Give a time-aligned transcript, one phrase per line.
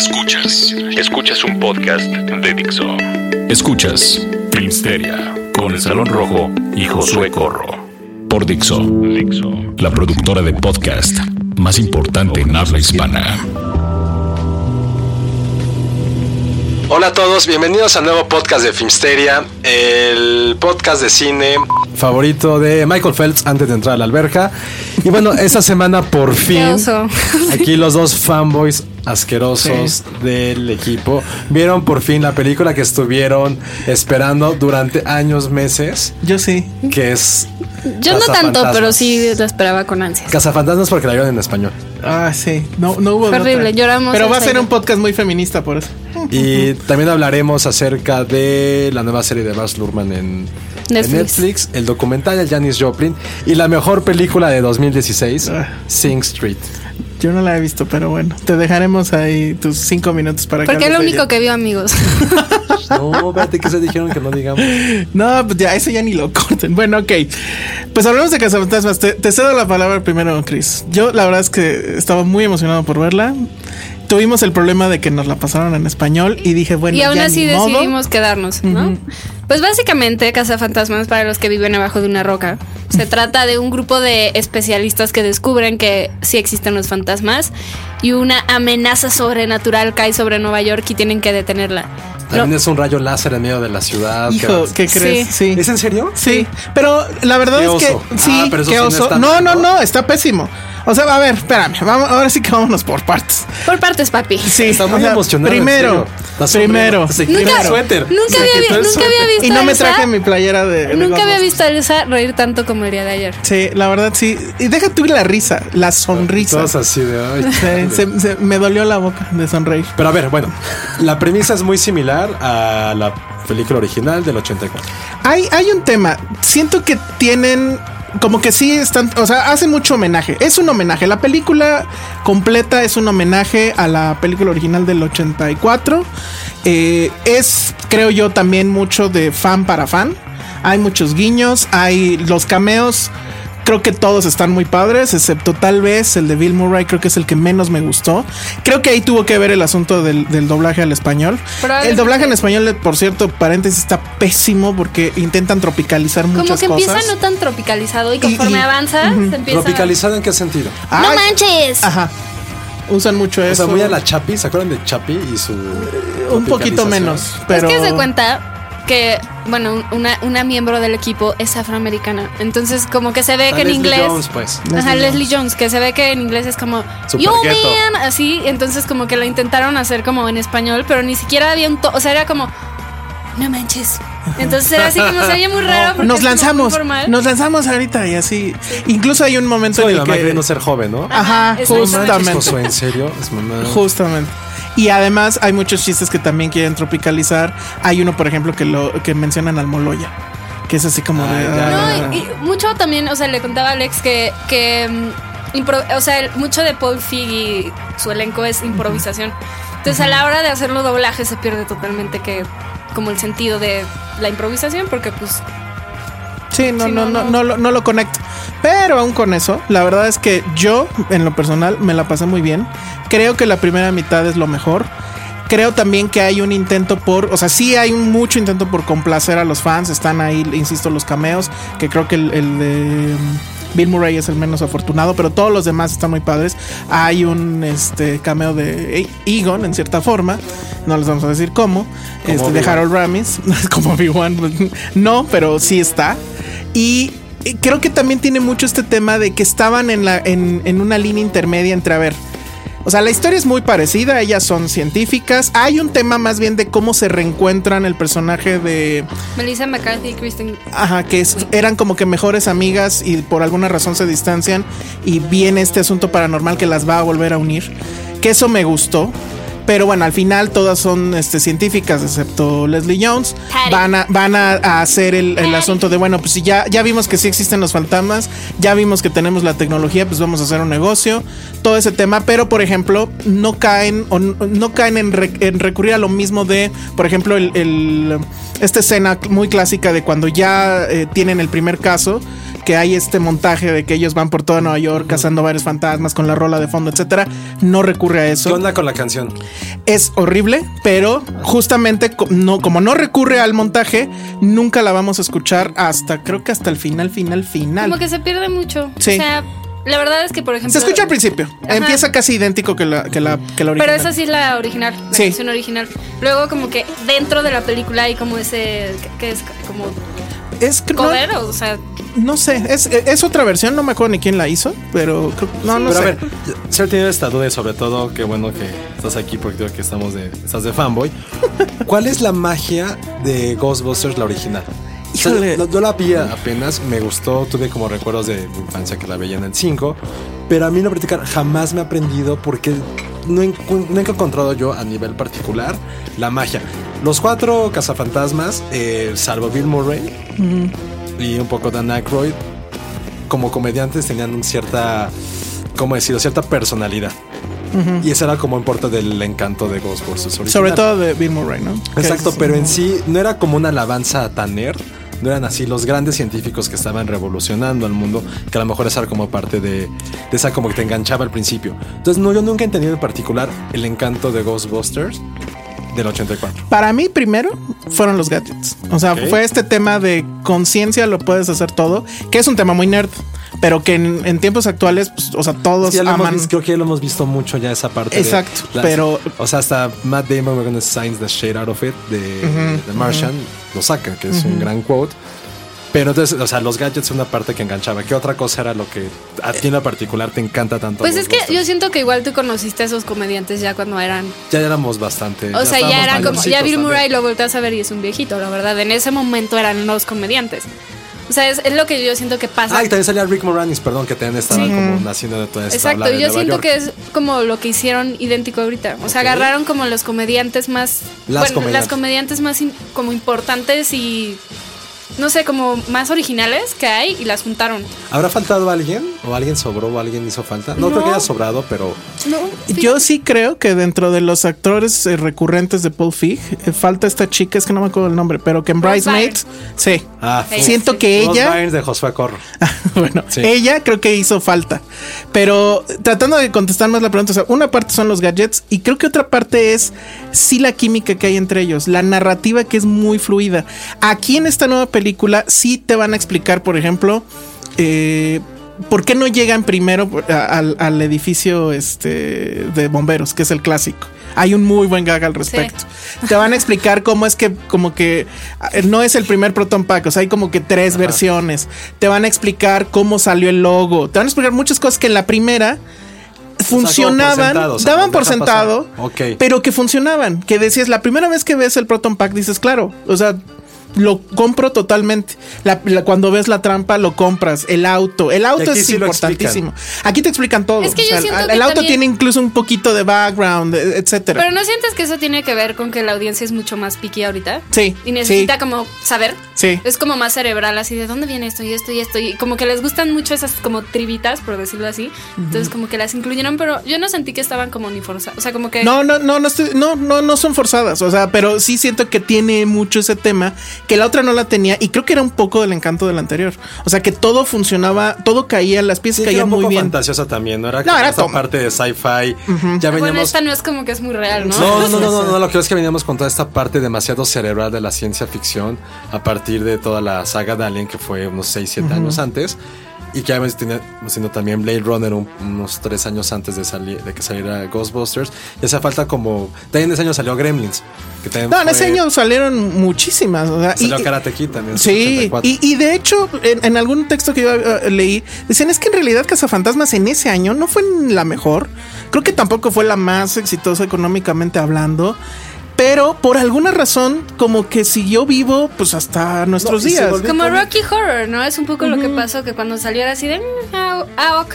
[0.00, 2.96] Escuchas, escuchas un podcast de Dixo.
[3.50, 7.86] Escuchas Filmsteria con el Salón Rojo y Josué Corro.
[8.26, 11.18] Por Dixo, Dixo, la productora de podcast
[11.58, 13.44] más importante en habla hispana.
[16.88, 21.56] Hola a todos, bienvenidos al nuevo podcast de Filmsteria, el podcast de cine
[21.94, 24.50] favorito de Michael Phelps antes de entrar a la alberca.
[25.04, 26.76] Y bueno, esta semana por fin,
[27.52, 34.54] aquí los dos fanboys asquerosos del equipo vieron por fin la película que estuvieron esperando
[34.54, 36.66] durante años, meses, Yo sí.
[36.90, 37.48] que es
[38.00, 40.30] Yo no tanto, pero sí lo esperaba con ansias.
[40.30, 41.72] Cazafantasmas porque la vieron en español.
[42.02, 42.64] Ah, sí.
[42.78, 43.26] No, no hubo.
[43.26, 43.70] Horrible, otra.
[43.70, 45.88] lloramos Pero va a ser un podcast muy feminista por eso.
[46.30, 50.46] Y también hablaremos acerca de la nueva serie de Baz Luhrmann en en
[50.90, 51.38] Netflix.
[51.38, 53.14] Netflix, el documental de Janis Joplin
[53.46, 55.68] y la mejor película de 2016, Ah.
[55.86, 56.56] Sing Street.
[57.20, 58.34] Yo no la he visto, pero bueno.
[58.46, 61.28] Te dejaremos ahí tus cinco minutos para que Porque es lo único ella.
[61.28, 61.92] que vio, amigos.
[62.90, 64.60] No, espérate que se dijeron que no digamos.
[65.14, 66.74] No, pues ya, eso ya ni lo corten.
[66.74, 67.12] Bueno, ok.
[67.94, 68.98] Pues hablamos de Cazafantasmas.
[68.98, 70.84] Te, te cedo la palabra primero, Chris.
[70.90, 73.32] Yo la verdad es que estaba muy emocionado por verla.
[74.10, 77.14] Tuvimos el problema de que nos la pasaron en español y dije, bueno, y aún
[77.14, 77.68] ya así modo.
[77.68, 78.98] decidimos quedarnos, ¿no?
[79.46, 82.58] Pues básicamente Cazafantasmas para los que viven abajo de una roca.
[82.88, 87.52] Se trata de un grupo de especialistas que descubren que sí existen los fantasmas
[88.02, 91.88] y una amenaza sobrenatural cae sobre Nueva York y tienen que detenerla.
[92.30, 94.30] También es un rayo láser en medio de la ciudad.
[94.30, 95.28] Hijo, que- ¿qué crees?
[95.34, 95.54] Sí.
[95.58, 96.12] ¿Es en serio?
[96.14, 98.02] Sí, pero la verdad es que oso.
[98.16, 99.02] sí, Ah, pero eso qué sí no oso.
[99.04, 99.60] está No, no, ¿no?
[99.74, 100.48] no, está pésimo.
[100.86, 103.44] O sea, a ver, espérame, vamos, ahora sí que vámonos por partes.
[103.66, 104.38] Por partes, papi.
[104.38, 105.50] Sí, Está muy o sea, emocionado.
[105.50, 106.06] Primero,
[106.52, 107.08] primero.
[107.12, 108.06] Se Nunca- el suéter.
[108.10, 110.86] Nunca Se había, el nunca había visto Y no me traje mi playera de.
[110.86, 113.34] de Nunca había visto a Elsa reír tanto como el día de ayer.
[113.42, 114.38] Sí, la verdad sí.
[114.58, 116.56] Y deja tú la risa, la sonrisa.
[116.56, 117.20] Todos así de.
[117.26, 117.44] ay,
[117.90, 119.84] Sí, se- se- me dolió la boca de sonreír.
[119.98, 120.50] Pero a ver, bueno,
[121.00, 123.14] la premisa es muy similar a la
[123.46, 124.88] película original del 84.
[125.24, 126.16] Hay, hay un tema.
[126.40, 127.78] Siento que tienen.
[128.20, 129.10] Como que sí están.
[129.16, 130.36] O sea, hacen mucho homenaje.
[130.40, 131.06] Es un homenaje.
[131.06, 131.86] La película
[132.24, 136.04] completa es un homenaje a la película original del 84.
[136.64, 140.14] Eh, es, creo yo, también mucho de fan para fan.
[140.62, 141.68] Hay muchos guiños.
[141.72, 143.10] Hay los cameos.
[143.64, 147.08] Creo que todos están muy padres, excepto tal vez el de Bill Murray, creo que
[147.08, 148.24] es el que menos me gustó.
[148.64, 151.38] Creo que ahí tuvo que ver el asunto del, del doblaje al español.
[151.84, 156.66] El doblaje en español, por cierto, paréntesis, está pésimo porque intentan tropicalizar Como muchas que
[156.66, 157.06] empieza cosas.
[157.08, 159.60] no tan tropicalizado y conforme y- avanza se empieza.
[159.62, 160.70] ¿Tropicalizado en qué sentido?
[160.90, 161.84] ¡No manches!
[161.84, 162.10] Ajá.
[162.88, 163.66] Usan mucho O eso.
[163.66, 165.52] sea, muy a la Chapi, ¿se acuerdan de Chapi y su.
[166.32, 168.49] un poquito menos, pero Es que se cuenta
[168.90, 172.28] que, bueno, una, una miembro del equipo es afroamericana.
[172.40, 174.02] Entonces, como que se ve A que en Leslie inglés.
[174.04, 174.60] Jones, pues.
[174.76, 177.68] Ajá, Leslie Leslie Jones, que se ve que en inglés es como Super Yo ghetto.
[177.92, 181.68] man, así, entonces como que lo intentaron hacer como en español, pero ni siquiera había
[181.68, 182.50] un to, o sea, era como
[183.36, 184.00] no manches.
[184.38, 185.94] Entonces era así como se oye muy raro.
[185.94, 186.74] porque nos lanzamos,
[187.06, 188.56] nos lanzamos ahorita y así.
[188.88, 191.04] Incluso hay un momento Soy en el que queriendo ser joven, ¿no?
[191.04, 192.32] Ajá, Ajá, justamente.
[192.32, 193.12] Josué, ¿en serio?
[193.20, 193.64] Es mamá.
[193.72, 194.32] Justamente.
[194.80, 197.52] Y además hay muchos chistes que también quieren tropicalizar.
[197.82, 200.08] Hay uno, por ejemplo, que lo que mencionan al Moloya,
[200.68, 203.40] que es así como de, Ay, ah, No, y, y mucho también, o sea, le
[203.42, 208.10] contaba a Alex que, que mm, impro- o sea, mucho de Paul Feig y su
[208.10, 209.32] elenco es improvisación.
[209.76, 212.44] Entonces, a la hora de hacerlo doblaje se pierde totalmente que
[212.94, 213.84] como el sentido de
[214.18, 215.42] la improvisación, porque pues
[216.52, 217.30] Sí, no, Sí, no, no, no, no.
[217.30, 218.18] no, lo- no lo conecto.
[218.62, 222.26] Pero aún con eso, la verdad es que yo, en lo personal, me la pasé
[222.26, 222.66] muy bien.
[223.08, 224.84] Creo que la primera mitad es lo mejor.
[225.48, 229.38] Creo también que hay un intento por, o sea, sí hay mucho intento por complacer
[229.38, 229.88] a los fans.
[229.88, 233.16] Están ahí, insisto, los cameos, que creo que el, el de
[233.74, 236.56] Bill Murray es el menos afortunado, pero todos los demás están muy padres.
[236.88, 240.38] Hay un este cameo de Egon en cierta forma,
[240.86, 241.86] no les vamos a decir cómo,
[242.26, 243.40] este, de Harold Ramis,
[243.70, 244.36] como Obi-Wan,
[244.94, 246.16] no, pero sí está.
[246.74, 247.12] Y
[247.60, 250.98] creo que también tiene mucho este tema de que estaban en, la, en, en una
[250.98, 252.14] línea intermedia entre, a ver,
[252.82, 255.50] o sea, la historia es muy parecida, ellas son científicas.
[255.52, 259.04] Hay un tema más bien de cómo se reencuentran el personaje de
[259.36, 260.56] Melissa McCarthy y Kristen.
[260.72, 261.22] Ajá, que
[261.52, 264.64] eran como que mejores amigas y por alguna razón se distancian
[265.04, 267.70] y viene este asunto paranormal que las va a volver a unir.
[268.22, 269.12] Que eso me gustó.
[269.70, 273.36] Pero bueno, al final todas son este, científicas, excepto Leslie Jones.
[273.70, 277.16] Van a, van a, hacer el, asunto de, bueno, pues si ya, ya vimos que
[277.16, 278.28] sí existen los fantasmas,
[278.58, 281.22] ya vimos que tenemos la tecnología, pues vamos a hacer un negocio,
[281.62, 282.22] todo ese tema.
[282.22, 287.06] Pero, por ejemplo, no caen, o no, caen en, recurrir a lo mismo de, por
[287.06, 288.18] ejemplo, el,
[288.60, 292.20] esta escena muy clásica de cuando ya eh, tienen el primer caso
[292.64, 296.14] que hay este montaje de que ellos van por toda Nueva York cazando varios fantasmas
[296.14, 297.26] con la rola de fondo, etcétera,
[297.60, 298.50] no recurre a eso.
[298.50, 299.32] ¿Qué onda con la canción?
[299.86, 304.08] Es horrible, pero justamente no, como no recurre al montaje,
[304.40, 307.90] nunca la vamos a escuchar hasta, creo que hasta el final, final, final.
[307.90, 308.90] Como que se pierde mucho.
[308.98, 309.12] Sí.
[309.12, 309.44] O sea,
[309.84, 310.78] la verdad es que, por ejemplo.
[310.78, 311.48] Se escucha al principio.
[311.66, 313.78] Empieza casi idéntico que la, que la, que la original.
[313.78, 315.88] Pero esa sí es la original, la canción original.
[316.20, 318.94] Luego, como que dentro de la película hay como ese.
[319.18, 319.86] que es como.
[320.60, 321.78] Es cover, o sea
[322.16, 325.32] no sé, es, es, otra versión, no me acuerdo ni quién la hizo, pero
[325.64, 325.98] no, no pero sé.
[325.98, 326.18] a ver,
[326.68, 329.80] si tenido esta duda y sobre todo, qué bueno que estás aquí porque creo que
[329.80, 331.10] estamos de, estás de fanboy.
[331.86, 334.64] ¿Cuál es la magia de Ghostbusters, la original?
[335.14, 339.38] yo la vi apenas, me gustó, tuve como recuerdos de mi infancia que la veía
[339.38, 339.96] en el 5,
[340.50, 342.74] pero a mí no practicar jamás me he aprendido porque
[343.28, 345.76] no, he encontrado yo a nivel particular
[346.18, 346.60] la magia.
[347.04, 350.12] Los cuatro cazafantasmas, eh, salvo Bill Murray,
[351.20, 352.32] y un poco Dan Aykroyd,
[353.28, 355.08] como comediantes tenían cierta,
[355.76, 356.18] ¿cómo decirlo?
[356.18, 357.12] Cierta personalidad.
[358.02, 361.80] Y ese era como parte del encanto de Ghostbusters Sobre todo de Bill Murray, ¿no?
[361.96, 364.80] Exacto, pero en sí no era como una alabanza tan nerd.
[365.22, 368.86] No eran así los grandes científicos que estaban revolucionando al mundo, que a lo mejor
[368.86, 369.88] esa era como parte de, de
[370.32, 371.76] esa como que te enganchaba al principio.
[371.96, 375.20] Entonces, no, yo nunca he entendido en particular el encanto de Ghostbusters
[375.96, 376.66] del 84?
[376.68, 377.50] Para mí, primero,
[377.90, 378.76] fueron los gadgets.
[378.90, 382.74] O sea, fue este tema de conciencia, lo puedes hacer todo, que es un tema
[382.74, 383.10] muy nerd.
[383.60, 386.38] Pero que en, tiempos actuales, pues, o sea, todos aman.
[386.46, 388.18] creo que ya lo hemos visto mucho ya esa parte.
[388.18, 389.20] Exacto, pero...
[389.38, 392.92] O sea, hasta Matt Damon, we're gonna sign the shade out of it, de, The
[392.92, 393.32] Martian,
[393.74, 395.14] lo saca, que es un gran quote.
[395.92, 398.04] Pero entonces, o sea, los gadgets son una parte que enganchaba.
[398.04, 399.08] ¿Qué otra cosa era lo que
[399.42, 400.98] a ti en lo particular te encanta tanto?
[400.98, 404.32] Pues es que yo siento que igual tú conociste a esos comediantes ya cuando eran.
[404.52, 405.54] Ya éramos bastante.
[405.54, 406.42] O sea, ya eran como.
[406.44, 408.78] Ya Bill Murray lo volteas a ver y es un viejito, la verdad.
[408.78, 410.62] En ese momento eran los comediantes.
[411.30, 412.76] O sea, es, lo que yo siento que pasa.
[412.76, 415.76] Ah, y también salía Rick Moranis, perdón, que también estaba como naciendo de toda esta
[415.76, 418.96] Exacto, yo siento que es como lo que hicieron idéntico ahorita.
[419.04, 421.02] O sea, agarraron como los comediantes más.
[421.28, 422.60] Las bueno, las comediantes más
[422.94, 424.36] como importantes y
[425.20, 427.84] no sé, como más originales que hay y las juntaron.
[428.10, 429.04] ¿Habrá faltado alguien?
[429.28, 430.74] ¿O alguien sobró o alguien hizo falta?
[430.74, 431.94] No, creo que haya sobrado, pero.
[432.68, 437.06] Yo sí creo que dentro de los actores eh, recurrentes de Paul Fig, eh, falta
[437.06, 439.46] esta chica, es que no me acuerdo el nombre, pero que en Bridesmaids,
[439.76, 440.02] sí.
[440.22, 441.54] Ah, Siento que ella.
[441.54, 442.38] de Josué Corro.
[442.94, 444.80] bueno, ella creo que hizo falta.
[445.32, 448.80] Pero tratando de contestar más la pregunta, o sea, una parte son los gadgets y
[448.80, 449.92] creo que otra parte es
[450.32, 453.64] sí la química que hay entre ellos, la narrativa que es muy fluida.
[454.00, 457.24] Aquí en esta nueva película, película sí te van a explicar, por ejemplo,
[457.78, 458.38] eh,
[458.88, 464.06] ¿por qué no llegan primero al, edificio este, de bomberos, que es el clásico?
[464.36, 465.84] Hay un muy buen gag al respecto.
[466.28, 468.28] Te van a explicar cómo es que, como que
[468.72, 471.66] eh, no es el primer Proton Pack, o sea, hay como que tres versiones.
[471.98, 474.08] Te van a explicar cómo salió el logo.
[474.08, 475.78] Te van a explicar muchas cosas que en la primera
[476.62, 478.86] funcionaban, daban por sentado,
[479.38, 480.40] pero que funcionaban.
[480.40, 483.36] Que decías, la primera vez que ves el Proton Pack, dices, claro, o sea,
[483.96, 485.34] lo compro totalmente.
[486.04, 487.66] cuando ves la trampa, lo compras.
[487.68, 488.30] El auto.
[488.32, 489.74] El auto es importantísimo.
[490.04, 490.82] Aquí te explican todo.
[490.82, 494.40] el, auto tiene incluso un poquito de background, e, etcétera.
[494.40, 496.96] Pero ¿no sientes que eso tiene que ver con que la audiencia es mucho más
[496.96, 497.60] picky ahorita?
[497.70, 497.96] Sí.
[498.04, 499.34] Y necesita como saber.
[499.54, 499.80] Sí.
[499.84, 502.18] Es como más cerebral, así de dónde viene esto y esto y esto.
[502.18, 505.10] Y como que les gustan mucho esas como tribitas, por decirlo así.
[505.36, 508.38] Entonces, como que las incluyeron, pero yo no sentí que estaban como ni forzadas.
[508.38, 508.84] O sea, como que.
[508.84, 511.02] No, no, no, no, no, no, no son forzadas.
[511.02, 513.54] O sea, pero sí siento que tiene mucho ese tema
[513.86, 516.18] que la otra no la tenía y creo que era un poco del encanto del
[516.18, 516.54] anterior.
[516.84, 519.82] O sea, que todo funcionaba, todo caía, las piezas caían muy bien.
[519.82, 520.68] fantasiosa también, ¿no?
[520.68, 522.36] Era, no, era esta parte de sci-fi.
[522.78, 523.00] Ya veníamos...
[523.00, 524.58] Bueno, esta no es como que es muy real, ¿no?
[524.58, 527.70] No, no, no, no, lo que es que veníamos con toda esta parte demasiado cerebral
[527.72, 528.78] de la ciencia ficción
[529.12, 532.56] a partir de toda la saga de Alien que fue unos 6, 7 años antes.
[533.14, 537.02] Y que habíamos tenido siendo también Blade Runner un- unos tres años antes de salir
[537.02, 538.32] de que saliera Ghostbusters.
[538.62, 539.50] Y hace falta como.
[539.70, 540.82] También en ese año salió Gremlins.
[541.22, 543.48] Que No, en fue- ese año salieron muchísimas.
[543.50, 544.78] o sea, y- Salió Karate Kid también.
[544.78, 545.50] Sí, 84.
[545.50, 548.88] y, y de hecho, en, en algún texto que yo eh, leí, decían es que
[548.88, 551.68] en realidad Cazafantasmas en ese año no fue la mejor.
[552.10, 555.16] Creo que tampoco fue la más exitosa económicamente hablando.
[555.80, 560.12] Pero por alguna razón, como que siguió vivo, pues hasta nuestros No, días.
[560.26, 561.42] Como Rocky Horror, ¿no?
[561.42, 563.38] Es un poco lo que pasó, que cuando salió era así de...
[563.38, 564.54] "Mm, ah, ah, ok".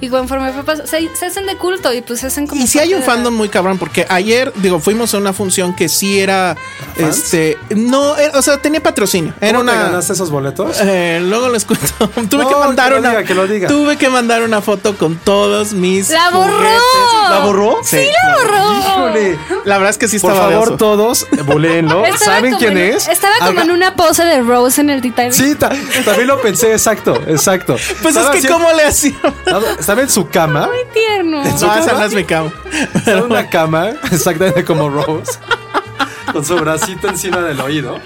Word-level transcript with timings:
Y 0.00 0.08
conforme 0.08 0.52
fue 0.52 0.62
pasando, 0.62 0.86
se, 0.90 1.08
se 1.16 1.26
hacen 1.26 1.46
de 1.46 1.56
culto 1.56 1.92
y 1.92 2.02
pues 2.02 2.20
se 2.20 2.26
hacen 2.26 2.46
como... 2.46 2.62
Y 2.62 2.66
si 2.66 2.78
hay 2.78 2.92
un 2.94 3.00
la- 3.00 3.06
fandom 3.06 3.34
muy 3.34 3.48
cabrón, 3.48 3.78
porque 3.78 4.06
ayer, 4.08 4.52
digo, 4.56 4.78
fuimos 4.78 5.14
a 5.14 5.18
una 5.18 5.32
función 5.32 5.74
que 5.74 5.88
sí 5.88 6.20
era, 6.20 6.56
este, 6.96 7.58
no, 7.74 8.16
era- 8.16 8.38
o 8.38 8.42
sea, 8.42 8.58
tenía 8.58 8.82
patrocinio. 8.82 9.32
Era 9.40 9.58
¿Cómo 9.58 9.70
te 9.70 9.76
una. 9.76 9.84
ganaste 9.86 10.12
esos 10.12 10.30
boletos? 10.30 10.76
Eh, 10.82 11.20
luego 11.22 11.48
les 11.48 11.64
cuento. 11.64 11.86
tuve 12.30 12.42
No, 12.44 12.48
que 12.50 12.56
mandar 12.56 12.88
que 12.88 12.94
lo 12.94 13.00
una. 13.00 13.08
diga, 13.10 13.24
que 13.24 13.34
lo 13.34 13.46
diga. 13.46 13.68
Tuve 13.68 13.96
que 13.96 14.08
mandar 14.08 14.42
una 14.42 14.60
foto 14.60 14.96
con 14.98 15.16
todos 15.16 15.72
mis. 15.72 16.10
¡La 16.10 16.30
borró! 16.30 16.52
juguetes. 16.56 17.30
¿La 17.30 17.38
borró? 17.44 17.78
Sí, 17.82 17.96
¡La 18.26 18.36
borró! 18.36 18.78
Híjole. 18.78 19.38
La 19.64 19.78
verdad 19.78 19.90
es 19.90 19.98
que 19.98 20.08
sí 20.08 20.18
Por 20.18 20.30
estaba 20.32 20.48
de 20.48 20.54
favor, 20.54 20.68
oso. 20.68 20.76
todos, 20.76 21.26
buleenlo. 21.46 22.04
Estaba 22.04 22.36
¿Saben 22.36 22.52
como 22.52 22.58
quién 22.58 22.78
en- 22.78 22.94
es? 22.94 23.08
Estaba 23.08 23.34
como 23.38 23.50
Haga- 23.50 23.62
en 23.62 23.70
una 23.70 23.94
pose 23.96 24.24
de 24.24 24.42
Rose 24.42 24.80
en 24.80 24.90
el 24.90 25.00
Titanic. 25.00 25.32
Sí, 25.32 25.54
ta- 25.54 25.72
también 26.04 26.26
lo 26.28 26.40
pensé, 26.40 26.72
exacto, 26.72 27.14
exacto. 27.26 27.76
Pues 28.02 28.14
Estaba 28.16 28.26
es 28.26 28.30
que, 28.32 28.38
haciendo- 28.46 28.58
¿cómo 28.58 28.72
le 28.76 28.84
hacía? 28.84 29.14
Estaba 29.86 30.02
en 30.02 30.10
su 30.10 30.28
cama. 30.28 30.66
Muy 30.66 30.84
tierno. 30.92 31.44
¿En 31.44 31.56
su 31.56 31.64
No, 31.64 31.74
esa 31.76 31.86
cama? 31.86 32.00
no 32.00 32.06
es 32.06 32.14
mi 32.14 32.24
cama. 32.24 32.52
Estaba 32.92 33.18
en 33.18 33.24
una 33.24 33.48
cama, 33.48 33.90
exactamente 34.10 34.64
como 34.64 34.88
Rose. 34.88 35.38
Con 36.32 36.44
su 36.44 36.56
bracito 36.56 37.06
encima 37.08 37.40
del 37.40 37.60
oído. 37.60 38.00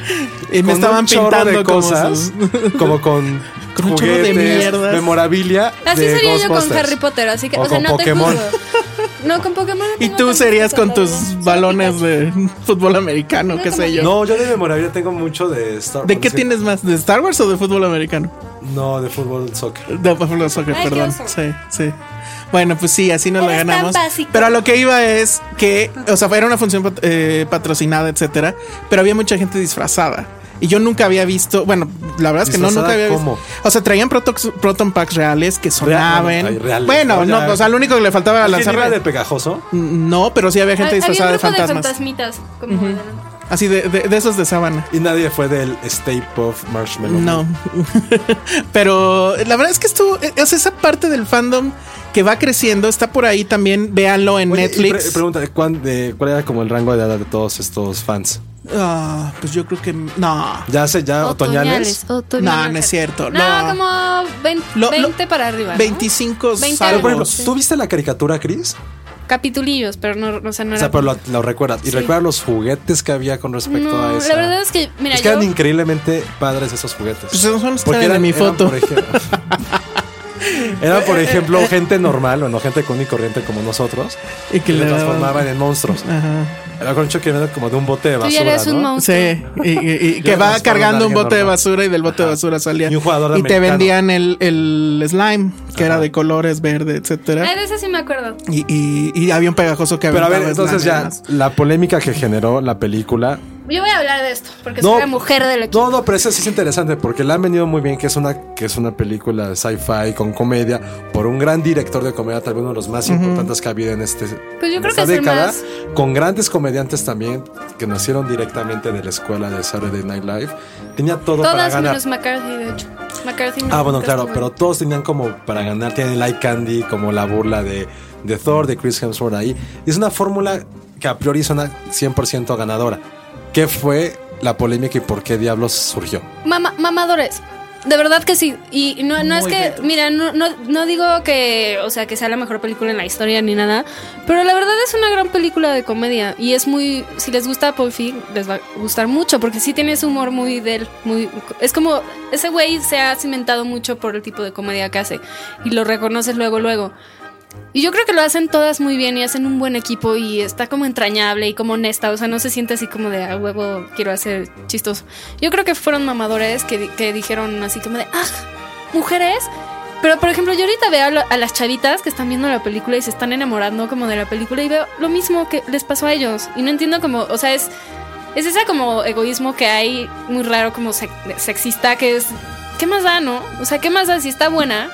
Y 0.52 0.62
me 0.62 0.74
estaban 0.74 1.06
pintando 1.06 1.46
de 1.46 1.64
como 1.64 1.80
cosas. 1.80 2.32
Como 2.78 3.00
con, 3.00 3.42
Con 3.74 3.84
un 3.86 3.94
chorro 3.94 4.12
de 4.12 4.18
juguetes, 4.18 4.36
mierdas. 4.58 4.92
memorabilia. 4.92 5.72
Así 5.86 6.02
de 6.02 6.16
sería 6.16 6.36
yo 6.36 6.48
con. 6.48 6.70
Harry 6.76 6.96
Potter, 6.96 7.30
así 7.30 7.48
que, 7.48 7.56
O 7.56 7.62
o, 7.62 7.64
sea, 7.66 7.76
con 7.78 7.82
no 7.84 7.88
Pokémon. 7.90 8.34
te 8.36 8.42
juzgo. 8.42 8.58
No, 9.24 9.42
con 9.42 9.54
Pokémon. 9.54 9.86
no 9.98 10.04
Y 10.04 10.08
tú 10.10 10.32
serías 10.34 10.74
con 10.74 10.94
tus 10.94 11.10
balones 11.42 12.00
de 12.00 12.32
fútbol 12.64 12.96
americano, 12.96 13.56
No, 13.56 13.62
qué 13.62 13.72
sé 13.72 13.92
yo. 13.92 14.02
No, 14.02 14.24
yo 14.24 14.36
de 14.36 14.46
memorabilia 14.46 14.90
tengo 14.92 15.12
mucho 15.12 15.48
de 15.48 15.76
Star 15.78 16.06
¿De 16.06 16.18
qué 16.18 16.30
sí. 16.30 16.36
tienes 16.36 16.60
más? 16.60 16.84
¿De 16.84 16.94
Star 16.94 17.20
Wars 17.20 17.40
o 17.40 17.50
de 17.50 17.56
fútbol 17.56 17.84
americano? 17.84 18.30
No, 18.74 19.00
de 19.00 19.08
fútbol, 19.08 19.54
soccer. 19.54 19.98
De 19.98 20.16
fútbol 20.16 20.50
soccer, 20.50 20.74
Ay, 20.74 20.88
perdón. 20.88 21.12
Sí, 21.12 21.52
sí. 21.70 21.92
Bueno, 22.52 22.76
pues 22.76 22.90
sí, 22.90 23.10
así 23.10 23.30
nos 23.30 23.46
la 23.46 23.52
ganamos. 23.56 23.92
básico. 23.92 24.30
Pero 24.32 24.46
a 24.46 24.50
lo 24.50 24.64
que 24.64 24.76
iba 24.76 25.04
es 25.04 25.40
que, 25.56 25.90
o 26.08 26.16
sea, 26.16 26.28
era 26.36 26.46
una 26.46 26.58
función 26.58 26.94
eh, 27.02 27.46
patrocinada, 27.48 28.08
etcétera, 28.08 28.54
pero 28.88 29.00
había 29.00 29.14
mucha 29.14 29.38
gente 29.38 29.58
disfrazada. 29.58 30.26
Y 30.60 30.66
yo 30.66 30.78
nunca 30.78 31.06
había 31.06 31.24
visto, 31.24 31.64
bueno, 31.64 31.88
la 32.18 32.32
verdad 32.32 32.48
es 32.48 32.54
que 32.54 32.58
no, 32.60 32.68
nunca 32.70 32.82
¿Disfrazada 32.82 32.92
había 33.06 33.08
cómo? 33.16 33.36
visto. 33.36 33.50
O 33.64 33.70
sea, 33.70 33.82
traían 33.82 34.08
Proton 34.10 34.92
Packs 34.92 35.14
reales 35.14 35.58
que 35.58 35.70
sonaban. 35.70 36.58
Bueno, 36.86 37.24
no, 37.24 37.46
o 37.50 37.56
sea, 37.56 37.68
lo 37.68 37.76
único 37.78 37.94
que 37.94 38.00
le 38.02 38.12
faltaba 38.12 38.38
era 38.38 38.44
¿Alguien 38.46 38.58
lanzar. 38.66 38.74
iba 38.74 38.90
de 38.90 39.00
pegajoso? 39.00 39.62
No, 39.72 40.32
pero 40.34 40.50
sí 40.50 40.60
había 40.60 40.76
gente 40.76 40.96
disfrazada 40.96 41.32
de 41.32 41.38
fantasmas. 41.38 41.84
fantasmitas. 41.86 42.36
Como 42.60 42.86
de- 42.88 42.94
Así 43.48 43.66
de, 43.66 43.82
de, 43.82 44.02
de 44.02 44.16
esos 44.16 44.36
de 44.36 44.44
sábana. 44.44 44.86
Y 44.92 45.00
nadie 45.00 45.28
fue 45.28 45.48
del 45.48 45.76
Stay 45.82 46.22
Puff 46.36 46.62
Marshmallow. 46.72 47.18
No. 47.20 47.44
Pero 48.72 49.36
la 49.38 49.56
verdad 49.56 49.70
es 49.70 49.78
que 49.78 49.86
esto, 49.88 50.12
o 50.12 50.46
sea, 50.46 50.56
esa 50.58 50.70
parte 50.72 51.08
del 51.08 51.26
fandom 51.26 51.72
que 52.12 52.22
va 52.22 52.38
creciendo 52.38 52.88
está 52.88 53.10
por 53.12 53.24
ahí 53.24 53.44
también. 53.44 53.94
Véanlo 53.94 54.38
en 54.38 54.52
Oye, 54.52 54.62
y 54.62 54.64
Netflix. 54.66 55.02
pre- 55.04 55.12
pregunta, 55.12 55.40
¿de 55.40 55.48
cuán- 55.48 55.82
de 55.82 56.14
¿cuál 56.16 56.30
era 56.30 56.44
como 56.44 56.62
el 56.62 56.68
rango 56.68 56.96
de 56.96 57.02
edad 57.04 57.18
de 57.18 57.24
todos 57.24 57.58
estos 57.60 58.02
fans? 58.04 58.40
Ah, 58.74 59.32
pues 59.40 59.52
yo 59.52 59.66
creo 59.66 59.80
que 59.82 59.92
no. 59.92 60.64
¿Ya 60.68 60.84
hace 60.84 61.02
ya 61.02 61.26
otoñales? 61.26 62.04
otoñales. 62.08 62.66
No, 62.66 62.72
no 62.72 62.78
es 62.78 62.86
cierto. 62.88 63.30
No, 63.30 63.62
No. 63.62 63.68
como 63.70 64.22
20, 64.42 64.64
Lo- 64.76 64.86
lo- 64.86 64.90
20 64.90 65.26
para 65.26 65.48
arriba. 65.48 65.72
¿no? 65.72 65.78
25 65.78 66.56
20 66.56 66.76
Pero, 66.78 67.00
por 67.00 67.10
ejemplo, 67.10 67.24
salvos. 67.26 67.44
¿tú 67.44 67.54
viste 67.54 67.76
la 67.76 67.88
caricatura, 67.88 68.38
Chris? 68.38 68.76
Capitulillos, 69.26 69.96
pero 69.96 70.16
no, 70.16 70.48
o 70.48 70.52
sea, 70.52 70.64
no 70.64 70.72
O 70.72 70.74
era. 70.74 70.78
sea, 70.80 70.90
pero 70.90 71.02
lo, 71.02 71.16
lo 71.30 71.42
recuerdas. 71.42 71.80
¿Y 71.84 71.90
Sí. 71.90 71.96
recuerdas 71.96 72.22
los 72.24 72.42
juguetes 72.42 73.02
que 73.04 73.12
había 73.12 73.38
con 73.38 73.52
respecto 73.52 73.88
no, 73.90 74.02
a 74.14 74.18
eso? 74.18 74.28
la 74.28 74.34
verdad 74.34 74.60
es 74.62 74.72
que, 74.72 74.90
mira, 74.98 75.14
es 75.14 75.20
que 75.22 75.26
yo. 75.28 75.32
eran 75.34 75.44
increíblemente 75.44 76.24
padres 76.40 76.72
esos 76.72 76.94
juguetes. 76.94 77.30
Pues 77.30 77.44
esos 77.44 77.60
son 77.60 77.72
los 77.72 77.82
que 77.84 77.90
Porque 77.90 78.04
eran, 78.06 78.16
en 78.16 78.22
mi 78.22 78.30
eran, 78.30 78.40
foto. 78.40 78.68
por 78.68 78.76
ejemplo, 78.76 79.04
Era, 80.82 81.04
por 81.04 81.18
ejemplo, 81.18 81.60
gente 81.68 81.98
normal, 81.98 82.42
o 82.42 82.48
no 82.48 82.58
gente 82.60 82.82
común 82.82 83.02
y 83.02 83.06
corriente 83.06 83.42
como 83.42 83.62
nosotros, 83.62 84.16
Y 84.50 84.60
que 84.60 84.66
que 84.66 84.72
le 84.72 84.86
transformaban 84.86 85.46
en 85.46 85.58
monstruos. 85.58 86.02
Ajá. 86.08 86.46
Era 86.82 86.94
con 86.94 87.08
que 87.08 87.28
era 87.28 87.46
como 87.48 87.68
de 87.68 87.76
un 87.76 87.84
bote 87.84 88.08
de 88.08 88.14
Tú 88.16 88.22
basura, 88.22 88.44
ya 88.44 88.50
eres 88.52 88.66
un 88.66 88.82
¿no? 88.82 88.92
monstruo. 88.92 89.16
Sí, 89.18 89.42
y, 89.64 89.68
y- 89.70 90.14
y 90.18 90.22
que 90.22 90.36
va 90.36 90.58
cargando 90.60 91.06
un 91.06 91.12
bote 91.12 91.34
de 91.34 91.40
normal. 91.42 91.52
basura 91.56 91.84
y 91.84 91.88
del 91.88 92.02
bote 92.02 92.18
de 92.18 92.22
Ajá. 92.24 92.30
basura 92.32 92.58
salía. 92.58 92.90
Y 92.90 92.96
un 92.96 93.02
jugador 93.02 93.32
Y 93.38 93.42
te 93.42 93.56
americano. 93.56 93.70
vendían 93.70 94.10
el, 94.10 94.36
el 94.40 95.04
slime, 95.08 95.50
que 95.76 95.84
era 95.84 95.94
Ajá. 95.96 96.02
de 96.02 96.10
colores 96.10 96.60
verde, 96.62 96.96
etcétera. 96.96 97.44
Ah, 97.46 97.54
de 97.54 97.64
ese 97.64 97.78
sí 97.78 97.86
me 97.88 97.98
acuerdo. 97.98 98.36
Y, 98.48 98.64
y- 98.68 99.12
y 99.14 99.30
había 99.30 99.50
un 99.50 99.54
pegajoso 99.54 99.98
que 99.98 100.08
Pero 100.10 100.24
a 100.24 100.28
ver, 100.30 100.42
entonces 100.42 100.82
ya, 100.82 101.10
la 101.28 101.50
polémica 101.50 102.00
que 102.00 102.14
generó 102.14 102.60
la 102.62 102.78
película. 102.78 103.38
Yo 103.70 103.80
voy 103.82 103.90
a 103.90 103.98
hablar 103.98 104.22
de 104.22 104.32
esto, 104.32 104.50
porque 104.64 104.82
No. 104.82 104.90
soy 104.90 105.00
la 105.00 105.06
mujer 105.06 105.44
del 105.46 105.62
equipo. 105.62 105.78
No, 105.84 105.90
no, 105.90 106.04
pero 106.04 106.16
eso 106.16 106.30
sí 106.32 106.40
es 106.40 106.46
interesante 106.48 106.96
porque 106.96 107.22
la 107.24 107.34
han 107.34 107.42
venido 107.42 107.66
muy 107.66 107.80
bien, 107.80 107.96
que 107.96 108.08
es 108.08 108.16
una, 108.16 108.54
que 108.54 108.64
es 108.64 108.76
una 108.76 108.96
película 108.96 109.48
de 109.48 109.56
sci-fi 109.56 110.12
con 110.16 110.32
comedia 110.32 110.80
por 111.12 111.26
un 111.26 111.38
gran 111.38 111.62
director 111.62 112.02
de 112.02 112.12
comedia, 112.12 112.40
tal 112.40 112.54
vez 112.54 112.60
uno 112.62 112.70
de 112.70 112.74
los 112.76 112.88
más 112.88 113.08
importantes 113.08 113.60
que 113.60 113.68
ha 113.68 113.70
habido 113.70 113.92
en 113.92 114.02
este 114.02 114.26
Pues 114.26 114.70
yo 114.72 114.76
en 114.76 114.82
creo 114.82 114.88
esta 114.90 115.06
que 115.06 115.12
es 115.12 115.18
el 115.18 115.24
década, 115.24 115.46
más- 115.46 115.64
con 115.94 116.12
grandes 116.12 116.50
comediantes 116.50 117.04
también 117.04 117.44
que 117.78 117.86
nacieron 117.86 118.28
directamente 118.28 118.90
de 118.92 119.02
la 119.04 119.10
escuela 119.10 119.48
de 119.50 119.62
Saturday 119.62 120.02
Night 120.02 120.24
Live. 120.24 120.48
Tenía 120.96 121.16
todo 121.16 121.38
para 121.42 121.52
Todas 121.52 121.72
ganar. 121.74 121.90
menos 121.92 122.06
McCarthy, 122.06 122.56
de 122.56 122.70
hecho. 122.70 122.86
McCarthy 123.24 123.62
no 123.62 123.74
Ah, 123.74 123.82
bueno, 123.82 124.02
claro, 124.02 124.28
pero 124.34 124.50
todos 124.50 124.78
tenían 124.78 125.02
como 125.02 125.28
para 125.46 125.62
ganar, 125.62 125.94
tienen 125.94 126.18
Light 126.18 126.38
Candy, 126.40 126.82
como 126.82 127.12
la 127.12 127.24
burla 127.24 127.62
de, 127.62 127.86
de 128.24 128.36
Thor, 128.36 128.66
de 128.66 128.76
Chris 128.76 129.00
Hemsworth 129.02 129.34
ahí. 129.34 129.54
Es 129.86 129.96
una 129.96 130.10
fórmula 130.10 130.64
que 130.98 131.08
a 131.08 131.16
priori 131.18 131.42
suena 131.44 131.70
100% 131.90 132.56
ganadora. 132.56 132.98
¿Qué 133.52 133.66
fue 133.68 134.16
la 134.42 134.56
polémica 134.56 134.98
y 134.98 135.00
por 135.00 135.22
qué 135.22 135.36
diablos 135.38 135.72
surgió? 135.72 136.22
Mama- 136.44 136.74
mamadores. 136.78 137.42
De 137.86 137.96
verdad 137.96 138.22
que 138.24 138.36
sí. 138.36 138.54
Y 138.70 139.02
no, 139.04 139.24
no 139.24 139.36
es 139.36 139.46
que, 139.46 139.56
dentro. 139.58 139.84
mira, 139.84 140.10
no, 140.10 140.32
no, 140.32 140.48
no 140.68 140.84
digo 140.84 141.04
que, 141.24 141.78
o 141.82 141.88
sea, 141.88 142.06
que 142.06 142.14
sea 142.14 142.28
la 142.28 142.36
mejor 142.36 142.60
película 142.60 142.90
en 142.90 142.98
la 142.98 143.06
historia 143.06 143.40
ni 143.40 143.54
nada, 143.54 143.86
pero 144.26 144.44
la 144.44 144.52
verdad 144.52 144.74
es 144.86 144.92
una 144.92 145.08
gran 145.08 145.28
película 145.30 145.72
de 145.72 145.82
comedia 145.82 146.34
y 146.38 146.52
es 146.52 146.66
muy, 146.68 147.06
si 147.16 147.30
les 147.30 147.46
gusta 147.46 147.74
Paul 147.74 147.90
Feig, 147.90 148.14
les 148.34 148.48
va 148.50 148.56
a 148.56 148.60
gustar 148.76 149.08
mucho 149.08 149.40
porque 149.40 149.60
sí 149.60 149.72
tiene 149.72 149.92
ese 149.92 150.04
humor 150.04 150.30
muy 150.30 150.60
de 150.60 150.74
él, 150.74 150.88
muy, 151.04 151.30
es 151.60 151.72
como, 151.72 152.02
ese 152.32 152.50
güey 152.50 152.80
se 152.80 152.98
ha 152.98 153.16
cimentado 153.16 153.64
mucho 153.64 153.96
por 153.98 154.14
el 154.14 154.20
tipo 154.20 154.42
de 154.42 154.52
comedia 154.52 154.90
que 154.90 154.98
hace 154.98 155.18
y 155.64 155.70
lo 155.70 155.82
reconoces 155.84 156.36
luego, 156.36 156.60
luego. 156.60 156.92
Y 157.72 157.82
yo 157.82 157.92
creo 157.92 158.04
que 158.04 158.12
lo 158.12 158.20
hacen 158.22 158.48
todas 158.48 158.80
muy 158.80 158.96
bien 158.96 159.16
y 159.16 159.22
hacen 159.22 159.46
un 159.46 159.58
buen 159.60 159.76
equipo 159.76 160.16
y 160.16 160.40
está 160.40 160.66
como 160.66 160.86
entrañable 160.86 161.48
y 161.48 161.54
como 161.54 161.74
honesta, 161.74 162.10
o 162.10 162.16
sea, 162.16 162.26
no 162.26 162.38
se 162.40 162.50
siente 162.50 162.74
así 162.74 162.86
como 162.88 163.10
de 163.10 163.24
a 163.24 163.36
huevo 163.36 163.86
quiero 163.94 164.10
hacer 164.10 164.48
chistoso. 164.66 165.04
Yo 165.40 165.50
creo 165.50 165.64
que 165.64 165.74
fueron 165.76 166.04
mamadores 166.04 166.64
que, 166.64 166.88
que 166.96 167.12
dijeron 167.12 167.62
así 167.62 167.78
como 167.80 167.98
de, 167.98 168.06
ah, 168.12 168.26
mujeres. 168.92 169.44
Pero 170.02 170.18
por 170.18 170.30
ejemplo, 170.30 170.54
yo 170.54 170.60
ahorita 170.64 170.90
veo 170.90 171.22
a, 171.28 171.36
las 171.36 171.52
chavitas 171.52 172.00
que 172.02 172.08
están 172.08 172.28
viendo 172.28 172.48
la 172.48 172.62
película 172.62 172.96
y 172.96 173.02
se 173.02 173.10
están 173.10 173.32
enamorando 173.32 173.86
como 173.88 174.06
de 174.06 174.16
la 174.16 174.26
película 174.28 174.62
y 174.62 174.68
veo 174.68 174.86
lo 174.98 175.08
mismo 175.10 175.48
que 175.48 175.62
les 175.68 175.84
pasó 175.84 176.06
a 176.06 176.12
ellos. 176.14 176.48
Y 176.56 176.62
no 176.62 176.70
entiendo 176.70 177.00
como, 177.00 177.20
o 177.20 177.36
sea, 177.36 177.52
es, 177.52 177.68
es 178.34 178.46
ese 178.46 178.64
como 178.64 179.04
egoísmo 179.04 179.54
que 179.54 179.66
hay 179.66 180.08
muy 180.28 180.42
raro 180.42 180.72
como 180.72 180.92
se- 180.94 181.10
sexista 181.36 181.96
que 181.96 182.16
es, 182.16 182.26
¿qué 182.78 182.86
más 182.86 183.02
da, 183.02 183.20
no? 183.20 183.42
O 183.60 183.64
sea, 183.66 183.78
¿qué 183.78 183.90
más 183.90 184.08
da 184.08 184.20
si 184.20 184.30
está 184.30 184.48
buena 184.48 184.90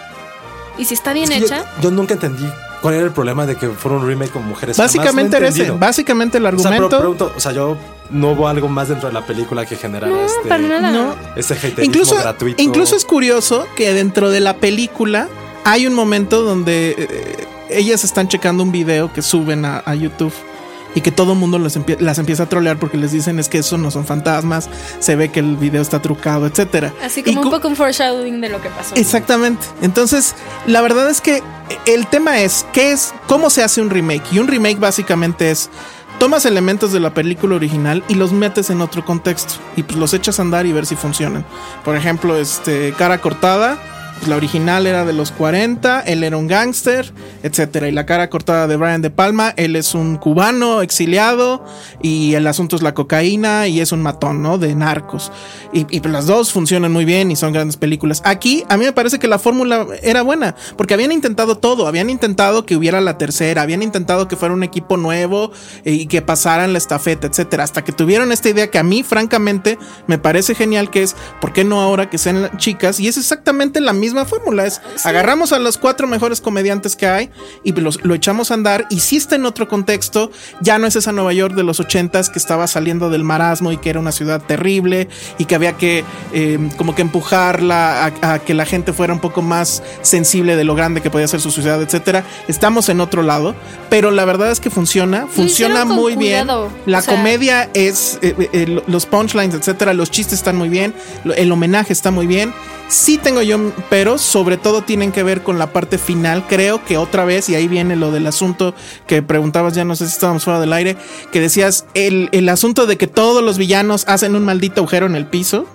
y 0.78 0.84
si 0.84 0.94
está 0.94 1.12
bien 1.12 1.24
Es 1.30 1.30
que 1.30 1.40
yo- 1.40 1.46
hecha? 1.46 1.64
Yo, 1.80 1.90
nunca 1.90 2.14
entendí 2.14 2.44
cuál 2.80 2.94
era 2.94 3.04
el 3.04 3.12
problema 3.12 3.46
de 3.46 3.56
que 3.56 3.68
fuera 3.68 3.96
un 3.98 4.06
remake 4.06 4.30
con 4.30 4.44
mujeres. 4.46 4.76
Básicamente 4.76 5.36
era 5.36 5.48
ese. 5.48 5.70
Básicamente 5.72 6.38
el 6.38 6.46
O 6.46 6.50
sea, 6.58 6.70
pero 6.70 6.74
argumento. 6.86 6.98
pregunto, 6.98 7.32
o 7.36 7.40
sea, 7.40 7.52
yo 7.52 7.76
no 8.10 8.32
hubo 8.32 8.46
algo 8.48 8.68
más 8.68 8.88
dentro 8.88 9.08
de 9.08 9.14
la 9.14 9.26
película 9.26 9.66
que 9.66 9.76
generara 9.76 10.12
No, 10.12 10.24
este, 10.24 10.48
para 10.48 10.62
nada. 10.62 10.90
no. 10.92 11.14
este 11.36 11.56
Incluso, 11.82 12.14
gratuito. 12.16 12.62
incluso 12.62 12.94
es 12.96 13.04
curioso 13.04 13.66
que 13.76 13.92
dentro 13.92 14.30
de 14.30 14.40
la 14.40 14.56
película 14.58 15.28
hay 15.64 15.86
un 15.86 15.94
momento 15.94 16.42
donde 16.42 16.94
eh, 16.96 17.46
ellas 17.70 18.04
están 18.04 18.28
checando 18.28 18.62
un 18.62 18.70
video 18.70 19.12
que 19.12 19.22
suben 19.22 19.64
a, 19.64 19.82
a 19.84 19.94
YouTube 19.96 20.32
y 20.96 21.02
que 21.02 21.12
todo 21.12 21.34
el 21.34 21.38
mundo 21.38 21.60
las, 21.60 21.76
empie- 21.78 22.00
las 22.00 22.18
empieza 22.18 22.42
a 22.42 22.48
trolear 22.48 22.78
porque 22.78 22.96
les 22.96 23.12
dicen 23.12 23.38
es 23.38 23.48
que 23.48 23.58
eso 23.58 23.78
no 23.78 23.92
son 23.92 24.04
fantasmas, 24.04 24.68
se 24.98 25.14
ve 25.14 25.28
que 25.30 25.38
el 25.38 25.56
video 25.56 25.80
está 25.82 26.02
trucado, 26.02 26.46
etcétera. 26.46 26.92
Así 27.04 27.22
como 27.22 27.42
un 27.42 27.50
poco 27.50 27.68
un 27.68 27.76
foreshadowing 27.76 28.40
de 28.40 28.48
lo 28.48 28.60
que 28.60 28.68
pasó. 28.70 28.96
Exactamente. 28.96 29.64
Entonces, 29.82 30.34
la 30.66 30.80
verdad 30.80 31.08
es 31.08 31.20
que 31.20 31.42
el 31.86 32.08
tema 32.08 32.40
es 32.40 32.66
qué 32.72 32.90
es 32.90 33.14
cómo 33.28 33.50
se 33.50 33.62
hace 33.62 33.80
un 33.80 33.90
remake 33.90 34.24
y 34.32 34.40
un 34.40 34.48
remake 34.48 34.80
básicamente 34.80 35.50
es 35.52 35.70
tomas 36.18 36.46
elementos 36.46 36.92
de 36.92 37.00
la 37.00 37.12
película 37.12 37.56
original 37.56 38.02
y 38.08 38.14
los 38.14 38.32
metes 38.32 38.70
en 38.70 38.80
otro 38.80 39.04
contexto 39.04 39.54
y 39.76 39.82
pues 39.82 39.98
los 39.98 40.14
echas 40.14 40.38
a 40.38 40.42
andar 40.42 40.64
y 40.64 40.72
ver 40.72 40.86
si 40.86 40.96
funcionan. 40.96 41.44
Por 41.84 41.94
ejemplo, 41.94 42.38
este 42.38 42.94
cara 42.96 43.18
cortada 43.20 43.78
La 44.24 44.34
original 44.34 44.88
era 44.88 45.04
de 45.04 45.12
los 45.12 45.30
40, 45.30 46.00
él 46.00 46.24
era 46.24 46.36
un 46.36 46.48
gángster, 46.48 47.12
etcétera. 47.44 47.86
Y 47.86 47.92
la 47.92 48.06
cara 48.06 48.28
cortada 48.28 48.66
de 48.66 48.74
Brian 48.74 49.00
De 49.00 49.10
Palma, 49.10 49.54
él 49.56 49.76
es 49.76 49.94
un 49.94 50.16
cubano 50.16 50.82
exiliado 50.82 51.64
y 52.02 52.34
el 52.34 52.48
asunto 52.48 52.74
es 52.74 52.82
la 52.82 52.92
cocaína 52.92 53.68
y 53.68 53.80
es 53.80 53.92
un 53.92 54.02
matón, 54.02 54.42
¿no? 54.42 54.58
De 54.58 54.74
narcos. 54.74 55.30
Y, 55.72 55.86
las 56.06 56.26
dos 56.26 56.52
funcionan 56.52 56.92
muy 56.92 57.04
bien 57.04 57.30
y 57.30 57.36
son 57.36 57.52
grandes 57.52 57.76
películas. 57.76 58.22
Aquí 58.24 58.64
a 58.68 58.76
mí 58.76 58.84
me 58.84 58.92
parece 58.92 59.18
que 59.18 59.28
la 59.28 59.38
fórmula 59.38 59.86
era 60.02 60.22
buena, 60.22 60.54
porque 60.76 60.94
habían 60.94 61.12
intentado 61.12 61.58
todo, 61.58 61.86
habían 61.86 62.10
intentado 62.10 62.64
que 62.64 62.76
hubiera 62.76 63.00
la 63.00 63.18
tercera, 63.18 63.62
habían 63.62 63.82
intentado 63.82 64.28
que 64.28 64.36
fuera 64.36 64.54
un 64.54 64.62
equipo 64.62 64.96
nuevo 64.96 65.52
y 65.84 66.06
que 66.06 66.22
pasaran 66.22 66.72
la 66.72 66.78
estafeta, 66.78 67.26
etcétera, 67.26 67.64
hasta 67.64 67.84
que 67.84 67.92
tuvieron 67.92 68.32
esta 68.32 68.48
idea 68.48 68.70
que 68.70 68.78
a 68.78 68.82
mí 68.82 69.02
francamente 69.02 69.78
me 70.06 70.18
parece 70.18 70.54
genial 70.54 70.90
que 70.90 71.02
es, 71.02 71.16
¿por 71.40 71.52
qué 71.52 71.64
no 71.64 71.80
ahora 71.80 72.08
que 72.08 72.18
sean 72.18 72.50
chicas? 72.56 72.98
Y 73.00 73.08
es 73.08 73.18
exactamente 73.18 73.80
la 73.80 73.92
misma 73.92 74.05
fórmula, 74.24 74.66
es 74.66 74.80
agarramos 75.04 75.52
a 75.52 75.58
los 75.58 75.78
cuatro 75.78 76.06
mejores 76.06 76.40
comediantes 76.40 76.96
que 76.96 77.06
hay 77.06 77.30
y 77.64 77.72
los- 77.72 78.04
lo 78.04 78.14
echamos 78.14 78.50
a 78.50 78.54
andar 78.54 78.86
y 78.90 79.00
si 79.00 79.16
está 79.16 79.34
en 79.36 79.46
otro 79.46 79.68
contexto, 79.68 80.30
ya 80.60 80.78
no 80.78 80.86
es 80.86 80.96
esa 80.96 81.12
Nueva 81.12 81.32
York 81.32 81.54
de 81.54 81.62
los 81.62 81.80
ochentas 81.80 82.30
que 82.30 82.38
estaba 82.38 82.66
saliendo 82.66 83.10
del 83.10 83.24
marasmo 83.24 83.72
y 83.72 83.76
que 83.78 83.90
era 83.90 84.00
una 84.00 84.12
ciudad 84.12 84.40
terrible 84.42 85.08
y 85.38 85.44
que 85.46 85.54
había 85.54 85.72
que 85.76 86.04
eh, 86.32 86.58
como 86.76 86.94
que 86.94 87.02
empujarla 87.02 88.06
a, 88.22 88.32
a 88.34 88.38
que 88.38 88.54
la 88.54 88.64
gente 88.66 88.92
fuera 88.92 89.12
un 89.12 89.20
poco 89.20 89.42
más 89.42 89.82
sensible 90.02 90.56
de 90.56 90.64
lo 90.64 90.74
grande 90.74 91.00
que 91.00 91.10
podía 91.10 91.28
ser 91.28 91.40
su 91.40 91.50
ciudad, 91.50 91.80
etcétera. 91.82 92.24
Estamos 92.48 92.88
en 92.88 93.00
otro 93.00 93.22
lado, 93.22 93.54
pero 93.90 94.10
la 94.10 94.24
verdad 94.24 94.50
es 94.50 94.60
que 94.60 94.70
funciona, 94.70 95.26
funciona 95.26 95.84
muy 95.84 96.16
bien. 96.16 96.46
La 96.86 96.98
o 96.98 97.02
sea- 97.02 97.14
comedia 97.16 97.70
es 97.74 98.18
eh, 98.22 98.34
eh, 98.52 98.82
los 98.86 99.06
punchlines, 99.06 99.54
etcétera, 99.54 99.94
los 99.94 100.10
chistes 100.10 100.34
están 100.38 100.56
muy 100.56 100.68
bien, 100.68 100.94
el 101.36 101.50
homenaje 101.52 101.92
está 101.92 102.10
muy 102.10 102.26
bien. 102.26 102.52
Sí 102.88 103.18
tengo 103.18 103.42
yo, 103.42 103.72
pero 103.96 104.18
sobre 104.18 104.58
todo 104.58 104.82
tienen 104.82 105.10
que 105.10 105.22
ver 105.22 105.42
con 105.42 105.58
la 105.58 105.72
parte 105.72 105.96
final. 105.96 106.46
Creo 106.46 106.84
que 106.84 106.98
otra 106.98 107.24
vez, 107.24 107.48
y 107.48 107.54
ahí 107.54 107.66
viene 107.66 107.96
lo 107.96 108.12
del 108.12 108.26
asunto 108.26 108.74
que 109.06 109.22
preguntabas, 109.22 109.72
ya 109.72 109.86
no 109.86 109.96
sé 109.96 110.06
si 110.06 110.12
estábamos 110.12 110.44
fuera 110.44 110.60
del 110.60 110.74
aire, 110.74 110.98
que 111.32 111.40
decías 111.40 111.86
el, 111.94 112.28
el 112.32 112.46
asunto 112.50 112.84
de 112.84 112.98
que 112.98 113.06
todos 113.06 113.42
los 113.42 113.56
villanos 113.56 114.04
hacen 114.06 114.36
un 114.36 114.44
maldito 114.44 114.82
agujero 114.82 115.06
en 115.06 115.16
el 115.16 115.24
piso 115.24 115.66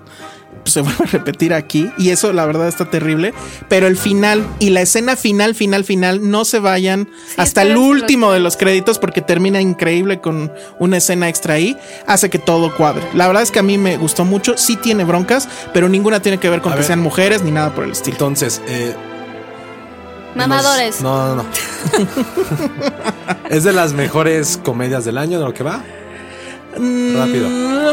se 0.66 0.82
vuelve 0.82 1.04
a 1.04 1.08
repetir 1.08 1.54
aquí 1.54 1.92
y 1.98 2.10
eso 2.10 2.32
la 2.34 2.46
verdad 2.46 2.68
está 2.68 2.90
terrible, 2.90 3.34
pero 3.70 3.88
el 3.88 3.98
final 3.98 4.46
y 4.60 4.70
la 4.70 4.82
escena 4.82 5.16
final, 5.16 5.56
final, 5.56 5.84
final, 5.84 6.30
no 6.30 6.46
se 6.46 6.60
vayan 6.60 7.10
hasta 7.38 7.64
el 7.64 7.74
los 7.74 7.84
último 7.84 8.32
de 8.32 8.40
los 8.40 8.58
créditos 8.58 9.00
porque 9.00 9.22
termina 9.22 9.62
increíble 9.62 10.20
con 10.20 10.52
una 10.80 10.98
escena 10.98 11.30
extra 11.30 11.56
ahí, 11.56 11.78
hace 12.08 12.30
que 12.30 12.40
todo 12.40 12.76
cuadre. 12.76 13.04
La 13.14 13.28
verdad 13.28 13.44
es 13.44 13.52
que 13.52 13.60
a 13.60 13.64
mí 13.64 13.78
me 13.78 13.98
gustó 13.98 14.26
mucho, 14.26 14.58
sí 14.58 14.76
tiene 14.76 15.04
broncas, 15.04 15.48
pero 15.74 15.90
ninguna 15.90 16.22
tiene 16.22 16.38
que 16.38 16.50
ver 16.50 16.62
con 16.62 16.72
A 16.72 16.76
que 16.76 16.82
ver. 16.82 16.88
sean 16.88 17.00
mujeres 17.00 17.44
ni 17.44 17.52
nada 17.52 17.74
por 17.74 17.84
el 17.84 17.92
estilo. 17.92 18.16
Entonces, 18.16 18.62
eh, 18.68 18.96
Mamadores. 20.36 21.02
No, 21.02 21.36
no, 21.36 21.44
no. 21.44 21.46
es 23.50 23.64
de 23.64 23.74
las 23.74 23.94
mejores 23.94 24.60
comedias 24.64 25.06
del 25.06 25.18
año, 25.18 25.40
de 25.40 25.46
lo 25.46 25.54
que 25.54 25.64
va. 25.64 25.84
Rápido. 26.74 27.48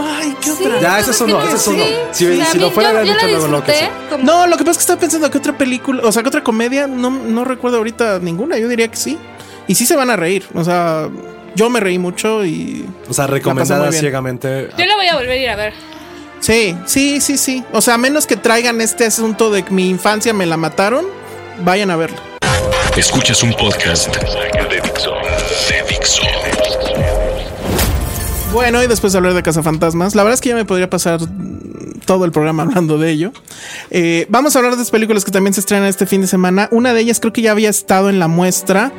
Ay, 0.05 0.35
¿qué 0.41 0.51
Sí, 0.51 0.65
otra? 0.65 0.81
Ya, 0.81 0.91
pues 0.95 1.03
ese 1.03 1.11
es 1.11 1.21
uno, 1.21 1.43
ese 1.43 1.57
es 1.57 1.67
uno. 1.67 1.85
sí. 2.13 2.43
Si- 2.53 2.59
lo 2.59 2.71
fuera 2.71 2.93
yo- 2.93 2.99
yo 3.01 3.05
la 3.05 3.13
mucho, 3.15 3.27
luego 3.29 3.49
lo 3.49 3.65
que 3.65 3.89
como- 4.11 4.25
No, 4.25 4.47
lo 4.47 4.57
que 4.57 4.65
pasa 4.65 4.71
es 4.73 4.77
que 4.79 4.83
estaba 4.83 5.01
pensando 5.01 5.31
que 5.31 5.39
otra 5.39 5.57
película, 5.59 6.03
o 6.05 6.13
sea, 6.13 6.23
que 6.23 6.29
otra 6.29 6.43
comedia, 6.45 6.87
no, 6.87 7.11
no 7.11 7.45
recuerdo 7.45 7.79
ahorita 7.79 8.19
ninguna, 8.21 8.59
yo 8.59 8.69
diría 8.69 8.89
que 8.89 8.97
sí. 8.97 9.19
Y 9.67 9.75
sí 9.75 9.85
se 9.87 9.97
van 9.97 10.11
a 10.11 10.17
reír, 10.17 10.47
o 10.55 10.65
sea, 10.65 11.09
yo 11.55 11.69
me 11.71 11.81
reí 11.81 11.99
mucho 11.99 12.45
y... 12.45 12.87
O 13.09 13.13
sea, 13.15 13.27
recomendada 13.27 13.91
ciegamente. 13.93 14.71
Yo 14.79 14.85
la 14.87 14.97
voy 14.97 15.07
a 15.09 15.15
volver 15.15 15.31
a 15.33 15.37
ir 15.37 15.49
a 15.51 15.57
ver. 15.57 15.73
Sí, 16.41 16.77
sí, 16.87 17.21
sí, 17.21 17.37
sí. 17.37 17.65
O 17.73 17.81
sea, 17.81 17.95
a 17.95 17.99
menos 17.99 18.27
que 18.27 18.37
traigan 18.37 18.81
este 18.81 19.05
asunto 19.07 19.51
de 19.51 19.65
que 19.65 19.71
mi 19.73 19.89
infancia 19.91 20.33
me 20.33 20.47
la 20.47 20.57
mataron, 20.57 21.05
vayan 21.65 21.91
a 21.91 21.97
verla. 21.97 22.19
Escuchas 22.97 23.43
un 23.43 23.53
podcast 23.55 24.09
de 24.17 24.81
Dixo. 24.83 25.13
De 25.69 25.83
Dixo. 25.89 26.23
Bueno, 28.59 28.83
y 28.83 28.89
después 28.89 29.13
de 29.13 29.19
hablar 29.19 29.35
de 29.35 29.43
Cazafantasmas, 29.45 30.17
la 30.17 30.25
verdad 30.25 30.35
es 30.35 30.41
que 30.41 30.49
ya 30.49 30.57
me 30.57 30.65
podría 30.65 30.91
pasar 30.91 31.21
todo 32.07 32.25
el 32.25 32.33
programa 32.33 32.65
hablando 32.65 32.99
de 32.99 33.09
ello. 33.13 33.33
Eh, 33.93 34.27
vamos 34.31 34.57
a 34.57 34.59
hablar 34.59 34.73
de 34.73 34.79
las 34.79 34.91
películas 34.91 35.25
que 35.25 35.31
también 35.31 35.55
se 35.55 35.61
estrenan 35.61 35.87
este 35.87 36.07
fin 36.07 36.23
de 36.23 36.27
semana. 36.27 36.69
Una 36.73 36.93
de 36.93 37.01
ellas 37.01 37.21
creo 37.21 37.33
que 37.33 37.41
ya 37.41 37.53
había 37.53 37.71
estado 37.71 38.11
en 38.11 38.19
la 38.19 38.27
muestra 38.27 38.91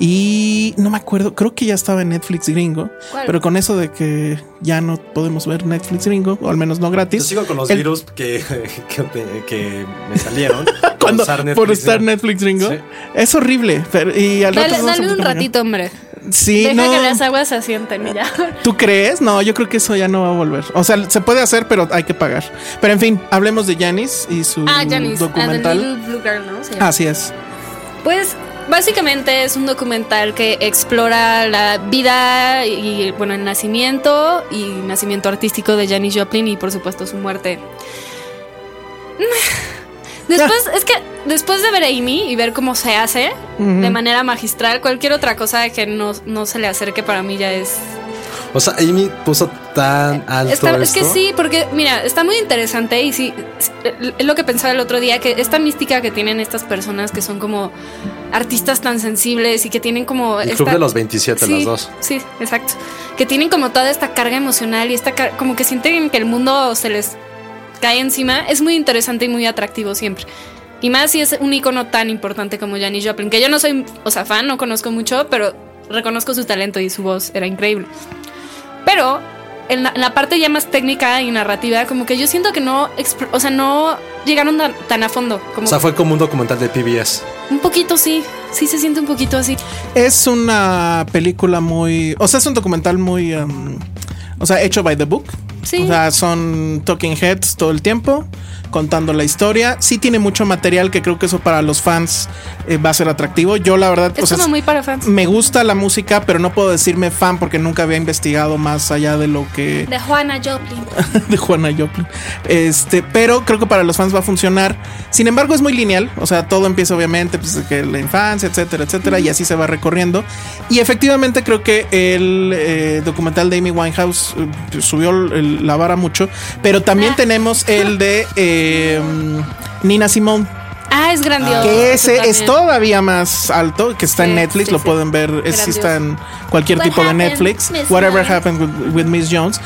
y 0.00 0.74
no 0.78 0.90
me 0.90 0.96
acuerdo, 0.96 1.36
creo 1.36 1.54
que 1.54 1.64
ya 1.66 1.74
estaba 1.74 2.02
en 2.02 2.08
Netflix 2.08 2.48
gringo. 2.48 2.90
¿Cuál? 3.12 3.26
Pero 3.26 3.40
con 3.40 3.56
eso 3.56 3.76
de 3.76 3.92
que 3.92 4.36
ya 4.62 4.80
no 4.80 4.96
podemos 4.96 5.46
ver 5.46 5.64
Netflix 5.64 6.06
gringo, 6.06 6.36
o 6.42 6.48
al 6.50 6.56
menos 6.56 6.80
no 6.80 6.90
gratis. 6.90 7.22
Yo 7.22 7.28
sigo 7.28 7.46
con 7.46 7.56
los 7.58 7.70
El- 7.70 7.76
virus 7.78 8.02
que, 8.16 8.42
que, 8.88 9.42
que 9.46 9.86
me 10.10 10.18
salieron. 10.18 10.66
Cuando, 11.00 11.22
usar 11.22 11.36
por 11.38 11.46
Netflix, 11.68 11.78
estar. 11.78 12.00
Netflix 12.02 12.40
gringo. 12.42 12.68
Sí. 12.68 12.76
Es 13.14 13.32
horrible. 13.36 13.84
pero- 13.92 14.10
y 14.18 14.42
al 14.42 14.54
rato 14.56 14.70
Dale, 14.72 14.82
a 14.82 14.86
dale 14.96 15.12
un 15.12 15.18
ratito, 15.18 15.60
hombre. 15.60 15.92
Sí, 16.30 16.64
Deja 16.64 16.74
no. 16.74 16.90
que 16.90 17.00
las 17.00 17.20
aguas 17.20 17.48
se 17.48 17.56
asienten 17.56 18.14
ya. 18.14 18.24
¿Tú 18.62 18.76
crees? 18.76 19.20
No, 19.20 19.42
yo 19.42 19.52
creo 19.54 19.68
que 19.68 19.76
eso 19.76 19.94
ya 19.94 20.08
no 20.08 20.22
va 20.22 20.28
a 20.28 20.32
volver. 20.32 20.64
O 20.74 20.82
sea, 20.84 21.10
se 21.10 21.20
puede 21.20 21.40
hacer, 21.42 21.68
pero 21.68 21.88
hay 21.92 22.04
que 22.04 22.14
pagar. 22.14 22.44
Pero 22.80 22.92
en 22.94 23.00
fin, 23.00 23.20
hablemos 23.30 23.66
de 23.66 23.76
Janis 23.76 24.26
y 24.30 24.42
su 24.44 24.64
Ah, 24.68 24.84
Janice. 24.88 25.22
Ah, 25.24 25.28
The 25.32 25.40
documental. 25.40 25.76
Little 25.78 26.06
Blue 26.06 26.22
Girl, 26.22 26.46
¿no? 26.46 26.64
Se 26.64 26.72
llama. 26.74 26.88
Así 26.88 27.06
es. 27.06 27.32
Pues 28.02 28.34
básicamente 28.70 29.44
es 29.44 29.56
un 29.56 29.66
documental 29.66 30.34
que 30.34 30.56
explora 30.60 31.46
la 31.48 31.76
vida 31.78 32.64
y, 32.66 33.10
bueno, 33.12 33.34
el 33.34 33.44
nacimiento 33.44 34.42
y 34.50 34.64
nacimiento 34.64 35.28
artístico 35.28 35.76
de 35.76 35.86
Janis 35.88 36.14
Joplin 36.16 36.48
y 36.48 36.56
por 36.56 36.72
supuesto 36.72 37.06
su 37.06 37.16
muerte. 37.16 37.58
Después, 40.38 40.70
es 40.74 40.84
que 40.84 40.94
después 41.26 41.62
de 41.62 41.70
ver 41.70 41.84
a 41.84 41.88
Amy 41.88 42.30
y 42.30 42.36
ver 42.36 42.52
cómo 42.52 42.74
se 42.74 42.94
hace 42.96 43.30
de 43.58 43.90
manera 43.90 44.22
magistral, 44.24 44.80
cualquier 44.80 45.12
otra 45.12 45.36
cosa 45.36 45.68
que 45.70 45.86
no, 45.86 46.12
no 46.26 46.46
se 46.46 46.58
le 46.58 46.66
acerque 46.66 47.02
para 47.02 47.22
mí 47.22 47.36
ya 47.36 47.52
es 47.52 47.76
O 48.52 48.60
sea, 48.60 48.74
Amy 48.78 49.10
puso 49.24 49.48
tan 49.74 50.24
alto 50.28 50.52
Está- 50.52 50.76
es 50.76 50.92
que 50.92 51.02
sí, 51.04 51.32
porque 51.34 51.66
mira, 51.72 52.04
está 52.04 52.22
muy 52.24 52.36
interesante 52.36 53.02
y 53.02 53.12
sí, 53.12 53.32
es- 53.58 53.72
es 54.18 54.24
lo 54.26 54.34
que 54.36 54.44
pensaba 54.44 54.72
el 54.72 54.80
otro 54.80 55.00
día, 55.00 55.18
que 55.18 55.32
esta 55.38 55.58
mística 55.58 56.00
que 56.00 56.10
tienen 56.12 56.38
estas 56.40 56.62
personas 56.64 57.10
que 57.10 57.20
son 57.22 57.38
como 57.40 57.72
artistas 58.32 58.80
tan 58.80 59.00
sensibles 59.00 59.64
y 59.66 59.70
que 59.70 59.80
tienen 59.80 60.04
como... 60.04 60.40
El 60.40 60.50
esta- 60.50 60.56
club 60.64 60.70
de 60.70 60.78
los 60.78 60.94
27, 60.94 61.46
Sí, 61.46 61.52
las 61.56 61.64
dos. 61.64 61.90
Sí, 62.00 62.20
exacto. 62.40 62.74
Que 63.16 63.26
tienen 63.26 63.48
como 63.48 63.70
toda 63.70 63.90
esta 63.90 64.14
carga 64.14 64.36
emocional 64.36 64.90
y 64.90 64.94
esta 64.94 65.12
car- 65.12 65.32
como 65.36 65.54
que 65.56 65.64
sienten 65.64 66.10
que 66.10 66.16
el 66.18 66.24
mundo 66.24 66.74
se 66.74 66.90
les 66.90 67.12
cae 67.80 68.00
encima, 68.00 68.40
es 68.40 68.60
muy 68.60 68.74
interesante 68.74 69.24
y 69.24 69.28
muy 69.28 69.46
atractivo 69.46 69.94
siempre. 69.94 70.24
Y 70.80 70.90
más 70.90 71.10
si 71.10 71.20
es 71.20 71.36
un 71.40 71.52
icono 71.52 71.86
tan 71.86 72.10
importante 72.10 72.58
como 72.58 72.76
Janis 72.78 73.06
Joplin, 73.06 73.30
que 73.30 73.40
yo 73.40 73.48
no 73.48 73.58
soy, 73.58 73.84
o 74.04 74.10
sea, 74.10 74.24
fan, 74.24 74.46
no 74.46 74.58
conozco 74.58 74.90
mucho, 74.90 75.28
pero 75.30 75.54
reconozco 75.88 76.34
su 76.34 76.44
talento 76.44 76.80
y 76.80 76.90
su 76.90 77.02
voz 77.02 77.30
era 77.34 77.46
increíble. 77.46 77.86
Pero 78.84 79.20
en 79.68 79.82
la, 79.82 79.92
en 79.94 80.00
la 80.00 80.12
parte 80.14 80.38
ya 80.38 80.48
más 80.48 80.70
técnica 80.70 81.22
y 81.22 81.30
narrativa, 81.30 81.86
como 81.86 82.06
que 82.06 82.18
yo 82.18 82.26
siento 82.26 82.52
que 82.52 82.60
no, 82.60 82.90
o 83.32 83.40
sea, 83.40 83.50
no 83.50 83.96
llegaron 84.26 84.58
tan, 84.58 84.74
tan 84.88 85.02
a 85.02 85.08
fondo. 85.08 85.40
Como 85.54 85.66
O 85.66 85.70
sea, 85.70 85.80
fue 85.80 85.94
como 85.94 86.12
un 86.12 86.18
documental 86.18 86.58
de 86.58 86.68
PBS. 86.68 87.22
un 87.50 87.60
poquito, 87.60 87.96
sí, 87.96 88.22
sí 88.52 88.66
se 88.66 88.78
siente 88.78 89.00
un 89.00 89.06
poquito 89.06 89.38
así. 89.38 89.56
Es 89.94 90.26
una 90.26 91.06
película 91.12 91.60
muy. 91.60 92.14
O 92.18 92.28
sea, 92.28 92.38
es 92.38 92.46
un 92.46 92.54
documental 92.54 92.98
muy. 92.98 93.34
um, 93.34 93.78
o 94.38 94.46
sea, 94.46 94.62
hecho 94.62 94.82
by 94.82 94.96
the 94.96 95.04
book. 95.04 95.24
O 95.64 95.86
sea, 95.86 96.10
son 96.10 96.82
talking 96.84 97.16
heads 97.16 97.56
todo 97.56 97.70
el 97.70 97.82
tiempo, 97.82 98.24
contando 98.74 99.12
la 99.12 99.22
historia. 99.22 99.76
Sí 99.78 99.98
tiene 99.98 100.18
mucho 100.18 100.44
material 100.44 100.90
que 100.90 101.00
creo 101.00 101.16
que 101.16 101.26
eso 101.26 101.38
para 101.38 101.62
los 101.62 101.80
fans 101.80 102.28
eh, 102.66 102.76
va 102.76 102.90
a 102.90 102.94
ser 102.94 103.08
atractivo. 103.08 103.56
Yo, 103.56 103.76
la 103.76 103.88
verdad, 103.88 104.12
Es 104.16 104.24
o 104.24 104.26
sea, 104.26 104.36
como 104.36 104.48
muy 104.48 104.62
para 104.62 104.82
fans. 104.82 105.06
me 105.06 105.26
gusta 105.26 105.62
la 105.62 105.76
música, 105.76 106.22
pero 106.26 106.40
no 106.40 106.52
puedo 106.52 106.70
decirme 106.70 107.12
fan 107.12 107.38
porque 107.38 107.60
nunca 107.60 107.84
había 107.84 107.98
investigado 107.98 108.58
más 108.58 108.90
allá 108.90 109.16
de 109.16 109.28
lo 109.28 109.46
que. 109.54 109.86
De 109.86 110.00
Juana 110.00 110.40
Joplin. 110.44 110.84
de 111.28 111.36
Juana 111.36 111.68
Joplin. 111.70 112.04
Este, 112.48 113.04
pero 113.04 113.44
creo 113.44 113.60
que 113.60 113.66
para 113.66 113.84
los 113.84 113.96
fans 113.96 114.12
va 114.12 114.18
a 114.18 114.22
funcionar. 114.22 114.76
Sin 115.10 115.28
embargo, 115.28 115.54
es 115.54 115.60
muy 115.62 115.72
lineal. 115.72 116.10
O 116.18 116.26
sea, 116.26 116.48
todo 116.48 116.66
empieza 116.66 116.96
obviamente 116.96 117.38
pues, 117.38 117.56
que 117.68 117.86
la 117.86 118.00
infancia, 118.00 118.48
etcétera, 118.48 118.82
etcétera, 118.82 119.20
y 119.20 119.28
así 119.28 119.44
se 119.44 119.54
va 119.54 119.68
recorriendo. 119.68 120.24
Y 120.68 120.80
efectivamente 120.80 121.44
creo 121.44 121.62
que 121.62 121.86
el 121.92 122.52
eh, 122.52 123.02
documental 123.04 123.50
de 123.50 123.58
Amy 123.58 123.70
Winehouse 123.70 124.34
eh, 124.36 124.80
subió 124.80 125.10
el- 125.10 125.64
la 125.64 125.76
vara 125.76 125.94
mucho. 125.94 126.28
Pero 126.60 126.82
también 126.82 127.12
Ah. 127.12 127.16
tenemos 127.16 127.68
el 127.68 127.98
de 127.98 128.26
eh, 128.64 129.00
Nina 129.82 130.08
Simone. 130.08 130.46
Ah, 130.90 131.12
es 131.12 131.22
grandioso. 131.22 131.62
Que 131.62 131.92
ese 131.92 132.14
también. 132.14 132.34
es 132.34 132.44
todavía 132.44 133.02
más 133.02 133.50
alto, 133.50 133.96
que 133.96 134.04
está 134.04 134.26
en 134.26 134.36
Netflix, 134.36 134.66
sí, 134.66 134.72
lo 134.72 134.78
sí. 134.78 134.84
pueden 134.84 135.10
ver, 135.10 135.42
es, 135.44 135.66
está 135.66 135.96
en 135.96 136.16
cualquier 136.50 136.78
What 136.78 136.84
tipo 136.84 137.02
de 137.02 137.14
Netflix. 137.14 137.70
Miss 137.72 137.90
Whatever 137.90 138.24
happened 138.24 138.60
with, 138.60 138.94
with 138.94 139.06
Miss 139.06 139.28
Jones. 139.28 139.60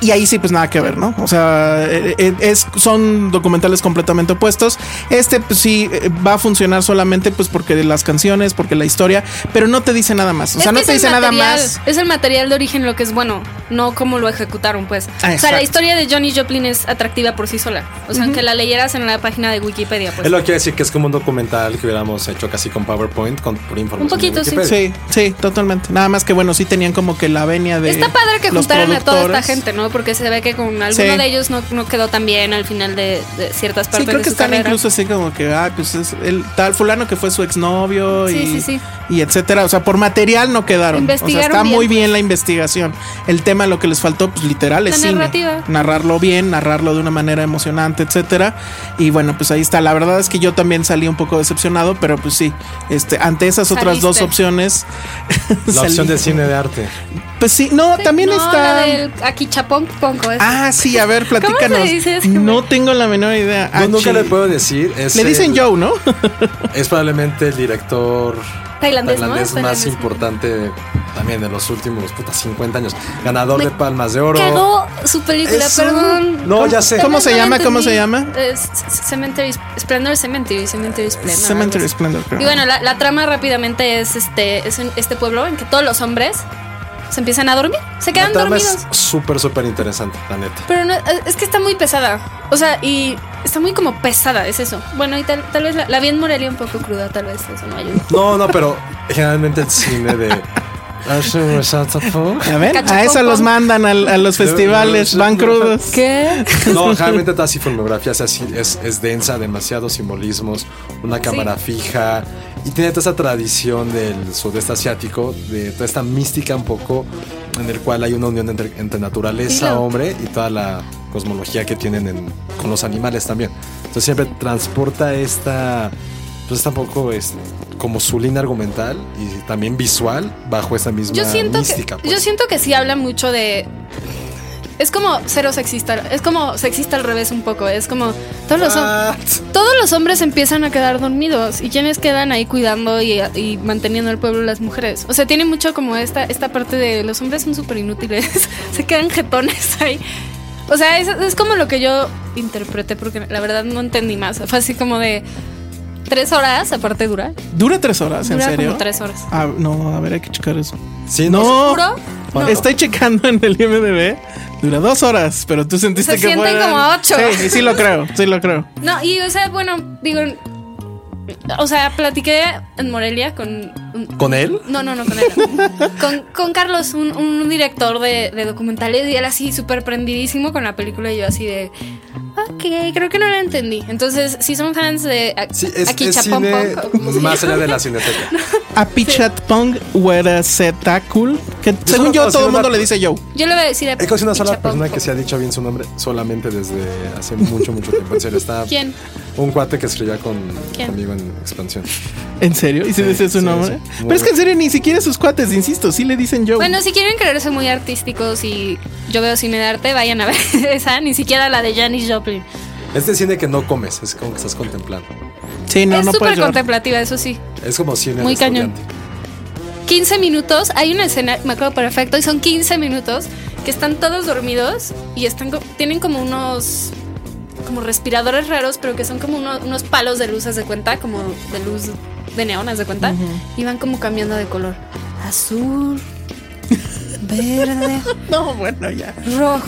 Y 0.00 0.12
ahí 0.12 0.26
sí, 0.26 0.38
pues 0.38 0.52
nada 0.52 0.70
que 0.70 0.80
ver, 0.80 0.96
¿no? 0.96 1.14
O 1.18 1.26
sea, 1.26 1.84
eh, 1.88 2.14
eh, 2.18 2.34
es, 2.40 2.66
son 2.76 3.30
documentales 3.30 3.82
completamente 3.82 4.34
opuestos. 4.34 4.78
Este, 5.10 5.40
pues 5.40 5.58
sí, 5.58 5.88
eh, 5.92 6.08
va 6.24 6.34
a 6.34 6.38
funcionar 6.38 6.82
solamente 6.82 7.32
pues 7.32 7.48
porque 7.48 7.74
de 7.74 7.84
las 7.84 8.04
canciones, 8.04 8.54
porque 8.54 8.76
la 8.76 8.84
historia, 8.84 9.24
pero 9.52 9.66
no 9.66 9.82
te 9.82 9.92
dice 9.92 10.14
nada 10.14 10.32
más. 10.32 10.54
O 10.54 10.60
sea, 10.60 10.72
que 10.72 10.78
no 10.78 10.84
te 10.84 10.92
dice 10.92 11.06
nada 11.10 11.32
material, 11.32 11.60
más. 11.60 11.80
Es 11.86 11.96
el 11.96 12.06
material 12.06 12.48
de 12.48 12.54
origen 12.54 12.84
lo 12.84 12.94
que 12.94 13.02
es 13.02 13.12
bueno, 13.12 13.42
no 13.70 13.94
cómo 13.94 14.18
lo 14.18 14.28
ejecutaron, 14.28 14.86
pues. 14.86 15.08
Ah, 15.22 15.32
o 15.34 15.38
sea, 15.38 15.50
la 15.50 15.62
historia 15.62 15.96
de 15.96 16.06
Johnny 16.08 16.32
Joplin 16.32 16.66
es 16.66 16.88
atractiva 16.88 17.34
por 17.34 17.48
sí 17.48 17.58
sola. 17.58 17.84
O 18.08 18.14
sea, 18.14 18.24
aunque 18.24 18.42
la 18.42 18.54
leyeras 18.54 18.94
en 18.94 19.04
la 19.06 19.18
página 19.18 19.50
de 19.50 19.60
Wikipedia, 19.60 20.12
pues. 20.12 20.26
Es 20.26 20.30
lo 20.30 20.38
que 20.38 20.44
quiere 20.44 20.58
decir 20.58 20.74
que 20.74 20.84
es 20.84 20.90
como 20.92 21.06
un 21.06 21.12
documental 21.12 21.76
que 21.78 21.86
hubiéramos 21.86 22.28
hecho 22.28 22.48
casi 22.48 22.70
con 22.70 22.84
PowerPoint, 22.84 23.40
con 23.40 23.56
por 23.56 23.78
información. 23.78 24.02
Un 24.02 24.08
poquito, 24.08 24.44
de 24.44 24.64
sí. 24.64 24.92
Sí, 24.92 24.92
sí, 25.10 25.34
totalmente. 25.40 25.92
Nada 25.92 26.08
más 26.08 26.24
que 26.24 26.32
bueno, 26.32 26.54
sí 26.54 26.64
tenían 26.64 26.92
como 26.92 27.18
que 27.18 27.28
la 27.28 27.44
venia 27.44 27.80
de. 27.80 27.90
Está 27.90 28.12
padre 28.12 28.40
que 28.40 28.50
juntaran 28.50 28.92
a 28.92 29.00
toda 29.00 29.22
esta 29.22 29.42
gente, 29.42 29.72
¿no? 29.72 29.87
Porque 29.90 30.14
se 30.14 30.28
ve 30.30 30.40
que 30.42 30.54
con 30.54 30.82
alguno 30.82 30.92
Sí. 30.92 31.02
de 31.18 31.24
ellos 31.26 31.50
no, 31.50 31.62
no 31.70 31.86
quedó 31.86 32.08
tan 32.08 32.26
bien 32.26 32.52
al 32.52 32.64
final 32.64 32.96
de, 32.96 33.22
de 33.36 33.52
ciertas 33.52 33.86
partes 33.88 34.00
Sí, 34.00 34.06
creo 34.06 34.18
de 34.18 34.24
que 34.24 34.30
su 34.30 34.34
están 34.34 34.50
carrera. 34.50 34.68
incluso 34.68 34.88
así 34.88 35.04
como 35.06 35.32
que, 35.32 35.52
ah, 35.52 35.70
pues 35.74 35.94
es 35.94 36.14
el 36.24 36.44
tal 36.56 36.74
fulano 36.74 37.06
que 37.06 37.16
fue 37.16 37.30
su 37.30 37.42
exnovio 37.42 38.28
Sí, 38.28 38.36
y, 38.36 38.46
sí, 38.46 38.60
sí. 38.60 38.80
y 39.08 39.20
etcétera. 39.20 39.64
O 39.64 39.68
sea, 39.68 39.84
por 39.84 39.96
material 39.96 40.52
no 40.52 40.64
quedaron. 40.66 41.04
o 41.10 41.28
sea, 41.28 41.40
está 41.40 41.64
muy 41.64 41.86
bien. 41.86 41.98
bien 42.00 42.12
la 42.12 42.18
investigación. 42.18 42.92
El 43.26 43.42
tema, 43.42 43.66
lo 43.66 43.78
que 43.78 43.88
les 43.88 44.00
faltó, 44.00 44.30
pues 44.30 44.44
literal, 44.44 44.86
es 44.86 44.92
La 44.94 44.98
cine. 45.08 45.12
narrativa. 45.14 45.64
Narrarlo 45.68 46.18
bien, 46.18 46.50
narrarlo 46.50 46.94
de 46.94 47.00
una 47.00 47.10
manera 47.10 47.42
emocionante, 47.42 48.02
etcétera. 48.02 48.56
Y 48.98 49.10
bueno, 49.10 49.36
pues 49.36 49.50
ahí 49.50 49.60
está. 49.60 49.80
La 49.80 49.92
verdad 49.94 50.20
es 50.20 50.28
que 50.28 50.38
yo 50.38 50.52
también 50.54 50.84
salí 50.84 51.08
un 51.08 51.16
poco 51.16 51.38
decepcionado, 51.38 51.94
pero 52.00 52.16
pues 52.18 52.34
sí, 52.34 52.52
este, 52.90 53.18
ante 53.20 53.48
esas 53.48 53.70
otras 53.72 54.00
dos 54.00 54.22
opciones. 54.22 54.86
La 55.74 55.82
opción 55.82 56.06
de 56.06 56.18
cine 56.18 56.42
de 56.46 56.54
arte. 56.54 56.88
Pues 57.38 57.52
sí, 57.52 57.68
no, 57.72 57.96
Sí, 57.96 58.02
también 58.02 58.28
no, 58.30 58.36
está. 58.36 58.52
La 58.74 58.80
del 58.82 59.12
aquí 59.22 59.46
es- 59.86 60.38
Ah, 60.40 60.70
sí, 60.72 60.98
a 60.98 61.06
ver, 61.06 61.26
¿Cómo 61.28 61.40
se 61.40 61.46
platícanos. 61.48 61.82
dice 61.90 62.16
eso? 62.18 62.28
No 62.28 62.64
tengo 62.64 62.92
la 62.94 63.06
menor 63.08 63.34
idea. 63.34 63.70
Yo 63.80 63.88
nunca 63.88 64.12
le 64.12 64.24
puedo 64.24 64.48
decir. 64.48 64.92
Es 64.96 65.16
Le 65.16 65.24
dicen 65.24 65.52
el- 65.52 65.60
Joe, 65.60 65.78
¿no? 65.78 65.92
Es 66.74 66.88
probablemente 66.88 67.48
el 67.48 67.56
director 67.56 68.36
Tailandés, 68.80 69.18
más 69.20 69.52
tailandés. 69.54 69.86
importante 69.86 70.70
también 71.16 71.40
de 71.40 71.48
los 71.48 71.68
últimos 71.70 72.12
puta, 72.12 72.32
50 72.32 72.78
años. 72.78 72.94
Ganador 73.24 73.58
Me 73.58 73.64
de 73.64 73.70
Palmas 73.72 74.12
de 74.12 74.20
Oro. 74.20 74.38
Cagó 74.38 74.86
su 75.04 75.20
película, 75.22 75.64
Eso. 75.66 75.82
perdón. 75.82 76.48
No, 76.48 76.64
ya 76.66 76.80
sé. 76.80 76.98
¿Cómo 77.00 77.20
se 77.20 77.34
llama? 77.34 77.58
¿Cómo 77.58 77.82
se 77.82 77.92
llama? 77.94 78.26
Es 78.36 78.68
Cemetery 79.08 79.52
Splendor 79.80 80.16
Cemetery, 80.16 80.66
Cemetery 80.68 81.10
Splendor. 81.10 81.44
Cemetery. 81.46 81.88
Splendor. 81.88 82.22
Y 82.38 82.44
bueno, 82.44 82.64
la, 82.66 82.80
la 82.82 82.98
trama 82.98 83.26
rápidamente 83.26 83.98
es 84.00 84.14
este 84.14 84.68
es 84.68 84.78
este 84.94 85.16
pueblo 85.16 85.46
en 85.48 85.56
que 85.56 85.64
todos 85.64 85.82
los 85.82 86.00
hombres 86.00 86.36
se 87.10 87.20
empiezan 87.20 87.48
a 87.48 87.56
dormir, 87.56 87.78
se 87.98 88.10
La 88.10 88.14
quedan 88.14 88.32
trama 88.32 88.50
dormidos. 88.58 88.86
es 88.90 88.96
súper, 88.96 89.38
súper 89.40 89.64
interesante, 89.64 90.18
la 90.28 90.36
neta. 90.36 90.62
Pero 90.68 90.84
no, 90.84 90.94
es 91.26 91.36
que 91.36 91.44
está 91.44 91.58
muy 91.60 91.74
pesada. 91.74 92.20
O 92.50 92.56
sea, 92.56 92.78
y 92.82 93.16
está 93.44 93.60
muy 93.60 93.72
como 93.72 94.00
pesada, 94.00 94.46
es 94.46 94.60
eso. 94.60 94.80
Bueno, 94.96 95.18
y 95.18 95.22
tal, 95.22 95.42
tal 95.52 95.62
vez 95.64 95.74
la, 95.74 95.88
la 95.88 96.00
vi 96.00 96.08
en 96.08 96.18
Morelia 96.18 96.48
un 96.48 96.56
poco 96.56 96.78
cruda, 96.78 97.08
tal 97.08 97.26
vez 97.26 97.40
eso 97.42 97.66
no 97.66 97.76
ayuda. 97.76 98.02
No, 98.10 98.36
no, 98.38 98.48
pero 98.48 98.76
generalmente 99.08 99.60
el 99.62 99.70
cine 99.70 100.16
de. 100.16 100.28
A 101.08 102.58
ver, 102.58 102.76
a 102.76 103.02
eso 103.04 103.22
los 103.22 103.40
mandan 103.40 103.86
al- 103.86 104.08
a, 104.08 104.18
los 104.18 104.36
festivales, 104.36 105.16
van 105.16 105.36
crudos. 105.36 105.86
¿Qué? 105.94 106.44
No, 106.74 106.88
generalmente 106.94 107.32
toda 107.32 107.48
su 107.48 107.58
filmografía 107.60 108.12
es, 108.12 108.20
así, 108.20 108.44
es, 108.54 108.78
es 108.82 109.00
densa, 109.00 109.38
demasiados 109.38 109.94
simbolismos, 109.94 110.66
una 111.02 111.20
cámara 111.20 111.56
fija 111.56 112.24
y 112.64 112.70
tiene 112.70 112.90
toda 112.90 113.00
esa 113.00 113.16
tradición 113.16 113.92
del 113.92 114.34
sudeste 114.34 114.72
asiático, 114.72 115.34
de 115.50 115.70
toda 115.72 115.84
esta 115.84 116.02
mística 116.02 116.54
un 116.56 116.64
poco 116.64 117.04
en 117.58 117.68
el 117.68 117.80
cual 117.80 118.04
hay 118.04 118.12
una 118.12 118.28
unión 118.28 118.48
entre, 118.48 118.72
entre 118.78 119.00
naturaleza, 119.00 119.66
claro. 119.66 119.82
hombre 119.82 120.14
y 120.22 120.26
toda 120.26 120.50
la 120.50 120.82
cosmología 121.12 121.64
que 121.64 121.74
tienen 121.76 122.06
en- 122.08 122.32
con 122.60 122.70
los 122.70 122.84
animales 122.84 123.24
también. 123.26 123.50
Entonces 123.78 124.04
siempre 124.04 124.26
transporta 124.38 125.14
esta, 125.14 125.90
pues 126.48 126.58
esta 126.60 126.68
un 126.70 126.74
poco 126.76 127.12
es 127.12 127.32
como 127.78 128.00
su 128.00 128.18
línea 128.20 128.40
argumental 128.40 128.96
y 129.20 129.40
también 129.46 129.76
visual 129.76 130.32
bajo 130.50 130.74
esa 130.76 130.90
misma 130.92 131.16
Yo 131.16 131.24
siento 131.24 131.58
mística. 131.58 131.96
que 131.96 132.02
pues. 132.02 132.12
yo 132.14 132.20
siento 132.20 132.44
que 132.48 132.58
sí 132.58 132.74
habla 132.74 132.96
mucho 132.96 133.30
de 133.32 133.66
es 134.78 134.90
como 134.90 135.18
cero 135.26 135.52
sexista, 135.52 135.94
es 136.10 136.22
como 136.22 136.56
sexista 136.58 136.96
al 136.96 137.04
revés 137.04 137.30
un 137.30 137.42
poco, 137.42 137.66
es 137.68 137.88
como 137.88 138.12
todos 138.48 138.60
los 138.60 138.76
What? 138.76 139.16
todos 139.52 139.70
los 139.80 139.92
hombres 139.92 140.20
empiezan 140.22 140.64
a 140.64 140.70
quedar 140.70 141.00
dormidos 141.00 141.60
y 141.60 141.68
quienes 141.70 141.98
quedan 141.98 142.30
ahí 142.32 142.46
cuidando 142.46 143.00
y, 143.02 143.20
y 143.34 143.58
manteniendo 143.62 144.10
el 144.10 144.18
pueblo 144.18 144.42
las 144.42 144.60
mujeres. 144.60 145.06
O 145.08 145.14
sea, 145.14 145.26
tiene 145.26 145.44
mucho 145.44 145.74
como 145.74 145.96
esta 145.96 146.24
esta 146.24 146.50
parte 146.50 146.76
de 146.76 147.02
los 147.04 147.20
hombres 147.20 147.42
son 147.42 147.54
súper 147.54 147.78
inútiles, 147.78 148.48
se 148.72 148.84
quedan 148.84 149.10
jetones 149.10 149.80
ahí. 149.80 149.98
O 150.70 150.76
sea, 150.76 150.98
es, 150.98 151.08
es 151.08 151.34
como 151.34 151.54
lo 151.56 151.66
que 151.66 151.80
yo 151.80 152.08
interpreté 152.36 152.94
porque 152.94 153.26
la 153.28 153.40
verdad 153.40 153.64
no 153.64 153.80
entendí 153.80 154.16
más. 154.16 154.40
Fue 154.46 154.58
así 154.58 154.74
como 154.74 154.98
de 154.98 155.22
tres 156.08 156.30
horas, 156.32 156.72
aparte 156.72 157.06
dura. 157.06 157.32
Dura 157.56 157.80
tres 157.80 158.00
horas, 158.00 158.28
¿en 158.30 158.36
Dura 158.38 158.50
serio? 158.50 158.66
como 158.68 158.78
tres 158.78 159.00
horas. 159.00 159.24
Ah, 159.30 159.46
no, 159.56 159.96
a 159.96 160.00
ver, 160.00 160.12
hay 160.14 160.20
que 160.20 160.30
checar 160.30 160.56
eso. 160.58 160.76
Sí, 161.08 161.30
No, 161.30 161.42
¿Seguro? 161.74 161.96
No. 162.34 162.48
estoy 162.48 162.74
checando 162.74 163.28
en 163.28 163.38
el 163.42 163.60
IMDb. 163.60 164.16
Dura 164.62 164.78
dos 164.80 165.02
horas, 165.02 165.44
pero 165.46 165.66
tú 165.66 165.78
sentiste 165.78 166.12
Se 166.12 166.20
que 166.20 166.34
sienten 166.34 166.58
como 166.60 166.76
ocho. 166.94 167.14
Sí, 167.38 167.48
sí 167.48 167.62
lo 167.62 167.76
creo, 167.76 168.06
sí 168.14 168.26
lo 168.26 168.40
creo. 168.40 168.66
No, 168.82 169.02
y 169.04 169.20
o 169.20 169.30
sea, 169.30 169.48
bueno, 169.48 169.98
digo, 170.02 170.20
o 171.58 171.66
sea, 171.66 171.92
platiqué 171.96 172.42
en 172.76 172.90
Morelia 172.90 173.34
con... 173.34 173.72
¿Con 174.18 174.34
él? 174.34 174.60
No, 174.68 174.82
no, 174.82 174.94
no, 174.94 175.04
con 175.04 175.18
él. 175.18 175.24
no. 175.36 175.90
con, 176.00 176.22
con 176.34 176.52
Carlos, 176.52 176.94
un, 176.94 177.12
un 177.16 177.48
director 177.48 177.98
de, 178.00 178.30
de 178.30 178.44
documentales, 178.44 179.08
y 179.08 179.16
él 179.16 179.24
así 179.24 179.52
súper 179.52 179.84
prendidísimo 179.84 180.52
con 180.52 180.64
la 180.64 180.76
película, 180.76 181.12
y 181.12 181.18
yo 181.18 181.26
así 181.26 181.46
de... 181.46 181.70
Ok, 182.50 182.62
creo 182.94 183.08
que 183.08 183.18
no 183.18 183.28
la 183.28 183.40
entendí. 183.40 183.82
Entonces, 183.88 184.36
si 184.40 184.54
son 184.54 184.72
fans 184.72 185.02
de 185.02 185.34
a- 185.36 185.52
Sí, 185.52 185.66
es, 185.74 185.88
aquí 185.88 186.04
es 186.04 186.16
cine 186.22 186.52
se 187.12 187.20
más 187.20 187.42
allá 187.42 187.56
de 187.56 187.66
la 187.66 187.80
cineteca. 187.80 188.30
Apichat 188.76 189.40
Pong 189.42 189.76
Wera 189.92 190.40
Cool. 191.08 191.36
Que 191.62 191.74
según 191.84 192.06
solo 192.06 192.12
yo, 192.12 192.30
todo 192.30 192.46
el 192.46 192.52
mundo 192.52 192.70
le 192.70 192.78
dice 192.78 192.94
Joe. 193.04 193.16
Yo 193.34 193.46
le 193.46 193.54
voy 193.54 193.64
a 193.64 193.66
decir 193.66 193.88
a 193.90 193.94
He 193.94 194.06
conocido 194.06 194.28
una 194.30 194.34
sola 194.36 194.60
persona 194.62 194.88
que 194.88 195.00
se 195.00 195.10
ha 195.10 195.14
dicho 195.16 195.36
bien 195.36 195.50
su 195.52 195.60
nombre 195.60 195.84
solamente 195.96 196.48
desde 196.50 196.80
hace 197.18 197.34
mucho, 197.34 197.72
mucho 197.72 197.90
tiempo. 197.90 198.14
En 198.14 198.20
serio, 198.20 198.38
está 198.38 198.64
¿Quién? 198.68 198.94
un 199.36 199.50
cuate 199.50 199.76
que 199.80 199.86
escribía 199.86 200.16
con, 200.18 200.36
¿Quién? 200.76 200.88
conmigo 200.88 201.12
en 201.14 201.32
expansión. 201.40 201.82
¿En 202.40 202.54
serio? 202.54 202.84
¿Y 202.86 202.92
si 202.92 203.02
Sí, 203.02 203.08
dice 203.08 203.28
su 203.28 203.40
sí, 203.40 203.44
nombre? 203.44 203.80
Pero 203.98 204.14
es 204.14 204.22
que 204.22 204.30
en 204.30 204.36
serio, 204.36 204.54
ni 204.54 204.70
siquiera 204.70 205.00
sus 205.00 205.18
cuates, 205.18 205.52
insisto, 205.52 205.92
sí 205.92 206.04
le 206.04 206.16
dicen 206.16 206.46
Joe. 206.46 206.56
Bueno, 206.56 206.80
si 206.80 206.92
quieren 206.92 207.16
creerse 207.16 207.50
muy 207.50 207.68
artísticos 207.68 208.44
y 208.44 208.78
yo 209.10 209.20
veo 209.22 209.36
cine 209.36 209.58
de 209.58 209.64
arte, 209.64 209.92
vayan 209.92 210.20
a 210.20 210.26
ver 210.26 210.36
esa, 210.70 211.00
ni 211.00 211.14
siquiera 211.14 211.48
la 211.48 211.62
de 211.62 211.74
Janis 211.74 212.10
Joplin. 212.10 212.42
Este 212.94 213.14
cine 213.14 213.36
que 213.36 213.48
no 213.48 213.66
comes, 213.66 214.00
es 214.02 214.14
como 214.14 214.30
que 214.30 214.38
estás 214.38 214.54
contemplando. 214.54 215.06
sí, 215.66 215.84
no, 215.86 215.98
es 215.98 216.06
no 216.06 216.12
súper 216.12 216.38
contemplativa, 216.38 217.00
eso 217.00 217.18
sí. 217.18 217.38
Es 217.64 217.76
como 217.76 217.96
cine 217.96 218.22
Muy 218.22 218.34
de 218.34 218.40
cañón. 218.40 218.66
estudiante. 218.68 218.94
15 219.86 220.18
minutos, 220.18 220.70
hay 220.74 220.92
una 220.92 221.04
escena, 221.06 221.38
me 221.44 221.54
acuerdo 221.54 221.72
perfecto, 221.74 222.18
y 222.18 222.22
son 222.22 222.40
15 222.40 222.76
minutos 222.78 223.26
que 223.64 223.70
están 223.70 223.96
todos 223.96 224.26
dormidos 224.26 224.92
y 225.16 225.26
están 225.26 225.50
tienen 225.76 225.98
como 226.00 226.20
unos 226.20 226.90
como 227.66 227.80
respiradores 227.80 228.48
raros, 228.48 228.78
pero 228.78 228.96
que 228.96 229.04
son 229.04 229.18
como 229.18 229.38
uno- 229.38 229.58
unos 229.64 229.82
palos 229.82 230.18
de 230.18 230.28
luz, 230.28 230.46
haz 230.46 230.56
de 230.56 230.64
cuenta, 230.64 230.98
como 230.98 231.18
de 231.22 231.58
luz 231.64 231.90
de 232.36 232.44
neón, 232.44 232.68
haz 232.68 232.78
de 232.78 232.84
cuenta, 232.86 233.14
y 233.56 233.64
van 233.64 233.78
como 233.78 233.98
cambiando 234.00 234.34
de 234.36 234.46
color. 234.46 234.74
Azul, 235.26 236.00
verde, 237.22 238.00
No, 238.30 238.54
bueno, 238.54 238.90
ya. 238.90 239.14
rojo. 239.38 239.66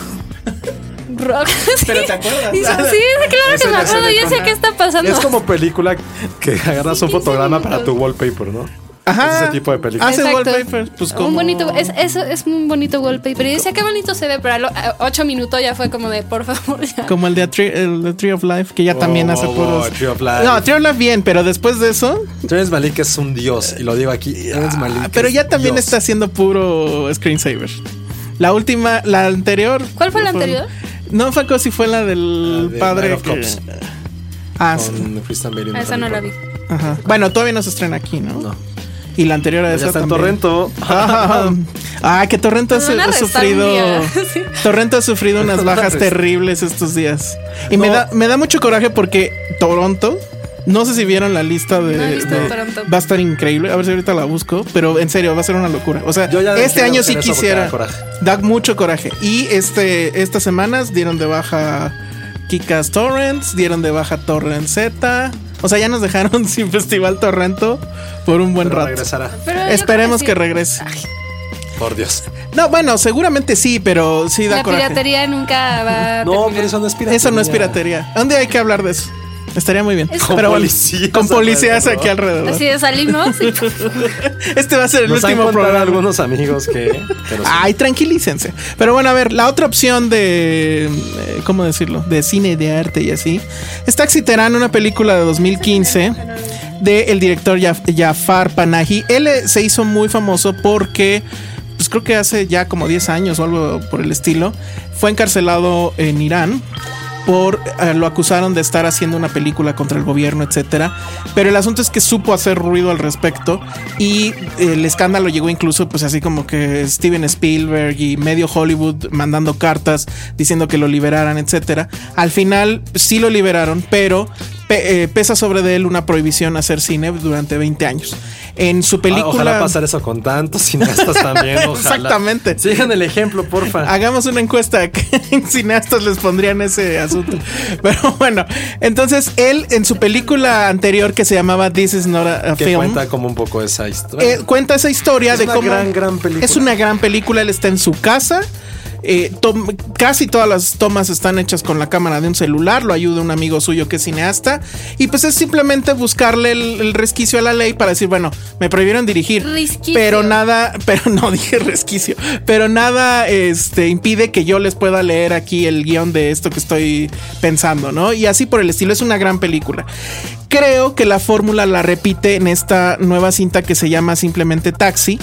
Rojo. 1.17 1.43
Sí. 1.77 1.85
Pero 1.87 2.05
¿te 2.05 2.13
acuerdas? 2.13 2.53
Y 2.53 2.63
son- 2.63 2.77
sí, 2.89 2.97
claro 3.29 3.59
que 3.61 3.67
me 3.67 3.75
acuerdo. 3.75 4.09
Yo 4.09 4.29
sé 4.29 4.43
qué 4.43 4.51
está 4.51 4.71
pasando. 4.77 5.11
Es 5.11 5.19
como 5.19 5.43
película 5.43 5.95
que 6.39 6.51
agarras 6.53 7.01
un 7.01 7.09
15 7.09 7.11
fotograma 7.11 7.59
para 7.61 7.83
tu 7.83 7.93
wallpaper, 7.93 8.47
¿no? 8.47 8.65
Ajá. 9.03 9.35
Es 9.37 9.41
ese 9.43 9.51
tipo 9.51 9.71
de 9.71 9.79
película. 9.79 10.09
Hace 10.09 10.21
Exacto. 10.21 10.51
wallpaper. 10.51 10.89
Pues 10.97 11.11
como... 11.13 11.29
Un 11.29 11.35
bonito, 11.35 11.73
es, 11.75 11.89
eso 11.97 12.21
es 12.23 12.43
un 12.45 12.67
bonito 12.67 12.99
wallpaper. 13.01 13.45
Y 13.47 13.53
decía 13.53 13.73
qué 13.73 13.81
bonito 13.81 14.13
se 14.13 14.27
ve, 14.27 14.39
pero 14.39 14.53
a 14.55 14.59
los 14.59 14.71
8 14.99 15.25
minutos 15.25 15.59
ya 15.61 15.73
fue 15.75 15.89
como 15.89 16.09
de 16.09 16.21
por 16.23 16.45
favor. 16.45 16.81
Ya. 16.85 17.07
Como 17.07 17.27
el 17.27 17.35
de 17.35 17.47
Tree, 17.47 17.71
el 17.83 18.03
de 18.03 18.13
Tree 18.13 18.31
of 18.31 18.43
Life, 18.43 18.73
que 18.75 18.83
ya 18.83 18.93
también 18.95 19.29
Oh, 19.29 19.33
hace 19.33 19.45
oh, 19.47 19.55
puros. 19.55 19.89
Tree 19.91 20.07
of 20.07 20.21
Life. 20.21 20.43
No, 20.43 20.61
Tree 20.61 20.75
of 20.75 20.81
Life 20.81 20.97
bien, 20.97 21.23
pero 21.23 21.43
después 21.43 21.79
de 21.79 21.89
eso. 21.89 22.21
Terrence 22.47 22.71
Malick 22.71 22.99
es 22.99 23.17
un 23.17 23.33
dios, 23.33 23.75
y 23.79 23.83
lo 23.83 23.95
digo 23.95 24.11
aquí. 24.11 24.33
Terrence 24.33 24.77
Malick 24.77 25.03
ah, 25.05 25.09
pero 25.11 25.29
ya 25.29 25.47
también 25.47 25.75
Dios. 25.75 25.85
está 25.85 25.97
haciendo 25.97 26.27
puro 26.29 27.11
screensaver. 27.13 27.69
La 28.37 28.53
última, 28.53 29.01
la 29.05 29.25
anterior. 29.27 29.81
¿Cuál 29.95 30.11
fue 30.11 30.23
la 30.23 30.29
anterior? 30.29 30.67
No 31.11 31.31
fue 31.31 31.45
si 31.59 31.71
fue 31.71 31.87
la 31.87 32.03
del 32.05 32.67
La 32.67 32.71
de 32.71 32.79
padre. 32.79 33.13
Of 33.13 33.21
que- 33.23 33.29
Cops. 33.29 33.59
Ah, 34.59 34.77
sí. 34.79 34.91
Christian 35.25 35.53
Bale 35.55 35.71
Ah, 35.75 35.81
esa 35.81 35.97
no 35.97 36.07
la 36.07 36.19
vi. 36.21 36.29
Ajá. 36.69 36.97
Bueno, 37.05 37.31
todavía 37.31 37.53
no 37.53 37.61
se 37.61 37.69
estrena 37.69 37.97
aquí, 37.97 38.19
¿no? 38.19 38.33
No. 38.39 38.55
Y 39.17 39.25
la 39.25 39.35
anterior 39.35 39.65
a 39.65 39.69
Ya 39.69 39.75
esa 39.75 39.87
está 39.87 39.99
también. 40.01 40.37
Torrento. 40.39 40.71
Ah, 42.03 42.25
que 42.27 42.39
Torrento 42.39 42.73
ha, 42.73 42.77
ha 42.79 43.13
sufrido. 43.13 43.67
Sí. 44.33 44.41
Torrento 44.63 44.97
ha 44.97 45.01
sufrido 45.01 45.41
unas 45.41 45.63
bajas 45.63 45.97
terribles 45.97 46.63
estos 46.63 46.95
días. 46.95 47.37
Y 47.69 47.77
me 47.77 47.89
da, 47.89 48.09
me 48.11 48.27
da 48.27 48.37
mucho 48.37 48.59
coraje 48.59 48.89
porque 48.89 49.31
Toronto 49.59 50.17
No 50.65 50.85
sé 50.85 50.95
si 50.95 51.05
vieron 51.05 51.35
la 51.35 51.43
lista 51.43 51.79
de. 51.79 52.17
No 52.25 52.89
va 52.91 52.97
a 52.97 52.99
estar 52.99 53.19
increíble. 53.19 53.71
A 53.71 53.75
ver 53.75 53.85
si 53.85 53.91
ahorita 53.91 54.13
la 54.15 54.25
busco. 54.25 54.65
Pero 54.73 54.99
en 54.99 55.09
serio, 55.09 55.35
va 55.35 55.41
a 55.41 55.43
ser 55.43 55.55
una 55.55 55.69
locura. 55.69 56.01
O 56.05 56.13
sea, 56.13 56.29
Yo 56.29 56.41
ya 56.41 56.55
este 56.55 56.81
año 56.81 57.03
sí 57.03 57.15
quisiera. 57.17 57.69
Da 58.21 58.37
mucho 58.37 58.75
coraje. 58.75 59.11
Y 59.21 59.47
este, 59.51 60.21
estas 60.21 60.41
semanas 60.41 60.93
dieron 60.93 61.19
de 61.19 61.27
baja 61.27 61.93
Kikas 62.49 62.91
Torrents, 62.91 63.55
dieron 63.55 63.81
de 63.81 63.91
baja 63.91 64.17
Torrent 64.17 64.67
Z. 64.67 65.31
O 65.61 65.69
sea, 65.69 65.77
ya 65.79 65.87
nos 65.89 66.01
dejaron 66.01 66.45
sin 66.47 66.71
Festival 66.71 67.19
Torrento 67.19 67.79
por 68.25 68.41
un 68.41 68.53
buen 68.53 68.67
Pero 68.69 68.79
rato. 68.79 68.89
regresará. 68.89 69.31
Pero 69.45 69.61
Esperemos 69.65 70.19
sí. 70.19 70.25
que 70.25 70.35
regrese. 70.35 70.83
Por 71.79 71.95
Dios. 71.95 72.23
No, 72.55 72.69
bueno, 72.69 72.97
seguramente 72.97 73.55
sí, 73.55 73.79
pero 73.79 74.29
sí 74.29 74.45
da 74.47 74.57
La 74.57 74.63
coraje. 74.63 74.83
piratería 74.83 75.25
nunca 75.27 75.83
va 75.83 76.21
a 76.21 76.25
No, 76.25 76.31
terminar. 76.31 76.49
pero 76.53 76.67
eso 76.67 76.79
no 76.79 76.85
es 76.87 76.93
piratería. 76.93 77.17
Eso 77.17 77.31
no 77.31 77.41
es 77.41 77.49
piratería. 77.49 78.11
¿Dónde 78.15 78.37
hay 78.37 78.47
que 78.47 78.57
hablar 78.59 78.83
de 78.83 78.91
eso? 78.91 79.09
Estaría 79.55 79.83
muy 79.83 79.95
bien. 79.95 80.09
Es- 80.11 80.23
Con 80.23 80.35
Pero 80.35 80.49
bueno, 80.49 80.61
policías 80.61 81.09
con 81.09 81.27
policías 81.27 81.85
alrededor. 81.87 81.99
aquí 81.99 82.09
alrededor. 82.09 82.49
Así 82.49 82.65
de 82.65 82.79
salimos 82.79 83.35
y 83.41 83.47
Este 84.59 84.77
va 84.77 84.85
a 84.85 84.87
ser 84.87 85.03
el 85.03 85.09
Nos 85.09 85.23
último 85.23 85.49
programa. 85.51 85.81
algunos 85.81 86.19
amigos 86.19 86.67
que. 86.67 87.01
Pero 87.29 87.43
sí. 87.43 87.49
Ay, 87.51 87.73
tranquilícense. 87.73 88.53
Pero 88.77 88.93
bueno, 88.93 89.09
a 89.09 89.13
ver, 89.13 89.33
la 89.33 89.47
otra 89.49 89.65
opción 89.65 90.09
de. 90.09 90.85
eh, 90.85 91.41
¿Cómo 91.43 91.63
decirlo? 91.65 92.01
De 92.07 92.23
cine, 92.23 92.55
de 92.55 92.71
arte 92.75 93.01
y 93.01 93.11
así. 93.11 93.41
Es 93.85 93.95
Taxi 93.95 94.21
Terán, 94.21 94.55
una 94.55 94.71
película 94.71 95.15
de 95.15 95.21
2015 95.25 96.13
del 96.81 97.09
el 97.09 97.19
director 97.19 97.59
Jaf- 97.59 97.95
Jafar 97.95 98.49
Panahi. 98.55 99.03
Él 99.09 99.27
eh, 99.27 99.47
se 99.47 99.61
hizo 99.61 99.83
muy 99.83 100.09
famoso 100.09 100.53
porque. 100.61 101.23
Pues 101.77 101.89
creo 101.89 102.03
que 102.03 102.15
hace 102.15 102.45
ya 102.45 102.67
como 102.67 102.87
10 102.87 103.09
años 103.09 103.39
o 103.39 103.43
algo 103.43 103.79
por 103.89 104.01
el 104.01 104.11
estilo. 104.11 104.53
Fue 104.95 105.09
encarcelado 105.09 105.95
en 105.97 106.21
Irán 106.21 106.61
por 107.25 107.59
eh, 107.79 107.93
lo 107.93 108.05
acusaron 108.05 108.53
de 108.53 108.61
estar 108.61 108.85
haciendo 108.85 109.17
una 109.17 109.29
película 109.29 109.75
contra 109.75 109.97
el 109.97 110.03
gobierno, 110.03 110.43
etcétera. 110.43 110.95
Pero 111.35 111.49
el 111.49 111.55
asunto 111.55 111.81
es 111.81 111.89
que 111.89 112.01
supo 112.01 112.33
hacer 112.33 112.57
ruido 112.57 112.91
al 112.91 112.99
respecto 112.99 113.61
y 113.97 114.33
el 114.57 114.83
escándalo 114.85 115.29
llegó 115.29 115.49
incluso 115.49 115.89
pues 115.89 116.03
así 116.03 116.21
como 116.21 116.47
que 116.47 116.87
Steven 116.87 117.23
Spielberg 117.23 117.99
y 117.99 118.17
medio 118.17 118.47
Hollywood 118.51 119.09
mandando 119.11 119.55
cartas 119.55 120.07
diciendo 120.37 120.67
que 120.67 120.77
lo 120.77 120.87
liberaran, 120.87 121.37
etcétera. 121.37 121.89
Al 122.15 122.31
final 122.31 122.81
sí 122.95 123.19
lo 123.19 123.29
liberaron, 123.29 123.83
pero 123.89 124.27
pe- 124.67 125.03
eh, 125.03 125.07
pesa 125.07 125.35
sobre 125.35 125.61
de 125.61 125.75
él 125.75 125.85
una 125.85 126.05
prohibición 126.05 126.55
a 126.55 126.59
hacer 126.59 126.81
cine 126.81 127.11
durante 127.11 127.57
20 127.57 127.85
años. 127.85 128.15
En 128.57 128.83
su 128.83 128.97
Ah, 128.97 129.01
película 129.01 129.29
Ojalá 129.29 129.59
pasar 129.59 129.83
eso 129.83 130.01
con 130.01 130.21
tantos 130.21 130.61
cineastas 130.63 131.15
también. 131.21 131.57
Ojalá. 131.67 131.95
Exactamente. 131.95 132.59
Sigan 132.59 132.91
el 132.91 133.01
ejemplo, 133.01 133.43
porfa. 133.45 133.91
Hagamos 133.91 134.25
una 134.25 134.39
encuesta 134.41 134.87
que 134.91 135.05
en 135.31 135.47
cineastas 135.47 136.03
les 136.03 136.17
pondrían 136.17 136.61
ese 136.61 136.99
asunto. 136.99 137.37
Pero 137.81 138.15
bueno, 138.19 138.45
entonces 138.81 139.31
él 139.37 139.65
en 139.71 139.85
su 139.85 139.95
película 139.97 140.67
anterior 140.69 141.13
que 141.13 141.25
se 141.25 141.35
llamaba 141.35 141.71
This 141.71 141.93
is 141.93 142.07
not 142.07 142.27
a, 142.27 142.51
a 142.51 142.55
que 142.55 142.65
film. 142.65 142.77
cuenta 142.77 143.07
como 143.07 143.27
un 143.27 143.35
poco 143.35 143.61
esa 143.61 143.87
historia. 143.87 144.33
eh, 144.35 144.39
cuenta 144.45 144.75
esa 144.75 144.89
historia 144.89 145.33
Es 145.33 145.39
de 145.39 145.45
una 145.45 145.53
cómo 145.53 145.69
gran, 145.69 145.93
gran 145.93 146.19
película. 146.19 146.45
es 146.45 146.55
una 146.55 146.75
gran 146.75 146.99
película. 146.99 147.41
Él 147.41 147.49
está 147.49 147.67
en 147.69 147.77
su 147.77 147.91
casa. 147.93 148.41
Eh, 149.03 149.31
casi 149.97 150.27
todas 150.27 150.47
las 150.47 150.77
tomas 150.77 151.09
están 151.09 151.39
hechas 151.39 151.63
con 151.63 151.79
la 151.79 151.89
cámara 151.89 152.21
de 152.21 152.27
un 152.27 152.35
celular. 152.35 152.83
Lo 152.83 152.93
ayuda 152.93 153.21
un 153.21 153.31
amigo 153.31 153.61
suyo 153.61 153.87
que 153.87 153.95
es 153.95 154.03
cineasta. 154.03 154.61
Y 154.97 155.07
pues 155.07 155.23
es 155.23 155.35
simplemente 155.35 155.93
buscarle 155.93 156.51
el, 156.51 156.81
el 156.81 156.93
resquicio 156.93 157.39
a 157.39 157.41
la 157.41 157.53
ley 157.53 157.73
para 157.73 157.91
decir, 157.91 158.07
bueno, 158.07 158.31
me 158.59 158.69
prohibieron 158.69 159.05
dirigir. 159.05 159.43
Resquicio. 159.43 159.93
Pero 159.93 160.23
nada, 160.23 160.73
pero 160.85 161.03
no 161.11 161.31
dije 161.31 161.59
resquicio. 161.59 162.15
Pero 162.45 162.69
nada 162.69 163.27
este, 163.27 163.87
impide 163.87 164.31
que 164.31 164.45
yo 164.45 164.59
les 164.59 164.75
pueda 164.75 165.03
leer 165.03 165.33
aquí 165.33 165.65
el 165.65 165.83
guion 165.83 166.13
de 166.13 166.31
esto 166.31 166.49
que 166.49 166.59
estoy 166.59 167.09
pensando, 167.39 167.91
¿no? 167.91 168.13
Y 168.13 168.25
así 168.25 168.45
por 168.45 168.61
el 168.61 168.69
estilo. 168.69 168.93
Es 168.93 169.01
una 169.01 169.17
gran 169.17 169.39
película. 169.39 169.85
Creo 170.49 170.95
que 170.95 171.05
la 171.05 171.19
fórmula 171.19 171.65
la 171.65 171.81
repite 171.81 172.35
en 172.35 172.47
esta 172.47 172.97
nueva 172.99 173.31
cinta 173.31 173.61
que 173.61 173.73
se 173.73 173.89
llama 173.89 174.15
simplemente 174.15 174.71
Taxi 174.71 175.17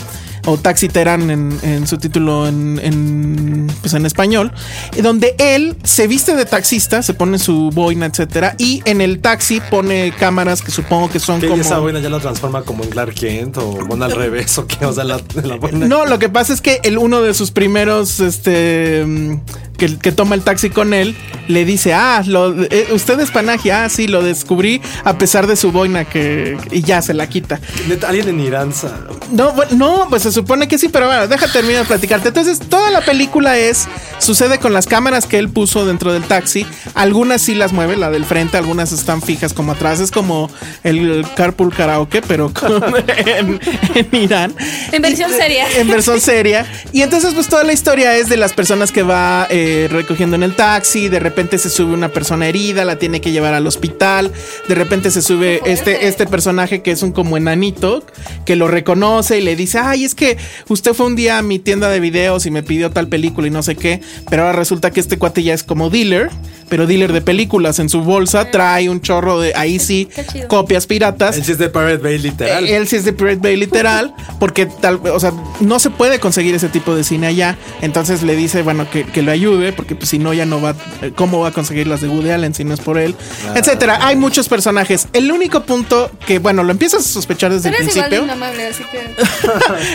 o 0.51 0.57
Taxi 0.57 0.89
Terán 0.89 1.31
en, 1.31 1.59
en 1.63 1.87
su 1.87 1.99
título 1.99 2.49
en, 2.49 2.81
en, 2.83 3.67
pues 3.83 3.93
en 3.93 4.07
español, 4.07 4.51
y 4.97 5.03
donde 5.03 5.35
él 5.39 5.77
se 5.85 6.07
viste 6.07 6.35
de 6.37 6.45
taxista, 6.47 7.03
se 7.03 7.13
pone 7.13 7.39
su 7.39 7.71
boina, 7.71 8.07
etcétera, 8.07 8.55
y 8.59 8.83
en 8.87 9.01
el 9.03 9.21
taxi 9.21 9.61
pone 9.61 10.13
cámaras 10.19 10.63
que 10.63 10.71
supongo 10.71 11.11
que 11.11 11.19
son 11.21 11.41
Que 11.41 11.49
como 11.49 11.61
esa 11.61 11.79
buena 11.81 12.01
ya 12.01 12.09
la 12.09 12.21
transforma 12.21 12.63
como 12.63 12.83
en 12.85 12.91
Clark 12.91 13.15
Kent 13.15 13.59
o 13.59 13.73
bueno 13.87 14.07
al 14.07 14.13
revés 14.13 14.57
o 14.59 14.67
qué, 14.67 14.87
o 14.87 14.93
sea, 14.93 15.05
la, 15.05 15.21
la 15.45 15.57
buena. 15.57 15.87
No, 15.87 16.07
lo 16.07 16.19
que 16.19 16.29
pasa 16.31 16.53
es 16.55 16.61
que 16.63 16.81
el 16.83 16.97
uno 16.99 17.21
de 17.21 17.35
sus 17.35 17.51
primeros, 17.51 18.21
este, 18.21 19.05
mm, 19.07 19.41
que, 19.77 19.99
que 19.99 20.13
toma 20.13 20.35
el 20.35 20.43
taxi 20.43 20.71
con 20.71 20.95
él, 20.95 21.15
le 21.47 21.65
dice, 21.65 21.93
ah, 21.95 22.23
lo, 22.27 22.63
eh, 22.65 22.89
usted 22.93 23.21
es 23.21 23.31
Panaji, 23.31 23.71
ah, 23.71 23.89
sí, 23.89 24.09
lo 24.09 24.23
descubrí 24.23 24.81
a 25.05 25.19
pesar 25.19 25.47
de 25.47 25.57
su 25.57 25.71
boina 25.73 26.05
que 26.05 26.57
y 26.71 26.83
ya 26.83 27.01
se 27.03 27.13
la 27.15 27.29
quita. 27.29 27.61
Alguien 28.07 28.29
en 28.29 28.41
Irán. 28.41 28.73
sa- 28.73 29.05
No, 29.31 29.53
bueno, 29.53 29.73
no, 29.77 30.07
pues 30.09 30.23
se 30.23 30.33
supone 30.39 30.69
que 30.69 30.79
sí, 30.79 30.89
pero 30.89 31.07
bueno, 31.07 31.27
deja 31.27 31.49
terminar 31.49 31.83
de 31.83 31.89
platicarte. 31.89 32.29
Entonces, 32.29 32.61
toda 32.61 32.93
la 32.93 33.01
película 33.01 33.59
es, 33.59 33.89
sucede 34.19 34.59
con 34.59 34.73
las 34.73 34.87
cámaras 34.87 35.27
que 35.27 35.39
él 35.39 35.49
puso 35.49 35.85
dentro 35.85 36.13
del 36.13 36.23
taxi. 36.23 36.65
Algunas 36.95 37.43
sí 37.43 37.55
las 37.55 37.73
mueve, 37.73 37.97
la 37.97 38.09
del 38.11 38.25
frente, 38.25 38.57
algunas 38.57 38.93
están 38.93 39.21
fijas 39.21 39.53
como 39.53 39.73
atrás. 39.73 39.99
Es 39.99 40.13
como 40.13 40.49
el 40.85 41.27
carpool 41.35 41.75
karaoke, 41.75 42.23
pero 42.23 42.53
en 43.95 44.09
Irán. 44.13 44.55
En 44.93 45.03
versión 45.03 45.31
seria. 45.31 45.67
En 45.77 45.89
versión 45.89 46.21
seria. 46.21 46.67
Y 46.93 47.03
entonces, 47.03 47.35
pues 47.35 47.49
toda 47.49 47.65
la 47.65 47.73
historia 47.73 48.17
es 48.17 48.29
de 48.29 48.37
las 48.37 48.53
personas 48.53 48.93
que 48.93 49.03
va 49.03 49.47
eh, 49.51 49.89
recogiendo 49.91 50.37
en 50.37 50.43
el 50.43 50.55
taxi. 50.55 51.09
De 51.09 51.21
repente 51.21 51.59
se 51.59 51.71
sube 51.71 51.93
una 51.93 52.09
persona 52.09 52.49
herida, 52.49 52.85
la 52.85 52.99
tiene 52.99 53.21
que 53.21 53.31
llevar 53.31 53.55
al 53.55 53.67
hospital. 53.67 54.33
De 54.69 54.75
repente 54.75 55.11
se 55.11 55.23
sube 55.23 55.61
este, 55.65 56.09
este 56.09 56.27
personaje 56.27 56.83
que 56.83 56.91
es 56.91 57.03
un 57.03 57.13
como 57.13 57.37
enanito, 57.37 58.05
que 58.45 58.57
lo 58.57 58.69
reconoce 58.69 59.39
y 59.39 59.41
le 59.43 59.57
dice: 59.57 59.79
Ay, 59.79 60.05
es 60.05 60.15
que 60.15 60.37
usted 60.69 60.95
fue 60.95 61.07
un 61.07 61.17
día 61.17 61.39
a 61.39 61.43
mi 61.43 61.59
tienda 61.59 61.91
de 61.91 62.01
videos 62.01 62.47
y 62.47 62.51
me 62.51 62.63
pidió 62.63 62.91
tal 62.91 63.09
película 63.09 63.47
y 63.47 63.51
no 63.51 63.63
sé 63.63 63.77
qué. 63.77 64.01
Pero 64.31 64.43
ahora 64.43 64.59
resulta 64.59 64.91
que 64.91 65.01
este 65.01 65.19
cuate 65.19 65.43
ya 65.43 65.55
es 65.55 65.63
como 65.63 65.91
dealer, 65.91 66.31
pero 66.69 66.87
dealer 66.87 67.13
de 67.13 67.21
películas. 67.21 67.79
En 67.79 67.89
su 67.89 68.03
bolsa 68.03 68.51
trae 68.51 68.89
un 68.89 69.01
chorro 69.01 69.41
de 69.41 69.53
ahí 69.55 69.79
sí, 69.79 70.09
copias 70.49 70.87
piratas. 70.87 71.37
El 71.37 71.45
chiste 71.45 71.65
de 71.65 71.71
Pirate 71.71 71.99
Bay 71.99 72.19
literal. 72.19 72.67
Él 72.67 72.89
sí 72.89 72.97
es 72.97 73.05
de 73.05 73.13
Pirate 73.13 73.41
Bay 73.41 73.57
literal, 73.57 74.15
porque 74.39 74.67
tal, 74.79 75.01
o 75.05 75.21
sea, 75.21 75.33
no 75.61 75.79
se 75.79 75.91
puede 75.91 76.19
conseguir 76.21 76.55
ese 76.55 76.69
tipo 76.69 76.95
de 76.95 77.05
cine 77.05 77.27
allá. 77.27 77.57
Entonces 77.83 78.23
le 78.23 78.37
dice, 78.37 78.63
bueno, 78.63 78.89
que, 78.91 79.05
que 79.05 79.23
lo 79.23 79.33
ayude, 79.33 79.73
porque 79.73 79.95
pues, 79.95 80.09
si 80.11 80.19
no 80.19 80.33
ya 80.33 80.47
no 80.47 80.61
va, 80.61 80.75
eh, 81.03 81.13
¿cómo 81.15 81.41
va 81.41 81.49
a 81.49 81.53
conseguir 81.53 81.87
las 81.87 82.01
de 82.01 82.09
Woody 82.09 82.31
Allen 82.31 82.55
si 82.55 82.65
no 82.65 82.75
es 82.75 82.81
por 82.81 82.99
él? 82.99 83.15
Etcétera. 83.55 83.99
Hay 84.07 84.17
muchos 84.17 84.49
personajes. 84.49 85.09
El 85.13 85.31
único 85.33 85.63
punto 85.65 86.11
que, 86.27 86.39
bueno, 86.39 86.63
lo 86.65 86.73
empiezas 86.73 87.01
a 87.05 87.09
sospechar 87.09 87.53
desde 87.53 87.69
el 87.71 87.75
Eres 87.77 87.95
igual 87.97 88.11
de 88.11 88.17
principio. 88.19 88.35
inamable, 88.37 88.67
así 88.67 88.85
que. 88.91 89.09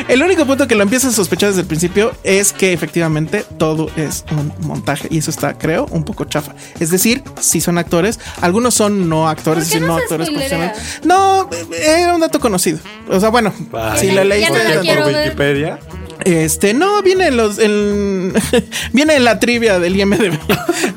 El 0.14 0.22
único 0.24 0.46
punto 0.46 0.68
que 0.68 0.76
lo 0.76 0.84
empiezas 0.84 1.14
a 1.14 1.16
sospechar 1.16 1.50
desde 1.50 1.62
el 1.62 1.68
principio 1.68 2.14
es 2.24 2.52
que 2.54 2.74
efectivamente 2.74 3.46
todo 3.58 3.90
es 3.96 4.26
un 4.32 4.54
montaje 4.68 5.08
y 5.12 5.18
eso 5.20 5.30
está, 5.32 5.58
creo, 5.58 5.86
un 5.92 6.04
poco 6.04 6.26
chafa. 6.26 6.54
Es 6.80 6.90
decir, 6.92 7.24
si 7.40 7.62
son 7.62 7.78
actores, 7.78 8.20
algunos 8.42 8.74
son 8.74 9.10
no 9.10 9.28
actores, 9.30 9.44
¿Por 9.66 9.70
qué 9.70 9.76
es 9.76 9.82
decir, 9.82 9.82
no 9.82 9.88
no 9.88 9.98
actores 9.98 10.30
profesionales. 10.30 10.78
No, 11.04 11.50
era 11.72 12.14
un 12.14 12.22
dato 12.22 12.40
conocido. 12.40 12.80
O 13.10 13.20
sea, 13.20 13.30
bueno, 13.30 13.54
Vaya. 13.72 13.98
si 14.00 14.08
lo 14.12 14.24
no- 14.24 14.30
leíste. 14.30 14.54
Quiero 14.82 15.04
por 15.04 15.14
ver. 15.14 15.26
Wikipedia. 15.28 15.80
Este, 16.26 16.74
no, 16.74 17.02
viene 17.02 17.28
en 17.28 17.38
los, 17.38 17.60
en- 17.60 18.34
viene 18.94 19.16
en 19.16 19.26
la 19.26 19.40
trivia 19.40 19.80
del 19.80 20.00
IMDb. 20.00 20.38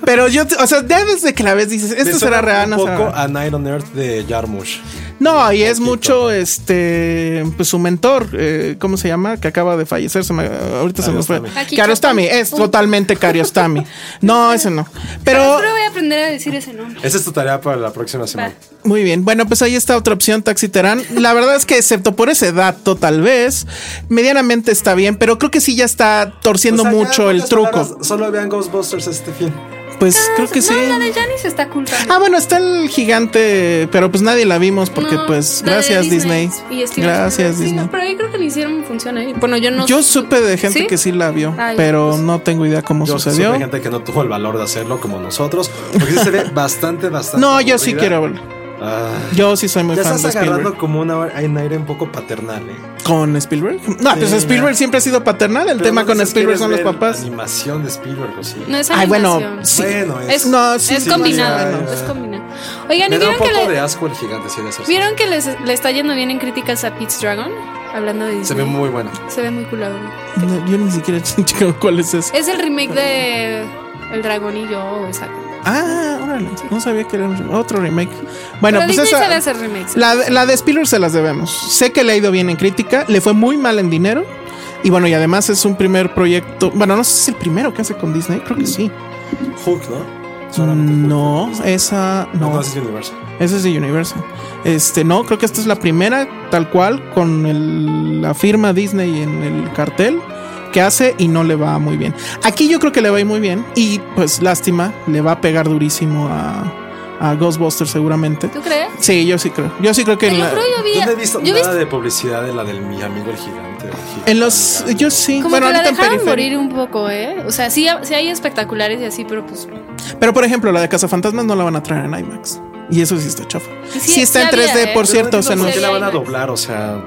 Pero 0.05 0.29
yo, 0.29 0.45
o 0.61 0.67
sea, 0.67 0.87
ya 0.87 1.05
desde 1.05 1.35
que 1.35 1.43
la 1.43 1.55
ves 1.55 1.69
dices, 1.71 1.91
esto 1.93 2.19
será 2.19 2.41
real, 2.43 2.65
Un 2.67 2.71
no 2.71 2.79
será 2.85 2.97
poco 2.97 3.11
real. 3.11 3.21
a 3.25 3.29
Night 3.29 3.53
on 3.55 3.67
Earth 3.67 3.93
de 3.93 4.25
Jarmusch. 4.29 4.79
No, 5.19 5.51
y 5.53 5.63
es 5.63 5.81
mucho, 5.81 6.31
este, 6.31 7.45
pues 7.57 7.69
su 7.69 7.79
mentor, 7.79 8.29
eh, 8.35 8.77
¿cómo 8.79 8.97
se 8.99 9.09
llama? 9.09 9.39
Que 9.39 9.49
acaba 9.49 9.77
de 9.77 9.87
fallecer, 9.87 10.25
se 10.25 10.33
me- 10.35 10.47
ahorita 10.47 11.03
se 11.03 11.11
me 11.11 11.23
fue. 11.23 11.41
Kiarostami, 11.69 12.25
es 12.27 12.51
totalmente 12.51 13.17
Kiarostami. 13.21 13.83
No, 14.21 14.53
ese 14.53 14.71
no. 14.71 14.87
Pero, 15.25 15.57
Pero 15.59 15.71
voy 15.73 15.81
a 15.81 15.89
aprender 15.89 16.25
a 16.25 16.31
decir 16.31 16.55
ese 16.55 16.73
nombre. 16.75 17.01
Esa 17.03 17.17
es 17.17 17.25
tu 17.25 17.33
tarea 17.33 17.61
para 17.61 17.79
la 17.79 17.93
próxima 17.93 18.27
semana. 18.27 18.53
muy 18.85 19.03
bien. 19.05 19.25
Bueno, 19.25 19.47
pues 19.47 19.63
ahí 19.63 19.75
está 19.75 19.97
otra 19.97 20.13
opción, 20.15 20.43
Taxi 20.43 20.69
Terán. 20.69 21.03
La 21.15 21.33
verdad 21.33 21.57
es 21.57 21.65
que, 21.65 21.77
excepto 21.79 22.15
por 22.15 22.29
ese 22.29 22.53
dato, 22.53 22.97
tal 22.97 23.23
vez, 23.23 23.67
medianamente 24.11 24.71
está 24.71 24.95
bien, 24.95 25.17
pero 25.17 25.39
creo 25.39 25.51
que 25.51 25.61
sí 25.63 25.77
ya 25.77 25.87
está 25.87 26.35
torciendo 26.43 26.83
O 26.83 26.85
sea, 26.85 26.93
ya, 26.93 26.99
mucho 26.99 27.31
el 27.31 27.45
truco. 27.47 27.71
palabras, 27.71 28.07
Solo 28.07 28.31
vean 28.31 28.49
Ghostbusters 28.49 29.07
este 29.07 29.33
fin. 29.33 29.53
Pues 29.99 30.31
creo 30.37 30.49
que 30.49 30.61
sí. 30.63 30.75
No, 30.75 30.99
la 30.99 30.99
de 30.99 31.13
Janice 31.13 31.49
está 31.49 31.69
cool 31.69 31.85
también. 31.87 32.11
Ah, 32.11 32.19
bueno, 32.19 32.37
está 32.37 32.59
el 32.59 32.89
gigante, 32.89 33.89
pero 33.91 34.11
pues 34.11 34.23
nadie 34.23 34.45
la 34.45 34.59
vimos 34.59 34.91
porque 34.91 35.15
No, 35.15 35.27
pues 35.27 35.63
de 35.65 35.71
gracias 35.71 36.11
Disney. 36.11 36.51
Y 36.71 36.85
Gracias. 37.01 37.57
Sí, 37.57 37.63
Disney. 37.65 37.85
no, 37.85 37.91
pero 37.91 38.03
ahí 38.03 38.17
creo 38.17 38.31
que 38.31 38.39
le 38.39 38.45
hicieron 38.45 38.85
función 38.85 39.17
ahí. 39.19 39.33
Bueno, 39.39 39.57
yo 39.57 39.71
no. 39.71 39.87
Yo 39.87 40.03
supe 40.03 40.41
de 40.41 40.59
gente 40.59 40.81
¿Sí? 40.81 40.87
que 40.87 40.99
sí 40.99 41.13
la 41.13 41.31
vio, 41.31 41.55
Ay, 41.59 41.77
pero 41.77 42.11
pues. 42.11 42.21
no 42.23 42.41
tengo 42.41 42.67
idea 42.67 42.83
cómo 42.83 43.07
Yo 43.07 43.19
sucedió. 43.19 43.49
supe 43.49 43.59
gente 43.61 43.81
que 43.81 43.91
no 43.91 44.01
tuvo 44.01 44.23
el 44.23 44.29
valor 44.29 44.59
de 44.59 44.65
hacerlo 44.65 45.01
como 45.01 45.19
nosotros. 45.21 45.71
Porque 45.93 46.13
sí 46.13 46.19
se 46.19 46.31
ve 46.31 46.45
bastante, 46.55 47.09
bastante. 47.09 47.41
No, 47.47 47.61
yo 47.61 47.79
sí 47.79 47.91
aburrida. 47.91 47.99
quiero 48.01 48.23
verlo. 48.23 48.56
Ah, 48.81 49.11
Yo 49.35 49.57
sí 49.57 49.69
soy 49.69 49.85
muy 49.85 49.97
ya 49.97 50.03
fan 50.03 50.13
de 50.13 50.17
estás 50.17 50.35
Spielberg. 50.35 50.55
agarrando 50.61 50.79
como 50.79 51.01
una, 51.01 51.17
un 51.19 51.59
aire 51.59 51.77
un 51.79 51.87
poco 51.87 52.11
paternal, 52.13 52.69
¿eh? 52.69 52.77
¿Con 53.05 53.37
Spielberg? 53.37 53.81
No, 54.03 54.15
pues 54.17 54.31
Sí, 54.31 54.37
Spielberg 54.37 54.73
ya. 54.73 54.79
siempre 54.79 54.99
ha 54.99 55.01
sido 55.01 55.25
paternal. 55.25 55.69
El 55.69 55.77
Pero 55.79 55.85
tema 55.89 56.03
no 56.03 56.07
con 56.09 56.21
Spielberg 56.21 56.59
¿quieres 56.59 56.61
son 56.61 56.71
los 56.85 56.95
papás. 56.95 57.21
Animación 57.21 57.83
de 57.85 57.89
Spielberg 57.89 58.39
o 58.39 58.45
sí. 58.45 58.63
No 58.67 58.77
es 58.77 58.91
Ay, 58.91 59.07
bueno, 59.07 59.37
animación. 59.37 59.65
sí. 59.67 59.83
Bueno, 59.83 60.21
es. 60.21 60.29
Es, 60.29 60.47
No, 60.47 60.79
sí, 60.79 60.95
es 60.95 61.05
sí, 61.05 61.11
combinado. 61.11 61.79
sí, 61.87 61.95
es 61.95 62.03
combinado. 62.03 62.45
Oigan, 62.91 63.11
Me 63.11 63.17
¿y 63.17 63.19
da 63.19 63.29
un 63.29 63.33
vieron 63.37 63.49
que, 63.49 63.55
poco 63.55 63.67
le, 63.69 63.73
de 63.73 63.81
asco 63.81 64.07
el 64.07 64.13
gigante, 64.15 64.49
sí, 64.51 64.61
de 64.63 64.73
ser 64.73 64.87
¿vieron 64.87 65.15
que 65.17 65.27
les, 65.27 65.61
le 65.65 65.73
está 65.73 65.91
yendo 65.91 66.15
bien 66.15 66.31
en 66.31 66.39
críticas 66.39 66.85
a 66.85 66.91
Pete's 66.95 67.21
Dragon? 67.21 67.51
Hablando 67.95 68.25
de 68.27 68.33
Disney. 68.33 68.47
Se 68.47 68.55
ve 68.55 68.65
muy 68.65 68.89
bueno. 68.91 69.11
Se 69.29 69.41
ve 69.41 69.51
muy 69.51 69.65
culado. 69.65 69.95
No, 70.37 70.67
yo 70.67 70.77
ni 70.77 70.91
siquiera 70.91 71.19
he 71.39 71.45
checado 71.45 71.75
cuál 71.81 72.01
es 72.01 72.13
ese. 72.13 72.37
Es 72.37 72.49
el 72.49 72.59
remake 72.59 72.93
de 72.93 73.63
El 74.13 74.23
Dragón 74.23 74.57
y 74.57 74.69
yo, 74.69 74.81
o 74.85 75.07
esa. 75.07 75.29
Ah, 75.67 76.19
órale. 76.23 76.49
No 76.71 76.81
sabía 76.81 77.05
que 77.05 77.17
era 77.17 77.27
un- 77.27 77.53
otro 77.55 77.81
remake. 77.81 78.11
Bueno, 78.61 78.79
Pero 78.79 78.87
pues 78.87 78.89
Disney 78.89 79.09
esa. 79.09 79.19
sabe 79.19 79.35
hacer 79.35 79.57
remakes. 79.59 79.97
La, 79.97 80.15
la 80.31 80.47
de 80.47 80.55
Spielberg 80.55 80.87
se 80.87 80.99
las 80.99 81.13
debemos. 81.13 81.51
Sé 81.71 81.93
que 81.93 82.05
le 82.05 82.13
ha 82.13 82.17
ido 82.17 82.31
bien 82.31 82.49
en 82.51 82.57
crítica, 82.57 83.05
le 83.09 83.21
fue 83.21 83.33
muy 83.33 83.57
mal 83.57 83.79
en 83.79 83.91
dinero. 83.91 84.25
Y 84.85 84.91
bueno, 84.91 85.09
y 85.09 85.15
además 85.15 85.51
es 85.51 85.65
un 85.65 85.75
primer 85.77 86.15
proyecto. 86.15 86.71
Bueno, 86.73 86.97
no 86.97 87.03
sé 87.05 87.11
si 87.13 87.21
es 87.23 87.29
el 87.29 87.35
primero 87.35 87.75
que 87.75 87.83
hace 87.83 87.95
con 87.95 88.13
Disney, 88.15 88.41
creo 88.41 88.57
que 88.57 88.67
sí. 88.67 88.91
Hulk, 89.65 89.83
¿no? 89.91 89.97
Hulk. 89.97 90.69
No, 90.77 91.51
esa 91.65 92.29
No, 92.35 92.41
no. 92.41 92.55
no, 92.55 92.61
es 92.61 92.75
Universal. 92.77 93.17
Esa 93.41 93.57
es 93.57 93.63
de 93.65 93.77
Universal. 93.77 94.25
Este, 94.65 95.05
no, 95.05 95.25
creo 95.25 95.39
que 95.39 95.47
esta 95.47 95.61
es 95.61 95.67
la 95.67 95.77
primera, 95.77 96.29
tal 96.51 96.71
cual, 96.71 97.11
con 97.11 97.45
el- 97.47 98.23
la 98.23 98.33
firma 98.35 98.73
Disney 98.73 99.21
en 99.23 99.43
el 99.43 99.73
cartel 99.73 100.21
que 100.77 100.83
hace 100.83 101.15
y 101.17 101.29
no 101.29 101.43
le 101.43 101.55
va 101.55 101.79
muy 101.79 101.97
bien. 101.97 102.15
Aquí 102.45 102.69
yo 102.69 102.79
creo 102.79 102.93
que 102.93 103.01
le 103.01 103.09
va 103.09 103.17
a 103.17 103.21
ir 103.21 103.25
muy 103.27 103.41
bien 103.41 103.65
y 103.75 103.99
pues 104.15 104.43
lástima, 104.43 104.93
le 105.07 105.23
va 105.23 105.33
a 105.33 105.41
pegar 105.41 105.67
durísimo 105.67 106.29
a, 106.29 106.71
a 107.19 107.35
Ghostbusters 107.35 107.89
seguramente. 107.89 108.49
¿Tú 108.49 108.61
crees? 108.61 108.89
Sí, 109.01 109.25
yo 109.25 109.39
sí 109.39 109.49
creo. 109.49 109.73
Yo 109.81 109.95
sí 109.95 110.05
creo 110.05 110.19
que 110.19 110.29
en, 110.29 110.35
Yo 110.35 110.45
la- 110.45 110.51
creo 110.51 110.65
yo 110.77 110.85
vi. 110.85 110.95
Yo 111.01 111.07
no 111.07 111.13
he 111.13 111.15
visto 111.15 111.41
yo 111.43 111.55
vi 111.55 111.63
nada 111.63 111.73
de 111.73 111.87
publicidad 111.87 112.43
de 112.43 112.53
la 112.53 112.63
del 112.63 112.83
mi 112.83 113.01
amigo 113.01 113.31
el 113.31 113.39
gigante. 113.39 113.87
el 113.87 113.93
gigante 113.95 114.31
en 114.31 114.39
los 114.39 114.85
yo 114.99 115.11
sí, 115.11 115.39
como 115.39 115.49
bueno, 115.49 115.69
que 115.69 115.73
la 115.73 115.79
ahorita 115.79 115.89
en 115.89 115.97
dejaron 115.97 116.19
periferia. 116.27 116.59
morir 116.59 116.59
un 116.59 116.77
poco, 116.77 117.09
¿eh? 117.09 117.43
O 117.47 117.51
sea, 117.51 117.71
sí, 117.71 117.87
sí 118.03 118.13
hay 118.13 118.29
espectaculares 118.29 119.01
y 119.01 119.07
así, 119.07 119.25
pero 119.25 119.47
pues. 119.47 119.67
Pero 120.21 120.35
por 120.35 120.45
ejemplo, 120.45 120.73
la 120.73 120.83
de 120.83 120.91
Cazafantasmas 120.91 121.47
no 121.47 121.57
la 121.57 121.65
van 121.65 121.77
a 121.77 121.83
traer 121.83 122.05
en 122.05 122.19
IMAX. 122.19 122.61
Y 122.91 123.01
eso 123.01 123.17
sí 123.19 123.29
está 123.29 123.49
chafa. 123.49 123.71
Sí, 123.91 123.99
Sí, 124.01 124.21
está 124.21 124.41
sí 124.41 124.49
en 124.53 124.61
había, 124.61 124.75
3D, 124.75 124.77
¿eh? 124.77 124.87
por 124.93 124.93
Pero 124.93 125.07
cierto. 125.07 125.31
no 125.33 125.39
o 125.39 125.43
sea, 125.43 125.53
entiendo 125.55 125.65
no- 125.65 125.65
¿Por 125.65 125.73
qué 125.75 125.81
la 125.81 125.91
van 125.91 126.05
a 126.05 126.11
doblar? 126.11 126.51
O 126.51 126.57
sea, 126.59 127.01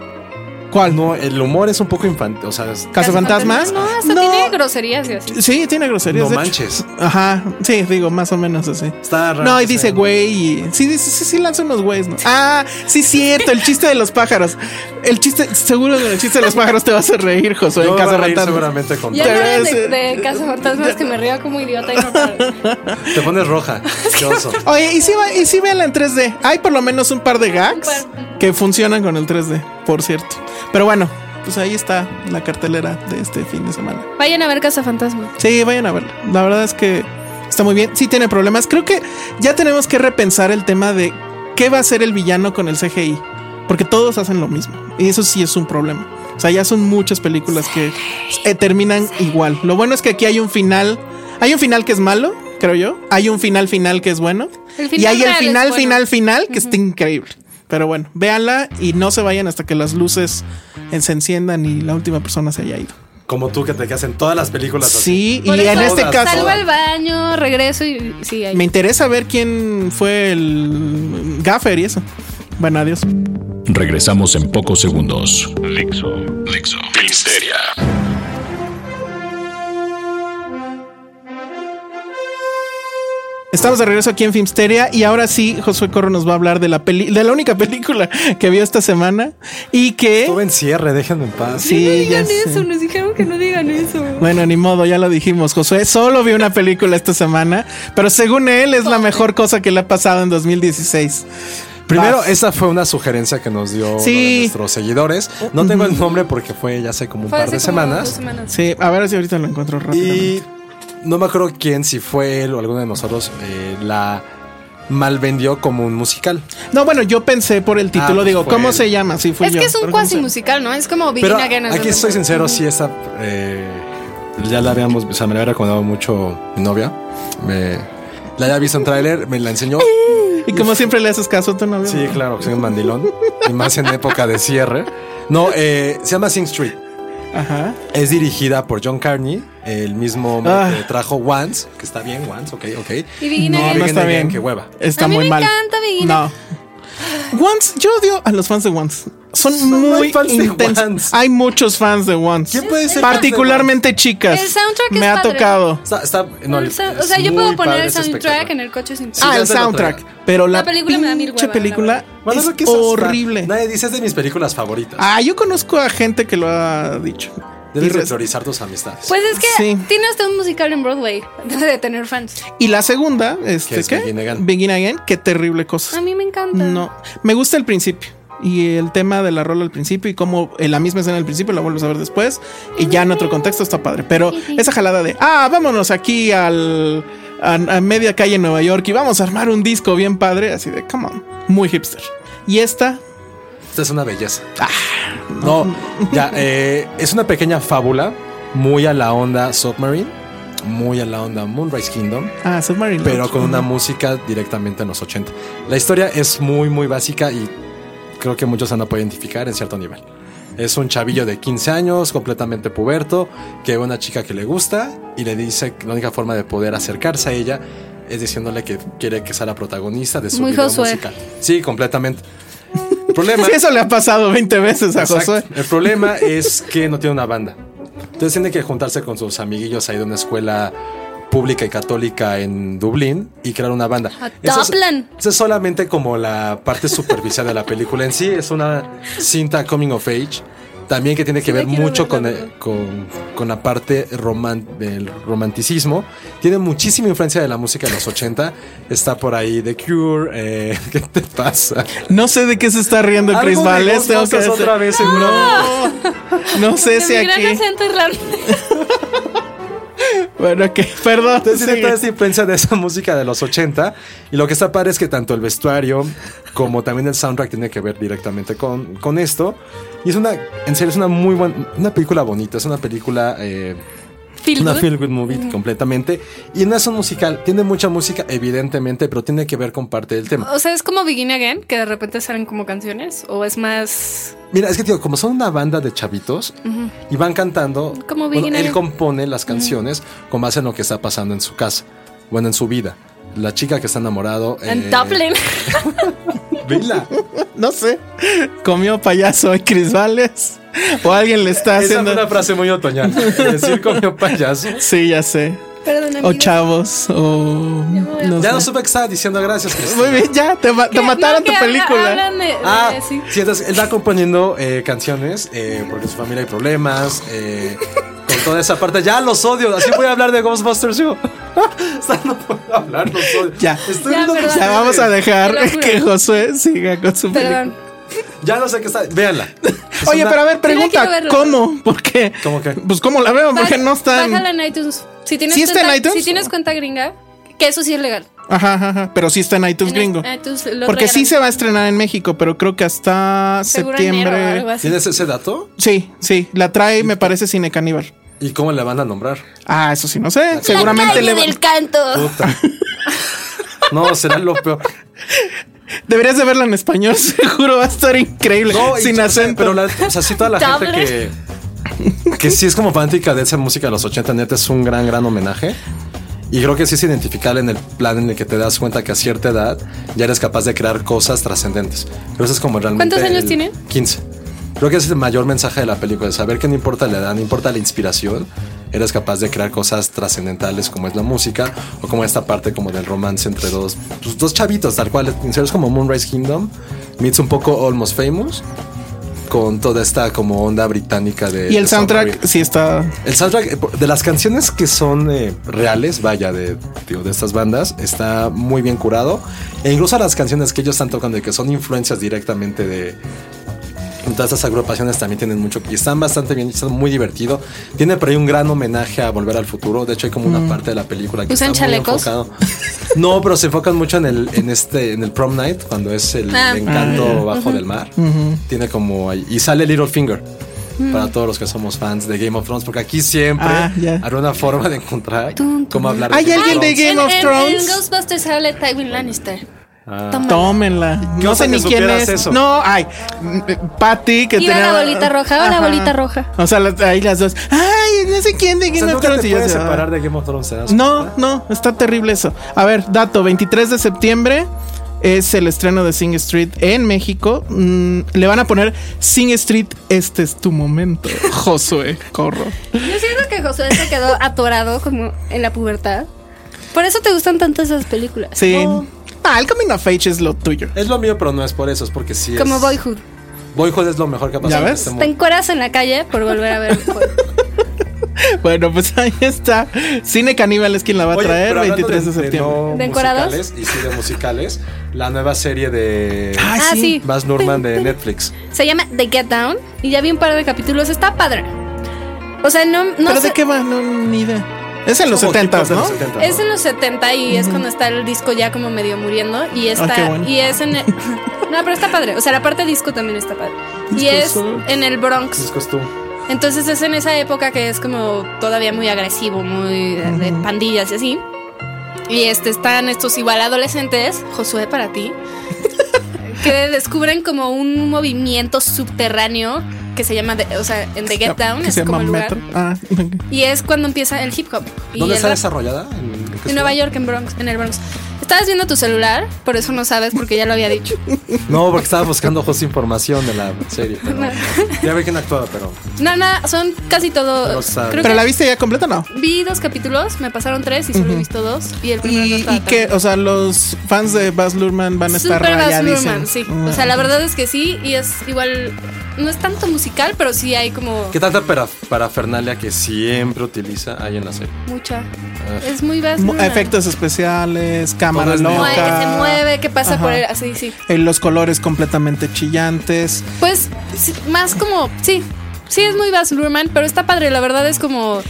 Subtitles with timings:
[0.71, 0.95] ¿Cuál?
[0.95, 2.45] no, el humor es un poco infantil.
[2.45, 3.71] O sea, es- ¿Cazafantasmas?
[3.71, 4.21] No, hasta No.
[4.21, 5.41] tiene groserías y así.
[5.41, 6.29] Sí, tiene groserías.
[6.29, 6.61] no de hecho.
[6.63, 6.85] manches.
[6.99, 8.85] Ajá, sí, digo, más o menos así.
[9.01, 9.43] Está raro.
[9.43, 10.65] No, y dice güey y...
[10.71, 12.17] Sí, dice, sí, sí, lanza unos güeyes, ¿no?
[12.25, 14.57] Ah, sí, cierto, el chiste de los pájaros.
[15.03, 17.91] El chiste, seguro que el chiste de los pájaros te vas a reír, Josué, Yo
[17.91, 18.51] en casa voy a reír fantasma.
[18.59, 19.87] seguramente con Ya Te no ves, de, eh.
[20.15, 22.11] de Casa Fantasmas que me ría como idiota y no.
[23.15, 23.81] Te pones roja.
[24.19, 24.51] Qué oso.
[24.65, 26.35] Oye, y sí, va- y sí véanla en 3D.
[26.43, 28.37] Hay por lo menos un par de gags par.
[28.39, 30.35] que funcionan con el 3D, por cierto.
[30.71, 31.09] Pero bueno,
[31.43, 34.05] pues ahí está la cartelera de este fin de semana.
[34.17, 35.29] Vayan a ver Casa Fantasma.
[35.37, 36.11] Sí, vayan a verla.
[36.31, 37.03] La verdad es que
[37.47, 37.91] está muy bien.
[37.95, 38.67] Sí tiene problemas.
[38.67, 39.01] Creo que
[39.39, 41.13] ya tenemos que repensar el tema de
[41.55, 43.17] qué va a hacer el villano con el CGI.
[43.67, 44.73] Porque todos hacen lo mismo.
[44.97, 46.07] Y eso sí es un problema.
[46.35, 47.91] O sea, ya son muchas películas que
[48.45, 49.59] eh, terminan igual.
[49.63, 50.97] Lo bueno es que aquí hay un final.
[51.39, 52.97] Hay un final que es malo, creo yo.
[53.09, 54.49] Hay un final final que es bueno.
[54.91, 55.75] Y hay el final, bueno.
[55.75, 57.29] final, final que está increíble.
[57.69, 60.43] Pero bueno, véanla y no se vayan hasta que las luces
[60.99, 62.93] se enciendan y la última persona se haya ido.
[63.27, 65.01] Como tú que te quedas en todas las películas así.
[65.03, 66.35] Sí, Por y eso en este todas, caso...
[66.35, 68.55] Salgo al baño, regreso y sí, ahí.
[68.55, 72.01] Me interesa ver quién fue el gaffer y eso.
[72.57, 73.01] Bueno, adiós.
[73.65, 75.53] Regresamos en pocos segundos.
[75.61, 76.09] Dixo.
[76.51, 76.77] Dixo.
[76.93, 77.55] Filmsteria.
[83.51, 86.59] Estamos de regreso aquí en Filmsteria y ahora sí, Josué Corro nos va a hablar
[86.59, 88.07] de la peli de la única película
[88.39, 89.31] que vio esta semana
[89.71, 91.63] y que Estuve en cierre, déjenme en paz.
[91.63, 92.41] sí, no digan sé.
[92.45, 94.03] eso, nos dijeron que no digan eso.
[94.19, 95.53] Bueno, ni modo, ya lo dijimos.
[95.55, 99.71] Josué solo vio una película esta semana, pero según él es la mejor cosa que
[99.71, 101.25] le ha pasado en 2016.
[101.87, 102.29] Primero, Vas.
[102.29, 104.11] esa fue una sugerencia que nos dio Sí.
[104.11, 105.31] uno de nuestros seguidores.
[105.53, 108.03] No tengo el nombre porque fue ya hace como un Fue par de semanas.
[108.05, 108.43] dos semanas.
[108.53, 110.23] Sí, a ver si ahorita lo encuentro rápidamente.
[110.23, 110.43] Y
[111.03, 114.21] no me acuerdo quién, si fue él o alguno de nosotros, eh, la
[114.89, 116.41] mal vendió como un musical.
[116.73, 118.73] No, bueno, yo pensé por el título, pues digo, fue ¿cómo él.
[118.73, 119.17] se llama?
[119.17, 119.59] Sí, fui Es yo.
[119.59, 120.73] que es un pero ¿cómo cuasi musical, ¿no?
[120.73, 121.65] Es como Begin Pero Again.
[121.67, 123.67] aquí estoy sincero, sí, esa eh,
[124.49, 126.91] ya la habíamos, o sea, me la había recomendado mucho mi novia.
[127.45, 127.77] Me,
[128.37, 129.79] la había visto en tráiler, me la enseñó.
[130.47, 131.87] Y como siempre le haces caso a tu novio.
[131.87, 133.11] Sí, claro, soy un mandilón.
[133.47, 134.85] y más en época de cierre.
[135.29, 136.73] No, eh, se llama Sing Street.
[137.33, 137.73] Ajá.
[137.93, 140.71] Es dirigida por John Carney, el mismo Ah.
[140.75, 142.89] que trajo Once, que está bien, Once, ok, ok.
[143.21, 143.79] Y Begin No, Again.
[143.79, 144.29] no está Again, bien.
[144.29, 144.67] qué hueva.
[144.79, 145.43] Está A mí muy me mal.
[145.43, 146.31] encanta Begin No.
[147.39, 149.09] Once, yo odio a los fans de Once.
[149.31, 150.83] Son no muy fans de intensos.
[150.83, 151.09] Once.
[151.15, 152.51] Hay muchos fans de Once.
[152.51, 154.39] ¿Quién puede ser Particularmente chicas.
[154.41, 155.31] El soundtrack Me es ha padre.
[155.33, 155.79] tocado.
[155.83, 158.95] Está, está, no, El sound- o sea, yo puedo poner el soundtrack en el coche
[158.95, 160.03] sin Sí, ah, el soundtrack.
[160.25, 163.45] Pero la, La película me da mil hueva, la película Bueno, es horrible.
[163.47, 164.95] Nadie dice es de mis películas favoritas.
[164.97, 167.31] Ah, yo conozco a gente que lo ha dicho.
[167.73, 169.05] Debes priorizar tus amistades.
[169.07, 169.77] Pues es que Sí.
[169.87, 171.21] tiene hasta un musical en Broadway.
[171.45, 172.43] Debe de tener fans.
[172.57, 173.97] Y la segunda, este, es ¿qué?
[173.97, 174.45] Begin Again.
[174.45, 175.97] Begin Again, qué terrible cosa.
[175.97, 176.57] A mí me encanta.
[176.63, 176.91] No,
[177.23, 178.09] me gusta el principio.
[178.41, 181.25] Y el tema de la rola al principio y cómo en la misma escena al
[181.25, 182.39] principio la vuelves a ver después
[182.77, 184.03] y ya en otro contexto está padre.
[184.07, 187.03] Pero esa jalada de, ah, vámonos aquí al,
[187.41, 190.53] a, a media calle en Nueva York y vamos a armar un disco bien padre,
[190.53, 192.01] así de, come on, muy hipster.
[192.47, 192.97] Y esta,
[193.79, 194.41] Esta es una belleza.
[194.59, 194.67] Ah,
[195.41, 195.73] no,
[196.11, 198.11] ya, eh, es una pequeña fábula
[198.53, 200.05] muy a la onda Submarine,
[200.65, 203.01] muy a la onda Moonrise Kingdom, ah, Submarine.
[203.05, 203.31] pero Lodge.
[203.31, 205.31] con una música directamente en los 80.
[205.69, 207.49] La historia es muy, muy básica y
[208.19, 210.01] creo que muchos a poder identificar en cierto nivel.
[210.57, 213.29] Es un chavillo de 15 años, completamente puberto,
[213.63, 216.43] que ve una chica que le gusta y le dice que la única forma de
[216.43, 217.61] poder acercarse a ella
[218.09, 220.89] es diciéndole que quiere que sea la protagonista de su Muy video Josué.
[220.89, 221.13] musical.
[221.39, 222.23] Sí, completamente.
[223.19, 225.33] El problema, Sí, eso le ha pasado 20 veces a Exacto.
[225.33, 225.43] Josué.
[225.55, 227.55] El problema es que no tiene una banda.
[228.13, 230.73] Entonces tiene que juntarse con sus amiguillos ahí de una escuela
[231.29, 234.11] pública y católica en Dublín y crear una banda.
[234.21, 234.71] A Eso es,
[235.17, 238.05] eso es solamente como la parte superficial de la película.
[238.05, 238.83] En sí es una
[239.19, 240.41] cinta coming of age.
[240.89, 242.49] También que tiene que Sí, ver mucho ver, con, la el- verdad.
[242.59, 246.03] con, con la parte roman- del romanticismo.
[246.41, 248.51] Tiene muchísima influencia de la música de los 80.
[248.89, 250.31] Está por ahí The Cure.
[250.33, 251.85] eh, ¿Qué te pasa?
[252.09, 254.07] No sé de qué se está riendo Chris Valles.
[254.07, 255.29] Tengo que otra vez, seguro.
[256.59, 257.57] No sé si aquí.
[260.39, 261.37] Bueno, que perdón.
[261.37, 261.81] Entonces sigue.
[261.81, 263.93] toda esta influencia de esa música de los 80
[264.31, 266.05] y lo que está padre es que tanto el vestuario
[266.53, 269.55] como también el soundtrack tiene que ver directamente con, con esto
[270.03, 270.31] y es una
[270.65, 273.75] en serio es una muy buena una película bonita es una película eh,
[274.55, 274.79] Feel una good.
[274.79, 276.21] feel good movie completamente
[276.55, 280.15] y no es un musical tiene mucha música evidentemente pero tiene que ver con parte
[280.15, 283.45] del tema O sea, es como Begin Again, que de repente salen como canciones, o
[283.45, 284.35] es más.
[284.51, 286.53] mira es que tío como son una banda de chavitos
[287.09, 290.81] y van cantando Como bueno, Begin él compone las canciones con base en lo que
[290.81, 291.85] está pasando en su casa
[292.31, 292.95] bueno en su vida
[293.35, 295.33] la chica que está enamorado En eh, Dublin.
[296.69, 297.05] Vela.
[297.55, 297.99] No sé.
[298.63, 300.59] Comió payaso hoy Chris Valles.
[301.03, 302.13] O alguien le está Esa haciendo.
[302.13, 303.13] una frase muy otoñal.
[303.13, 304.69] Decir comió payaso.
[304.79, 305.57] Sí, ya sé.
[305.83, 307.09] Perdón, O chavos.
[307.09, 307.83] O.
[307.85, 308.51] No Ya sé.
[308.53, 310.01] no supe que estaba diciendo gracias, Cristina.
[310.03, 310.55] Muy bien, ya.
[310.55, 311.01] Te, ma- te ¿Qué?
[311.01, 312.11] mataron No, tu película.
[312.11, 313.21] hablan de- de- Ah, sí.
[313.29, 317.23] sí, entonces él va componiendo eh, canciones eh, porque en su familia hay problemas.
[317.29, 317.77] eh,
[318.43, 319.01] toda esa parte.
[319.03, 319.75] Ya los odio.
[319.75, 321.17] Así voy a hablar de Ghostbusters yo.
[321.59, 323.53] O sea, no puedo hablar, los odio.
[323.59, 323.77] Ya.
[323.89, 324.51] Estoy Ya, perdón.
[324.57, 327.59] Ya vamos a dejar que Josué siga con su película.
[327.63, 327.75] Perdón.
[328.43, 329.01] Ya no sé qué está.
[329.11, 329.47] Véanla.
[330.01, 331.07] Es Oye, una- pero a ver, pregunta.
[331.29, 331.81] ¿cómo?
[331.83, 332.31] ¿Por qué?
[332.43, 332.71] ¿Cómo qué?
[332.71, 334.31] Pues cómo la veo, porque no están.
[334.31, 335.03] Bájala en iTunes.
[335.25, 336.19] Si tienes ¿Sí está en cuenta, iTunes?
[336.19, 337.13] Si tienes cuenta gringa,
[337.59, 338.25] que eso sí es legal.
[338.47, 340.23] Ajá, ajá, ajá, pero sí está en iTunes En gringo.
[340.33, 344.65] iTunes Porque sí se va a estrenar en México, pero creo que hasta Seguro septiembre.
[344.81, 345.69] ¿Tienes ese dato?
[345.77, 348.11] Sí, sí, la trae, me parece, Cine Caníbal.
[348.39, 349.37] ¿Y cómo le van a nombrar?
[349.65, 350.59] Ah, eso sí, no sé.
[350.63, 351.97] Seguramente La le del canto.
[352.15, 352.55] Puta.
[353.91, 354.79] No, será lo peor.
[356.07, 358.73] Deberías de verla en español, seguro va a estar increíble.
[358.73, 359.57] No, y- sin o sea, acento.
[359.57, 363.41] Pero la, o sea, sí, toda la gente que, que sí es como fanática de
[363.41, 365.75] esa música de los 80, neta, es un gran, gran homenaje.
[366.51, 369.03] Y creo que sí es identificable en el plan en el que te das cuenta
[369.03, 369.77] que a cierta edad
[370.15, 372.07] ya eres capaz de crear cosas trascendentes.
[372.33, 373.15] Pero eso es como realmente.
[373.15, 373.71] ¿Cuántos años tiene?
[373.87, 374.19] 15.
[374.79, 377.05] Creo que ese es el mayor mensaje de la película, de saber que no importa
[377.07, 378.47] la edad, no importa la inspiración,
[378.93, 382.89] eres capaz de crear cosas trascendentales como es la música o como esta parte como
[382.89, 385.35] del romance entre dos, pues, dos chavitos, tal cual.
[385.43, 386.69] En serio es como Moonrise Kingdom,
[387.19, 388.63] meets un poco Almost Famous
[389.49, 391.73] con toda esta como onda británica de...
[391.73, 393.03] y el de soundtrack sí está.
[393.25, 396.77] El soundtrack eh, de las canciones que son eh, reales, vaya, de,
[397.07, 399.41] digo, de estas bandas, está muy bien curado.
[399.83, 403.15] E incluso las canciones que ellos están tocando y que son influencias directamente de...
[404.33, 407.59] Todas estas agrupaciones también tienen mucho y están bastante bien, están muy divertido.
[407.97, 410.05] Tiene por ahí un gran homenaje a Volver al Futuro.
[410.05, 412.15] De hecho, hay como una parte de la película que ¿Usan está muy chalecos?
[412.27, 412.49] enfocado.
[413.15, 416.35] No, pero se enfocan mucho en el, en este, en el prom night, cuando es
[416.35, 416.75] el Ah.
[416.77, 418.09] encanto bajo del mar.
[418.67, 420.43] Tiene como ahí, y sale Littlefinger.
[421.13, 423.89] Para todos los que somos fans de Game of Thrones, porque aquí siempre Ah,
[424.21, 425.55] habrá una forma de encontrar
[425.89, 426.93] cómo hablar de ¿Hay Game of alguien de.
[427.03, 427.81] Game of en, Thrones?
[427.89, 429.65] En Ghostbusters habla Tywin Lannister.
[430.11, 430.41] Ah.
[430.49, 431.21] Tómenla.
[431.39, 432.29] ¿Qué No sé ni quién es.
[432.29, 432.51] eso?
[432.51, 433.05] No, ay.
[433.99, 434.91] Patty que Iba tenía.
[434.93, 435.79] la bolita roja, Ajá.
[435.81, 436.45] bolita roja.
[436.57, 437.55] O sea, las- ahí las dos.
[437.69, 439.41] Ay, no sé quién de O sea, Game of nunca Thrones.
[439.41, 441.33] te y yo puedes así, separar de Game of Thrones, ¿te das No, cuenta?
[441.37, 442.53] no, está terrible eso.
[442.75, 444.65] A ver, dato, 23 de septiembre
[445.21, 447.63] es el estreno de Sing Street en México.
[447.69, 451.29] Mm, le van a poner Sing Street, este es tu momento.
[451.51, 452.65] Josué, corro.
[452.93, 456.23] Yo siento que Josué se quedó atorado como en la pubertad.
[456.93, 458.49] Por eso te gustan tanto esas películas.
[458.53, 458.75] Sí.
[459.43, 460.87] Ah, el Coming of Age es lo tuyo.
[460.95, 462.81] Es lo mío, pero no es por eso, es porque sí Como es...
[462.81, 463.17] Boyhood.
[463.75, 464.81] Boyhood es lo mejor que ha pasado.
[464.83, 464.99] ¿Ya en ves?
[464.99, 465.25] este Te mundo.
[465.33, 466.97] encueras en la calle por volver a ver.
[467.05, 467.23] Boyhood.
[468.63, 469.87] Bueno, pues ahí está.
[470.23, 472.71] Cine Caníbal es quien la va a Oye, traer, pero hablando 23 de, septiembre.
[472.71, 474.79] no ¿De musicales y sí de musicales,
[475.13, 477.21] la nueva serie de Ah, Ah, sí.
[477.25, 478.53] Baz Luhrmann de Netflix.
[478.71, 481.09] Se llama The Get Down y ya vi un par de capítulos.
[481.09, 481.65] Está padre.
[482.63, 483.79] O sea, no, no ¿Pero sé- de qué va?
[483.83, 484.65] No, ni idea.
[485.05, 486.01] Es en los Como 70, tipos de ¿no?
[486.01, 489.17] los 70, Es en los 70 y es cuando está el disco ya como medio
[489.17, 490.47] muriendo y está Ah, qué bueno.
[490.47, 491.05] y es en el-
[491.71, 492.35] No, pero está padre.
[492.35, 493.73] O sea, la parte disco también está padre.
[494.11, 495.61] Y Disco es en el Bronx.
[495.61, 495.99] Discos tú.
[496.49, 501.11] Entonces es en esa época que es como todavía muy agresivo, muy de, de pandillas
[501.11, 501.39] y así.
[502.27, 505.31] Y este están estos igual adolescentes, Josué para ti,
[506.63, 509.81] que descubren como un movimiento subterráneo
[510.15, 512.39] que se llama, The- o sea, en The Get Down Que es se como llama
[512.39, 512.55] el lugar.
[512.57, 512.79] Metro.
[512.79, 512.95] Ah.
[513.51, 514.83] Y es cuando empieza el hip hop.
[515.13, 515.55] Y ¿Dónde está rap.
[515.57, 516.07] desarrollada?
[516.11, 517.99] En- En Nueva York, en Bronx, en el Bronx.
[518.41, 521.15] Estabas viendo tu celular, por eso no sabes, porque ya lo había dicho.
[521.67, 524.17] No, porque estaba buscando justo información de la serie.
[524.23, 524.39] Pero
[525.03, 525.91] ya ve quién actuaba, pero.
[526.19, 527.67] No, no, son casi todo.
[527.67, 528.09] Pero sabe.
[528.09, 529.23] creo ¿Pero que la viste ya completa no?
[529.35, 531.91] Vi dos capítulos, me pasaron tres y solo he visto dos.
[532.01, 533.15] Y el primero no Y, estaba y bueno.
[533.15, 536.03] o sea, los fans de Baz Luhrmann van a estar Baz.
[536.03, 536.63] Luhrmann, sí.
[536.67, 536.87] Mm.
[536.87, 538.91] O sea, la verdad es que sí, y es igual.
[539.37, 544.21] No es tanto musical, pero sí hay como ¿Qué tanta para, parafernalia que siempre utiliza
[544.21, 544.73] hay en la serie?
[544.87, 545.23] mucha.
[545.85, 546.41] Es muy Baz.
[546.59, 548.93] Efectos especiales, cámara loca.
[548.93, 550.23] que se mueve, que pasa Ajá.
[550.23, 550.93] por él, así, sí.
[551.07, 553.43] eh, los colores completamente chillantes.
[553.59, 555.43] Pues sí, más como, sí,
[555.87, 558.41] sí es muy Baz Luhrmann, pero está padre, la verdad es como...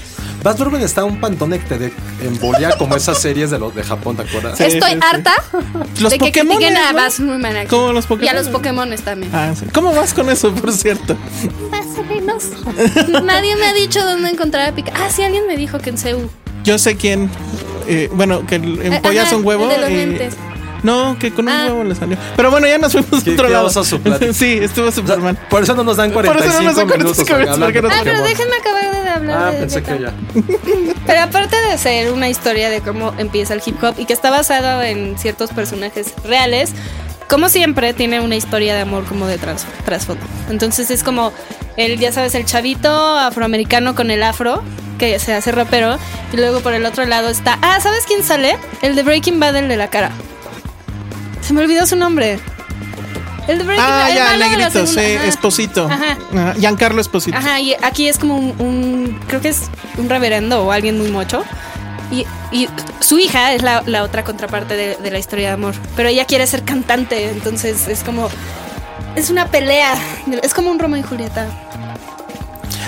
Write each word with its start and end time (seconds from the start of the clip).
Baz 0.41 0.57
Luhrmann 0.57 0.81
está 0.81 1.03
un 1.03 1.19
pantone 1.19 1.59
que 1.59 1.65
te 1.67 1.77
de- 1.77 1.93
embolia 2.23 2.77
como 2.77 2.95
esas 2.95 3.19
series 3.21 3.51
de 3.51 3.59
los 3.59 3.75
de 3.75 3.83
Japón, 3.83 4.15
¿te 4.15 4.21
acuerdas? 4.23 4.57
Sí, 4.57 4.63
Estoy 4.63 4.91
sí, 4.91 4.95
sí. 4.97 5.01
harta 5.11 5.33
Los 5.99 6.11
de 6.13 6.17
que 6.17 6.31
critiquen 6.31 6.77
a 6.77 6.93
¿no? 6.93 6.97
Baz 6.97 7.19
Luhrmann 7.19 7.57
aquí. 7.57 7.67
Como 7.67 7.91
los 7.91 8.07
Y 8.21 8.27
a 8.27 8.33
los 8.33 8.47
Pokémones 8.47 9.01
también. 9.01 9.29
Ah, 9.35 9.51
sí. 9.59 9.65
¿Cómo 9.73 9.93
vas 9.93 10.13
con 10.13 10.29
eso, 10.29 10.53
por 10.53 10.71
cierto? 10.71 11.17
Más 11.69 11.85
o 11.97 12.03
menos. 12.03 12.45
Nadie 13.23 13.57
me 13.57 13.65
ha 13.65 13.73
dicho 13.73 14.01
dónde 14.05 14.29
encontrar 14.29 14.69
a 14.69 14.71
Pika. 14.73 14.93
Ah, 14.95 15.09
sí, 15.13 15.23
alguien 15.23 15.45
me 15.45 15.57
dijo 15.57 15.77
que 15.79 15.89
en 15.89 15.97
Seúl. 15.97 16.29
Yo 16.63 16.77
sé 16.77 16.95
quién. 16.95 17.29
Eh, 17.89 18.09
bueno, 18.13 18.45
que 18.45 18.55
Eh, 18.55 18.79
empollas 18.83 19.27
ajá, 19.27 19.35
un 19.37 19.45
huevo. 19.45 19.65
el 19.65 19.69
de 19.71 19.77
los 19.79 19.89
y- 19.89 19.95
lentes. 19.95 20.35
No, 20.81 21.17
que 21.19 21.31
con 21.33 21.43
un 21.45 21.51
Ah. 21.53 21.65
huevo 21.65 21.83
le 21.83 21.93
salió. 21.93 22.15
Pero 22.37 22.51
bueno, 22.51 22.65
ya 22.65 22.77
nos 22.77 22.93
fuimos 22.93 23.27
a 23.27 23.31
otro 23.31 23.49
lado. 23.49 23.69
su 23.69 23.83
sí, 24.33 24.59
estuvo 24.61 24.87
O 24.87 24.91
sea, 24.91 25.03
Superman. 25.03 25.37
por 25.49 25.63
eso 25.63 25.75
no 25.75 25.83
nos 25.83 25.97
dan 25.97 26.11
Por 26.11 26.23
eso 26.25 26.33
no 26.33 26.39
45 26.39 26.63
nos 26.63 26.75
dan 26.77 26.87
minutos 26.87 27.17
45 27.17 27.37
minutos, 27.37 27.73
de 27.73 27.81
no- 27.81 27.87
Ah, 27.89 27.99
pero 28.01 28.17
Pokémon. 28.17 28.23
déjenme 28.29 28.55
acabar 28.55 29.03
de 29.03 29.09
hablar 29.09 29.37
Ah, 29.41 29.51
de 29.51 29.57
pensé 29.59 29.81
Beta. 29.81 29.97
que 29.97 30.03
ya. 30.03 30.13
Pero 31.05 31.19
aparte 31.21 31.55
de 31.69 31.77
ser 31.77 32.13
una 32.13 32.29
historia 32.29 32.69
de 32.69 32.79
cómo 32.79 33.13
empieza 33.17 33.53
el 33.55 33.61
hip 33.65 33.83
hop 33.83 33.95
y 33.97 34.05
que 34.05 34.13
está 34.13 34.29
basado 34.29 34.81
en 34.81 35.17
ciertos 35.17 35.49
personajes 35.49 36.13
reales, 36.23 36.71
como 37.29 37.47
siempre 37.49 37.93
tiene 37.93 38.19
una 38.21 38.35
historia 38.35 38.75
de 38.75 38.81
amor 38.81 39.05
como 39.05 39.27
de 39.27 39.37
tras- 39.39 39.65
trasfondo. 39.85 40.25
Entonces 40.49 40.89
es 40.91 41.03
como 41.03 41.31
el, 41.77 41.99
ya 41.99 42.11
sabes, 42.11 42.35
el 42.35 42.45
chavito 42.45 42.91
afroamericano 43.17 43.95
con 43.95 44.11
el 44.11 44.23
afro 44.23 44.63
que 44.97 45.17
se 45.19 45.33
hace 45.33 45.51
rapero 45.53 45.97
y 46.33 46.37
luego 46.37 46.59
por 46.59 46.73
el 46.73 46.85
otro 46.85 47.05
lado 47.05 47.29
está, 47.29 47.57
ah, 47.61 47.79
¿sabes 47.81 48.03
quién 48.05 48.23
sale? 48.23 48.57
El 48.81 48.95
de 48.95 49.03
Breaking 49.03 49.39
Bad, 49.39 49.55
el 49.55 49.67
de 49.69 49.77
la 49.77 49.89
cara. 49.89 50.11
Se 51.41 51.53
me 51.53 51.61
olvidó 51.61 51.85
su 51.87 51.95
nombre. 51.95 52.39
El 53.47 53.57
de 53.59 53.63
Breaking 53.63 53.85
Ah, 53.87 53.99
Bad, 54.01 54.09
el 54.09 54.15
ya, 54.15 54.33
la 54.37 54.47
negrito, 54.49 54.85
sí, 54.85 54.93
segunda- 54.93 55.19
ajá. 55.21 55.27
Esposito. 55.29 55.85
Ajá. 55.89 56.17
Ajá, 56.33 56.53
Giancarlo 56.59 57.01
Esposito. 57.01 57.37
Ajá, 57.37 57.59
y 57.59 57.75
aquí 57.81 58.07
es 58.09 58.19
como 58.19 58.35
un, 58.37 58.53
un- 58.59 59.19
creo 59.27 59.41
que 59.41 59.49
es 59.49 59.61
un 59.97 60.09
reverendo 60.09 60.63
o 60.63 60.71
alguien 60.71 60.97
muy 60.99 61.09
mocho. 61.09 61.43
Y, 62.11 62.25
y 62.51 62.67
su 62.99 63.19
hija 63.19 63.53
es 63.53 63.61
la, 63.61 64.03
otra 64.03 64.23
contraparte 64.23 64.75
de, 64.75 64.95
de 64.95 65.11
la 65.11 65.19
historia 65.19 65.47
de 65.47 65.53
amor. 65.53 65.75
Pero 65.95 66.09
ella 66.09 66.25
quiere 66.25 66.47
ser 66.47 66.63
cantante, 66.63 67.29
entonces 67.29 67.87
es 67.87 68.03
como... 68.03 68.29
Es 69.15 69.29
una 69.29 69.47
pelea. 69.47 69.95
Es 70.43 70.53
como 70.53 70.69
un 70.71 70.79
Romeo 70.79 70.99
y 70.99 71.03
Julieta. 71.03 71.47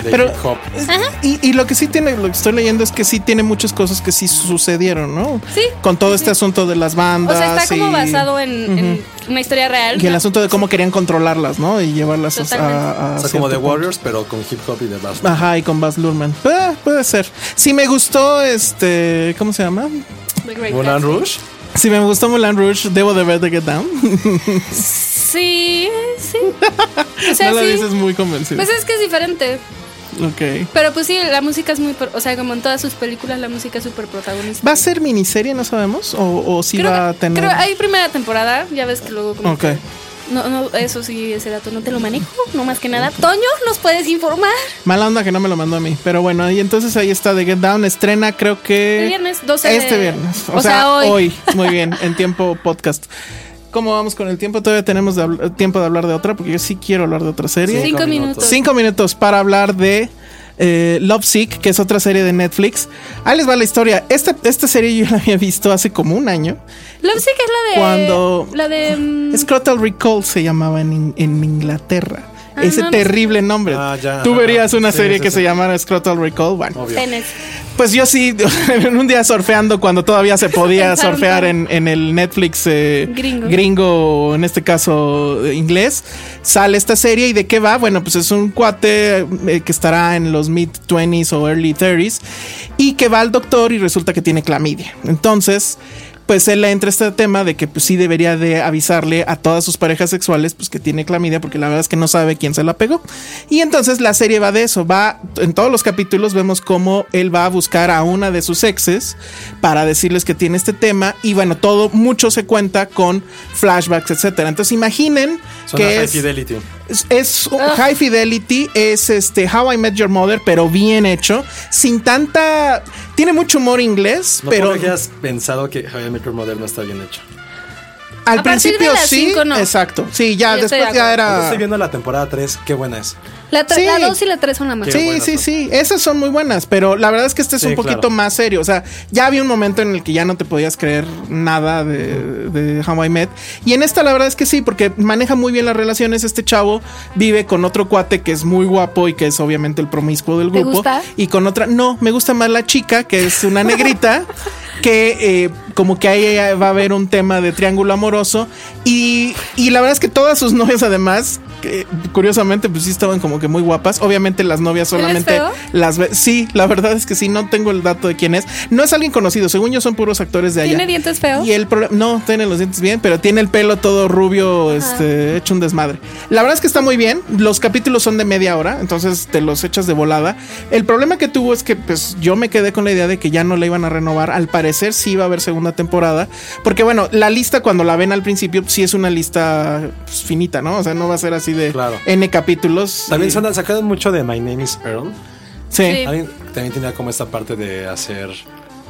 De 0.02 0.10
Pero- 0.10 0.24
hip 0.26 0.44
hop. 0.44 0.56
Y, 1.22 1.38
y 1.48 1.52
lo 1.52 1.66
que 1.66 1.74
sí 1.74 1.86
tiene, 1.86 2.16
lo 2.16 2.24
que 2.24 2.32
estoy 2.32 2.52
leyendo 2.52 2.82
es 2.82 2.90
que 2.92 3.04
sí 3.04 3.20
tiene 3.20 3.42
muchas 3.42 3.72
cosas 3.72 4.00
que 4.00 4.10
sí 4.12 4.26
sucedieron, 4.28 5.14
¿no? 5.14 5.40
Sí, 5.54 5.62
Con 5.80 5.96
todo 5.96 6.10
sí, 6.10 6.14
este 6.16 6.26
sí. 6.26 6.30
asunto 6.32 6.66
de 6.66 6.76
las 6.76 6.94
O 6.94 6.96
bandas. 6.96 7.38
sea, 7.38 7.56
está 7.56 7.68
como 7.76 7.90
basado 7.92 8.38
en, 8.40 8.78
en 8.78 9.04
una 9.28 9.40
historia 9.40 9.68
real. 9.68 10.02
Y 10.02 10.06
el 10.06 10.14
asunto 10.14 10.40
de 10.42 10.48
cómo 10.48 10.68
querían 10.68 10.90
controlarlas, 10.90 11.58
¿no? 11.58 11.80
Y 11.80 11.92
llevarlas 11.92 12.38
a, 12.38 12.42
Totalmente. 12.42 12.74
a- 12.74 13.14
a 13.14 13.16
O 13.16 13.20
sea, 13.20 13.30
como 13.30 13.44
punto. 13.48 13.60
Warriors, 13.60 13.98
pero 14.02 14.24
con 14.24 14.40
hip 14.40 14.58
hop 14.66 14.78
y 14.80 14.86
de 14.86 14.98
Baz. 14.98 15.24
Ajá, 15.24 15.56
y 15.58 15.62
con 15.62 15.80
Baz 15.80 15.98
Luhrmann. 15.98 16.34
Eh, 16.44 16.74
puede 16.82 17.04
ser. 17.04 17.30
Sí 17.54 17.72
me 17.72 17.86
gustó 17.86 18.42
este, 18.42 19.34
¿cómo 19.38 19.52
se 19.52 19.62
llama? 19.62 19.88
The 20.46 20.56
Moulin 20.56 20.82
Gatsby. 20.82 21.00
Rouge. 21.02 21.38
Sí 21.74 21.88
me 21.88 22.00
gustó 22.00 22.28
Moulin 22.28 22.56
Rouge, 22.56 22.90
debo 22.90 23.14
de 23.14 23.24
ver 23.24 23.40
The 23.40 23.48
Get 23.50 23.62
Down. 23.62 23.86
Sí, 24.72 25.88
sí. 26.18 26.38
O 27.30 27.34
sea, 27.36 27.50
no 27.50 27.56
la 27.56 27.62
sí. 27.62 27.68
dices 27.68 27.92
muy 27.92 28.14
convencido. 28.14 28.56
Pues 28.62 28.68
es 28.76 28.84
que 28.84 28.94
es 28.94 29.00
diferente. 29.00 29.58
Ok. 30.20 30.66
Pero 30.72 30.92
pues 30.92 31.06
sí, 31.06 31.18
la 31.30 31.40
música 31.40 31.72
es 31.72 31.80
muy... 31.80 31.94
O 32.14 32.20
sea, 32.20 32.36
como 32.36 32.52
en 32.54 32.60
todas 32.62 32.80
sus 32.80 32.94
películas, 32.94 33.38
la 33.38 33.48
música 33.48 33.78
es 33.78 33.84
súper 33.84 34.06
protagonista. 34.06 34.64
¿Va 34.66 34.72
a 34.72 34.76
ser 34.76 35.00
miniserie, 35.00 35.54
no 35.54 35.64
sabemos? 35.64 36.14
¿O, 36.14 36.44
o 36.56 36.62
sí 36.62 36.80
va 36.82 37.10
a 37.10 37.14
tener...? 37.14 37.42
creo 37.44 37.50
hay 37.56 37.74
primera 37.74 38.08
temporada, 38.08 38.66
ya 38.74 38.86
ves 38.86 39.00
que 39.00 39.10
luego 39.10 39.34
como 39.34 39.52
Ok. 39.52 39.60
que- 39.60 39.76
no, 40.30 40.48
no, 40.48 40.70
eso 40.78 41.02
sí, 41.02 41.32
ese 41.32 41.50
dato 41.50 41.70
no 41.72 41.82
te 41.82 41.90
lo 41.90 42.00
manejo, 42.00 42.24
no 42.54 42.64
más 42.64 42.78
que 42.78 42.88
nada. 42.88 43.10
Toño, 43.10 43.40
¿nos 43.66 43.76
puedes 43.78 44.06
informar? 44.08 44.52
Mala 44.86 45.06
onda 45.08 45.22
que 45.24 45.32
no 45.32 45.40
me 45.40 45.48
lo 45.48 45.56
mandó 45.56 45.76
a 45.76 45.80
mí. 45.80 45.94
Pero 46.04 46.22
bueno, 46.22 46.50
y 46.50 46.58
entonces 46.58 46.96
ahí 46.96 47.10
está 47.10 47.34
The 47.34 47.44
Get 47.44 47.58
Down. 47.58 47.84
Estrena 47.84 48.32
creo 48.32 48.62
que... 48.62 49.02
El 49.02 49.08
viernes 49.08 49.38
12 49.44 49.68
de- 49.68 49.76
Este 49.76 49.98
viernes. 49.98 50.48
O, 50.48 50.56
o 50.58 50.62
sea, 50.62 50.70
sea, 50.72 50.90
hoy. 50.92 51.08
hoy. 51.08 51.32
Muy 51.54 51.68
bien, 51.68 51.94
en 52.00 52.14
tiempo 52.16 52.56
podcast. 52.62 53.04
¿Cómo 53.72 53.92
vamos 53.92 54.14
con 54.14 54.28
el 54.28 54.38
tiempo? 54.38 54.62
Todavía 54.62 54.84
tenemos 54.84 55.16
de 55.16 55.50
tiempo 55.56 55.80
de 55.80 55.86
hablar 55.86 56.06
de 56.06 56.14
otra, 56.14 56.36
porque 56.36 56.52
yo 56.52 56.58
sí 56.60 56.76
quiero 56.76 57.04
hablar 57.04 57.22
de 57.22 57.30
otra 57.30 57.48
serie. 57.48 57.76
Cinco, 57.82 57.86
Cinco 57.98 57.98
minutos. 58.06 58.20
minutos. 58.28 58.44
Cinco 58.48 58.74
minutos 58.74 59.14
para 59.16 59.38
hablar 59.40 59.74
de 59.74 60.08
eh, 60.58 60.98
Love 61.00 61.24
Sick, 61.24 61.58
que 61.58 61.70
es 61.70 61.80
otra 61.80 61.98
serie 61.98 62.22
de 62.22 62.32
Netflix. 62.32 62.88
Ahí 63.24 63.36
les 63.38 63.48
va 63.48 63.56
la 63.56 63.64
historia. 63.64 64.04
Esta, 64.10 64.36
esta 64.44 64.68
serie 64.68 64.94
yo 64.94 65.06
la 65.10 65.16
había 65.16 65.36
visto 65.38 65.72
hace 65.72 65.90
como 65.90 66.14
un 66.14 66.28
año. 66.28 66.58
Love 67.00 67.18
Sick 67.18 67.34
es 67.34 67.50
la 67.50 67.70
de... 67.74 67.80
Cuando- 67.80 68.48
La 68.52 68.68
de... 68.68 68.96
mm, 68.96 69.36
Scrotal 69.38 69.80
Recall 69.80 70.22
se 70.22 70.42
llamaba 70.42 70.80
en, 70.82 70.92
In- 70.92 71.14
en 71.16 71.42
Inglaterra. 71.42 72.22
Ah, 72.54 72.62
Ese 72.64 72.80
no, 72.80 72.86
no 72.86 72.90
terrible 72.90 73.40
nombre. 73.42 73.74
Ah, 73.76 73.96
ya, 74.00 74.22
Tú 74.22 74.34
verías 74.34 74.72
una 74.74 74.92
Sí, 74.92 74.98
serie 74.98 75.16
sí, 75.16 75.22
que 75.22 75.30
sí. 75.30 75.36
se 75.36 75.42
llamara 75.42 75.78
Scrotal 75.78 76.18
Recall. 76.18 76.56
Bueno, 76.56 76.86
pues 77.76 77.92
yo 77.92 78.04
sí, 78.04 78.36
en 78.68 78.96
un 78.98 79.08
día 79.08 79.24
surfeando 79.24 79.80
cuando 79.80 80.04
todavía 80.04 80.36
se 80.36 80.48
podía 80.50 80.94
surfear 80.96 81.44
en, 81.44 81.66
en 81.70 81.88
el 81.88 82.14
Netflix 82.14 82.62
eh, 82.66 83.08
Gringo. 83.14 83.48
gringo, 83.48 84.34
en 84.34 84.44
este 84.44 84.62
caso 84.62 85.44
eh, 85.46 85.54
inglés, 85.54 86.04
sale 86.42 86.76
esta 86.76 86.94
serie 86.96 87.28
y 87.28 87.32
de 87.32 87.46
qué 87.46 87.58
va. 87.58 87.78
Bueno, 87.78 88.02
pues 88.02 88.16
es 88.16 88.30
un 88.30 88.50
cuate 88.50 89.20
eh, 89.46 89.62
que 89.64 89.72
estará 89.72 90.16
en 90.16 90.32
los 90.32 90.48
mid 90.50 90.68
20s 90.88 91.32
o 91.32 91.48
early 91.48 91.72
30s 91.74 92.20
y 92.76 92.92
que 92.94 93.08
va 93.08 93.20
al 93.20 93.32
doctor 93.32 93.72
y 93.72 93.78
resulta 93.78 94.12
que 94.12 94.20
tiene 94.20 94.42
clamidia. 94.42 94.94
Entonces, 95.04 95.78
pues 96.26 96.48
él 96.48 96.60
le 96.60 96.70
entra 96.70 96.90
este 96.90 97.10
tema 97.12 97.44
de 97.44 97.56
que 97.56 97.66
pues 97.66 97.84
sí 97.84 97.96
debería 97.96 98.36
de 98.36 98.62
avisarle 98.62 99.24
a 99.26 99.36
todas 99.36 99.64
sus 99.64 99.76
parejas 99.76 100.10
sexuales 100.10 100.54
pues 100.54 100.68
que 100.68 100.78
tiene 100.78 101.04
clamidia 101.04 101.40
porque 101.40 101.58
la 101.58 101.66
verdad 101.68 101.80
es 101.80 101.88
que 101.88 101.96
no 101.96 102.08
sabe 102.08 102.36
quién 102.36 102.54
se 102.54 102.64
la 102.64 102.74
pegó. 102.74 103.02
Y 103.50 103.60
entonces 103.60 104.00
la 104.00 104.14
serie 104.14 104.38
va 104.38 104.52
de 104.52 104.62
eso, 104.62 104.86
va 104.86 105.20
en 105.38 105.52
todos 105.52 105.70
los 105.70 105.82
capítulos 105.82 106.34
vemos 106.34 106.60
cómo 106.60 107.06
él 107.12 107.34
va 107.34 107.46
a 107.46 107.48
buscar 107.48 107.90
a 107.90 108.02
una 108.02 108.30
de 108.30 108.42
sus 108.42 108.64
exes 108.64 109.16
para 109.60 109.84
decirles 109.84 110.24
que 110.24 110.34
tiene 110.34 110.56
este 110.56 110.72
tema 110.72 111.14
y 111.22 111.34
bueno, 111.34 111.56
todo 111.56 111.88
mucho 111.90 112.30
se 112.30 112.46
cuenta 112.46 112.86
con 112.86 113.22
flashbacks, 113.54 114.10
etcétera. 114.10 114.48
Entonces 114.48 114.72
imaginen 114.72 115.40
que 115.74 116.02
es 116.02 116.12
fidelity. 116.12 116.56
Es, 116.92 117.06
es 117.08 117.46
un 117.46 117.60
High 117.60 117.96
Fidelity, 117.96 118.68
es 118.74 119.10
este 119.10 119.48
How 119.48 119.72
I 119.72 119.78
Met 119.78 119.94
Your 119.94 120.08
Mother, 120.08 120.40
pero 120.44 120.68
bien 120.68 121.06
hecho, 121.06 121.44
sin 121.70 122.00
tanta. 122.02 122.84
Tiene 123.14 123.32
mucho 123.32 123.58
humor 123.58 123.80
inglés, 123.80 124.40
No 124.42 124.50
pero 124.50 124.68
pero 124.68 124.80
que 124.80 124.86
hayas 124.86 125.10
pensado 125.20 125.68
que 125.68 125.84
Javier 125.84 126.10
Metro 126.10 126.32
Moderno 126.32 126.64
está 126.64 126.82
bien 126.82 127.00
hecho. 127.02 127.20
Al 128.24 128.38
A 128.38 128.42
partir 128.42 128.72
de 128.72 128.78
principio 128.78 128.92
las 128.92 129.08
sí. 129.08 129.26
cinco, 129.26 129.44
no. 129.44 129.56
Exacto. 129.58 130.06
Sí, 130.12 130.36
ya 130.36 130.56
Yo 130.56 130.62
después 130.62 130.88
de 130.88 130.94
ya 130.94 131.12
era. 131.12 131.42
Estoy 131.44 131.58
viendo 131.58 131.76
la 131.78 131.90
temporada 131.90 132.28
3, 132.28 132.58
qué 132.64 132.74
buena 132.74 132.98
es. 132.98 133.16
La 133.50 133.66
Sí. 133.68 133.84
2 134.00 134.22
y 134.22 134.24
la 134.24 134.38
3 134.38 134.56
son 134.56 134.68
la 134.68 134.76
más. 134.76 134.88
Qué 134.88 134.92
Sí, 134.92 135.20
sí, 135.20 135.32
son. 135.34 135.38
sí, 135.38 135.68
esas 135.72 136.00
son 136.00 136.18
muy 136.18 136.30
buenas, 136.30 136.64
pero 136.64 136.96
la 136.96 137.10
verdad 137.10 137.26
es 137.26 137.34
que 137.34 137.42
este 137.42 137.56
es 137.56 137.62
Sí, 137.62 137.68
un 137.68 137.74
poquito 137.74 138.00
claro. 138.00 138.10
más 138.14 138.32
serio. 138.32 138.60
O 138.62 138.64
sea, 138.64 138.82
ya 139.10 139.26
había 139.26 139.42
un 139.42 139.48
momento 139.48 139.82
en 139.82 139.94
el 139.94 140.02
que 140.02 140.14
ya 140.14 140.24
no 140.24 140.36
te 140.36 140.46
podías 140.46 140.78
creer 140.78 141.04
nada 141.28 141.84
de, 141.84 142.48
de 142.48 142.82
How 142.86 143.04
I 143.04 143.08
Met. 143.10 143.28
Y 143.66 143.74
en 143.74 143.82
esta 143.82 144.02
la 144.02 144.12
verdad 144.14 144.28
es 144.28 144.36
que 144.36 144.46
sí, 144.46 144.62
porque 144.62 144.90
maneja 144.96 145.34
muy 145.34 145.52
bien 145.52 145.66
las 145.66 145.76
relaciones. 145.76 146.24
Este 146.24 146.42
chavo 146.42 146.80
vive 147.14 147.44
con 147.44 147.66
otro 147.66 147.90
cuate 147.90 148.22
que 148.22 148.32
es 148.32 148.44
muy 148.44 148.64
guapo 148.64 149.08
y 149.08 149.12
que 149.14 149.26
es 149.26 149.38
obviamente 149.38 149.82
el 149.82 149.88
promiscuo 149.88 150.38
del 150.38 150.50
¿Te 150.50 150.60
grupo. 150.60 150.76
gusta? 150.76 151.02
Y 151.18 151.26
con 151.26 151.46
otra, 151.46 151.66
no, 151.66 151.98
me 152.00 152.10
gusta 152.10 152.32
más 152.32 152.48
la 152.48 152.64
chica, 152.64 153.04
que 153.04 153.26
es 153.26 153.44
una 153.44 153.62
negrita. 153.64 154.22
que 154.80 155.44
eh, 155.44 155.50
como 155.74 155.98
que 155.98 156.08
ahí 156.08 156.36
va 156.56 156.66
a 156.66 156.70
haber 156.70 156.92
un 156.92 157.08
tema 157.08 157.40
de 157.40 157.52
triángulo 157.52 157.92
amoroso. 157.92 158.48
Y, 158.84 159.34
y 159.56 159.70
la 159.70 159.80
verdad 159.80 159.92
es 159.92 160.00
que 160.00 160.08
todas 160.08 160.38
sus 160.38 160.52
novias, 160.52 160.82
además, 160.82 161.40
que, 161.60 161.86
curiosamente, 162.12 162.68
pues 162.68 162.84
sí 162.84 162.90
estaban 162.90 163.20
como 163.20 163.38
que 163.38 163.48
muy 163.48 163.62
guapas. 163.62 164.00
Obviamente, 164.00 164.44
las 164.44 164.60
novias 164.60 164.88
solamente 164.88 165.40
las 165.72 165.98
ve. 165.98 166.10
Sí, 166.12 166.48
la 166.52 166.66
verdad 166.66 166.92
es 166.92 167.06
que 167.06 167.14
sí, 167.14 167.28
no 167.28 167.48
tengo 167.48 167.70
el 167.70 167.82
dato 167.82 168.08
de 168.08 168.16
quién 168.16 168.34
es. 168.34 168.44
No 168.70 168.82
es 168.82 168.92
alguien 168.92 169.12
conocido, 169.12 169.48
según 169.48 169.70
yo, 169.70 169.80
son 169.80 169.94
puros 169.94 170.20
actores 170.20 170.54
de 170.54 170.62
allá. 170.62 170.70
¿Tiene 170.70 170.86
dientes 170.86 171.20
feos? 171.20 171.46
Y 171.46 171.52
el 171.52 171.68
no, 171.90 172.22
tiene 172.26 172.46
los 172.46 172.58
dientes 172.58 172.80
bien, 172.80 173.00
pero 173.00 173.20
tiene 173.20 173.40
el 173.40 173.48
pelo 173.48 173.76
todo 173.76 174.08
rubio, 174.08 174.74
este, 174.74 175.36
hecho 175.36 175.54
un 175.54 175.60
desmadre. 175.60 175.98
La 176.30 176.42
verdad 176.42 176.54
es 176.54 176.60
que 176.60 176.66
está 176.66 176.80
muy 176.80 176.96
bien. 176.96 177.20
Los 177.38 177.60
capítulos 177.60 178.02
son 178.02 178.18
de 178.18 178.24
media 178.24 178.56
hora, 178.56 178.78
entonces 178.80 179.28
te 179.30 179.40
los 179.40 179.64
echas 179.64 179.86
de 179.86 179.92
volada. 179.92 180.36
El 180.70 180.84
problema 180.84 181.16
que 181.16 181.28
tuvo 181.28 181.52
es 181.52 181.62
que, 181.62 181.76
pues, 181.76 182.16
yo 182.20 182.36
me 182.36 182.50
quedé 182.50 182.72
con 182.72 182.84
la 182.84 182.92
idea 182.92 183.06
de 183.06 183.18
que 183.18 183.30
ya 183.30 183.44
no 183.44 183.56
la 183.56 183.66
iban 183.66 183.84
a 183.84 183.88
renovar. 183.88 184.30
Al 184.30 184.48
parecer 184.48 184.61
sí 184.92 185.12
iba 185.12 185.24
a 185.24 185.26
haber 185.26 185.40
segunda 185.40 185.72
temporada, 185.72 186.28
porque 186.64 186.82
bueno, 186.82 187.08
la 187.12 187.30
lista 187.30 187.60
cuando 187.60 187.84
la 187.84 187.96
ven 187.96 188.12
al 188.12 188.22
principio 188.22 188.62
sí 188.66 188.82
es 188.82 188.94
una 188.94 189.10
lista 189.10 189.82
pues, 190.04 190.22
finita, 190.22 190.62
¿no? 190.62 190.76
O 190.78 190.82
sea, 190.82 190.94
no 190.94 191.08
va 191.08 191.14
a 191.14 191.18
ser 191.18 191.34
así 191.34 191.52
de 191.52 191.72
Claro. 191.72 191.96
n 192.06 192.28
capítulos. 192.30 193.06
También 193.08 193.28
Y- 193.28 193.32
son, 193.32 193.54
sacaron 193.54 193.84
mucho 193.84 194.12
de 194.12 194.22
My 194.24 194.38
Name 194.40 194.62
is 194.62 194.78
Earl. 194.84 195.12
sí. 195.68 195.82
Sí. 195.84 196.04
También, 196.04 196.28
también 196.54 196.72
tenía 196.72 196.92
como 196.92 197.10
esta 197.10 197.26
parte 197.26 197.56
de 197.56 197.88
hacer 197.88 198.30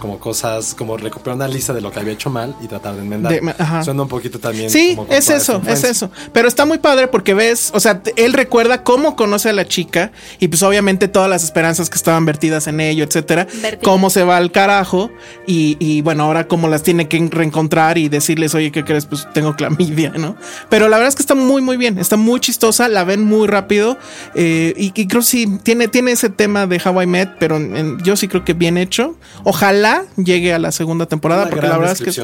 como 0.03 0.19
cosas, 0.19 0.75
como 0.75 0.97
recuperar 0.97 1.37
una 1.37 1.47
lista 1.47 1.73
de 1.73 1.81
lo 1.81 1.93
que 1.93 2.01
había 2.01 2.13
hecho 2.13 2.29
mal 2.29 2.57
y 2.61 2.67
tratar 2.67 2.97
de 2.97 3.03
enmendar. 3.03 3.33
De-. 3.33 3.85
Suena 3.85 4.03
un 4.03 4.09
poquito 4.09 4.41
también. 4.41 4.69
Sí, 4.69 4.97
como 4.97 5.07
es 5.13 5.31
eso, 5.31 5.63
es 5.69 5.85
eso. 5.85 6.11
Pero 6.33 6.49
está 6.49 6.65
muy 6.65 6.79
padre 6.79 7.07
porque 7.07 7.35
ves, 7.35 7.71
o 7.73 7.79
sea, 7.79 8.03
él 8.17 8.33
recuerda 8.33 8.83
cómo 8.83 9.15
conoce 9.15 9.49
a 9.51 9.53
la 9.53 9.65
chica 9.65 10.11
y 10.41 10.49
pues 10.49 10.65
obviamente 10.65 11.07
todas 11.07 11.31
las 11.31 11.45
esperanzas 11.45 11.89
que 11.89 11.95
estaban 11.95 12.25
vertidas 12.27 12.67
en 12.67 12.81
ello, 12.81 13.05
etcétera. 13.05 13.47
Cómo 13.85 14.11
se 14.11 14.25
va 14.25 14.39
al 14.39 14.51
carajo 14.51 15.13
y, 15.47 15.77
y, 15.79 16.01
bueno, 16.03 16.25
ahora 16.25 16.49
cómo 16.49 16.67
las 16.67 16.83
tiene 16.83 17.07
que 17.07 17.25
reencontrar 17.31 17.97
y 17.97 18.09
decirles, 18.09 18.57
oye, 18.57 18.73
¿qué 18.73 18.83
crees? 18.85 19.07
Pues 19.07 19.29
tengo 19.33 19.55
clamidia, 19.55 20.11
¿no? 20.17 20.35
Pero 20.69 20.89
la 20.89 20.97
verdad 20.97 21.11
es 21.11 21.15
que 21.15 21.23
está 21.23 21.37
muy, 21.37 21.63
muy 21.63 21.77
bien, 21.77 21.99
está 21.99 22.17
muy 22.17 22.41
chistosa, 22.41 22.89
la 22.89 23.05
ven 23.05 23.23
muy 23.23 23.47
rápido 23.47 23.99
eh, 24.35 24.75
y, 24.77 24.87
y 25.01 25.07
creo 25.07 25.21
que 25.21 25.27
sí, 25.29 25.59
tiene, 25.63 25.87
tiene 25.87 26.11
ese 26.11 26.29
tema 26.29 26.67
de 26.67 26.81
How 26.85 27.03
I 27.03 27.07
Met, 27.07 27.37
pero 27.39 27.57
en- 27.57 27.99
yo 28.03 28.17
sí 28.17 28.27
creo 28.27 28.45
que 28.45 28.53
bien 28.55 28.77
hecho. 28.79 29.17
Ojalá 29.45 29.92
llegue 30.17 30.53
a 30.55 30.59
la 30.59 30.73
segunda 30.73 31.07
temporada 31.07 31.43
Una 31.43 31.51
porque 31.51 31.67
la 31.67 31.79
verdad 31.79 31.93
es 31.93 32.01
que 32.03 32.11
es, 32.11 32.21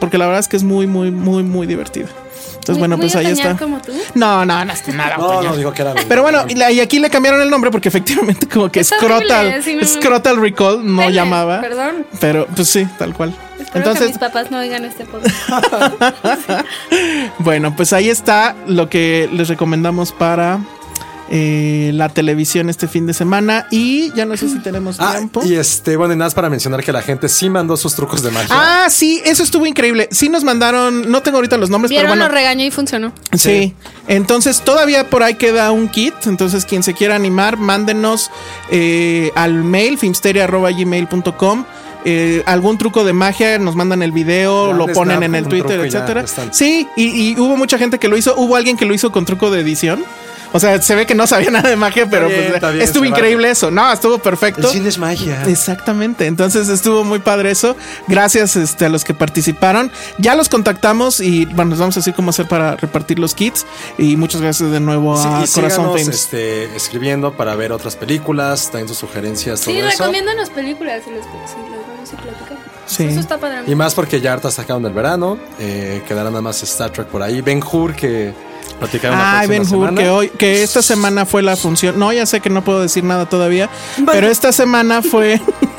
porque 0.00 0.18
la 0.18 0.26
verdad 0.26 0.40
es 0.40 0.48
que 0.48 0.56
es 0.56 0.62
muy, 0.64 0.86
muy, 0.86 1.10
muy, 1.10 1.42
muy 1.42 1.66
divertida. 1.66 2.06
Entonces, 2.08 2.74
Muy- 2.74 2.78
bueno, 2.80 2.96
muy 2.98 3.04
pues 3.06 3.16
ahí 3.16 3.32
está. 3.32 3.56
como 3.56 3.80
tú. 3.80 3.92
No, 4.14 4.44
no, 4.44 4.62
no 4.64 4.72
está 4.72 4.92
nada. 4.92 5.16
No, 5.16 5.26
otoñal. 5.26 5.62
no, 5.62 5.72
que 5.72 5.82
era. 5.82 5.94
Pero 6.08 6.22
bueno, 6.22 6.44
y, 6.48 6.54
la- 6.54 6.70
y 6.70 6.80
aquí 6.80 6.98
le 6.98 7.08
cambiaron 7.08 7.40
el 7.40 7.48
nombre 7.48 7.70
porque 7.70 7.88
efectivamente 7.92 8.46
como 8.46 8.70
que 8.70 8.84
Scrotal, 8.84 9.62
sí. 9.62 9.78
Scrotal 9.84 10.36
Recall 10.36 10.84
no 10.84 11.00
Pene, 11.02 11.12
llamaba. 11.14 11.60
Perdón. 11.62 12.04
Pero 12.20 12.46
pues 12.54 12.68
sí, 12.68 12.86
tal 12.98 13.14
cual. 13.14 13.30
Espero 13.58 13.72
que 13.72 13.78
Entonces, 13.78 14.08
mis 14.08 14.18
papás 14.18 14.50
no 14.50 14.58
oigan 14.58 14.84
este 14.84 15.04
podcast. 15.06 15.34
bueno, 17.38 17.74
pues 17.74 17.92
ahí 17.92 18.08
está 18.10 18.54
lo 18.66 18.88
que 18.88 19.28
les 19.32 19.48
recomendamos 19.48 20.12
para 20.12 20.60
eh, 21.30 21.90
la 21.94 22.08
televisión 22.08 22.70
este 22.70 22.88
fin 22.88 23.06
de 23.06 23.14
semana. 23.14 23.66
Y 23.70 24.12
ya 24.14 24.24
no 24.24 24.36
sé 24.36 24.48
si 24.48 24.58
tenemos 24.60 24.96
Ah, 24.98 25.14
tiempo. 25.16 25.42
y 25.44 25.54
este, 25.54 25.96
bueno, 25.96 26.14
y 26.14 26.16
nada 26.16 26.26
más 26.26 26.34
para 26.34 26.48
mencionar 26.50 26.82
que 26.82 26.92
la 26.92 27.02
gente 27.02 27.28
sí 27.28 27.50
mandó 27.50 27.76
sus 27.76 27.94
trucos 27.94 28.22
de 28.22 28.30
magia. 28.30 28.48
Ah, 28.50 28.86
sí, 28.90 29.20
eso 29.24 29.42
estuvo 29.42 29.66
increíble. 29.66 30.08
Sí 30.10 30.28
nos 30.28 30.44
mandaron, 30.44 31.10
no 31.10 31.22
tengo 31.22 31.36
ahorita 31.38 31.56
los 31.58 31.70
nombres, 31.70 31.90
pero 31.90 32.00
Vieron, 32.02 32.10
bueno. 32.18 32.28
lo 32.28 32.34
regañó 32.34 32.64
y 32.64 32.70
funcionó. 32.70 33.12
Sí. 33.34 33.74
Entonces 34.06 34.60
todavía 34.62 35.08
por 35.10 35.22
ahí 35.22 35.34
queda 35.34 35.70
un 35.72 35.88
kit. 35.88 36.14
Entonces 36.26 36.64
quien 36.64 36.82
se 36.82 36.94
quiera 36.94 37.14
animar, 37.16 37.56
mándenos 37.58 38.30
eh, 38.70 39.30
al 39.34 39.54
mail 39.64 39.98
filmsteria.gmail.com. 39.98 41.64
Eh, 42.04 42.42
algún 42.46 42.78
truco 42.78 43.04
de 43.04 43.12
magia, 43.12 43.58
nos 43.58 43.74
mandan 43.74 44.02
el 44.02 44.12
video, 44.12 44.68
Ya, 44.70 44.76
lo 44.76 44.86
ponen 44.86 45.22
en 45.24 45.34
el 45.34 45.46
Twitter, 45.48 45.80
etcétera. 45.80 46.24
Sí, 46.52 46.86
y, 46.96 47.04
y 47.32 47.38
hubo 47.38 47.56
mucha 47.56 47.76
gente 47.76 47.98
que 47.98 48.08
lo 48.08 48.16
hizo. 48.16 48.34
Hubo 48.36 48.56
alguien 48.56 48.76
que 48.76 48.86
lo 48.86 48.94
hizo 48.94 49.10
con 49.12 49.24
truco 49.24 49.50
de 49.50 49.60
edición. 49.60 50.04
O 50.52 50.60
sea, 50.60 50.80
se 50.80 50.94
ve 50.94 51.06
que 51.06 51.14
no 51.14 51.26
sabía 51.26 51.50
nada 51.52 51.68
de 51.68 51.76
magia, 51.76 52.08
pero 52.10 52.28
bien, 52.28 52.54
pues, 52.58 52.72
bien, 52.72 52.82
estuvo 52.82 53.02
vale. 53.02 53.10
increíble 53.10 53.50
eso. 53.50 53.70
No, 53.70 53.92
estuvo 53.92 54.18
perfecto. 54.18 54.70
es 54.70 54.98
magia. 54.98 55.44
Exactamente, 55.46 56.26
entonces 56.26 56.68
estuvo 56.68 57.04
muy 57.04 57.18
padre 57.18 57.50
eso. 57.50 57.76
Gracias 58.06 58.56
este, 58.56 58.86
a 58.86 58.88
los 58.88 59.04
que 59.04 59.14
participaron. 59.14 59.90
Ya 60.18 60.34
los 60.34 60.48
contactamos 60.48 61.20
y 61.20 61.44
bueno, 61.46 61.70
les 61.70 61.78
vamos 61.78 61.96
a 61.96 62.00
decir 62.00 62.14
cómo 62.14 62.30
hacer 62.30 62.46
para 62.48 62.76
repartir 62.76 63.18
los 63.18 63.34
kits. 63.34 63.66
Y 63.98 64.16
muchas 64.16 64.40
gracias 64.40 64.70
de 64.70 64.80
nuevo 64.80 65.16
Sí, 65.16 65.28
a 65.28 65.44
y 65.44 65.48
Corazón 65.48 65.96
Films. 65.96 66.14
este, 66.14 66.76
escribiendo 66.76 67.32
para 67.32 67.54
ver 67.54 67.72
otras 67.72 67.96
películas, 67.96 68.70
también 68.70 68.88
sus 68.88 68.98
sugerencias, 68.98 69.60
Sí, 69.60 69.80
recomiéndanos 69.80 70.50
películas 70.50 71.02
si 71.04 71.10
les, 71.10 71.24
si 71.24 71.30
vamos 71.30 72.12
a 72.12 72.16
platicar. 72.22 72.58
Sí. 72.86 73.04
Eso 73.04 73.20
está 73.20 73.38
padre. 73.38 73.62
Y 73.66 73.74
más 73.74 73.94
porque 73.94 74.20
ya 74.20 74.32
hartas 74.32 74.54
sacaron 74.54 74.82
del 74.82 74.92
verano, 74.94 75.38
eh, 75.58 76.02
quedará 76.08 76.30
nada 76.30 76.40
más 76.40 76.62
Star 76.62 76.90
Trek 76.90 77.08
por 77.08 77.22
ahí. 77.22 77.42
Ben 77.42 77.62
Hur 77.62 77.94
que 77.94 78.32
platicaron 78.78 79.18
la 79.18 79.40
Ay, 79.40 79.48
Ben 79.48 79.62
Hur, 79.62 79.94
que 79.94 80.08
hoy, 80.08 80.28
que 80.30 80.62
esta 80.62 80.82
semana 80.82 81.26
fue 81.26 81.42
la 81.42 81.56
función. 81.56 81.98
No, 81.98 82.12
ya 82.12 82.26
sé 82.26 82.40
que 82.40 82.50
no 82.50 82.62
puedo 82.62 82.80
decir 82.80 83.04
nada 83.04 83.26
todavía, 83.26 83.68
pero 84.06 84.28
esta 84.28 84.52
semana 84.52 85.02
fue. 85.02 85.40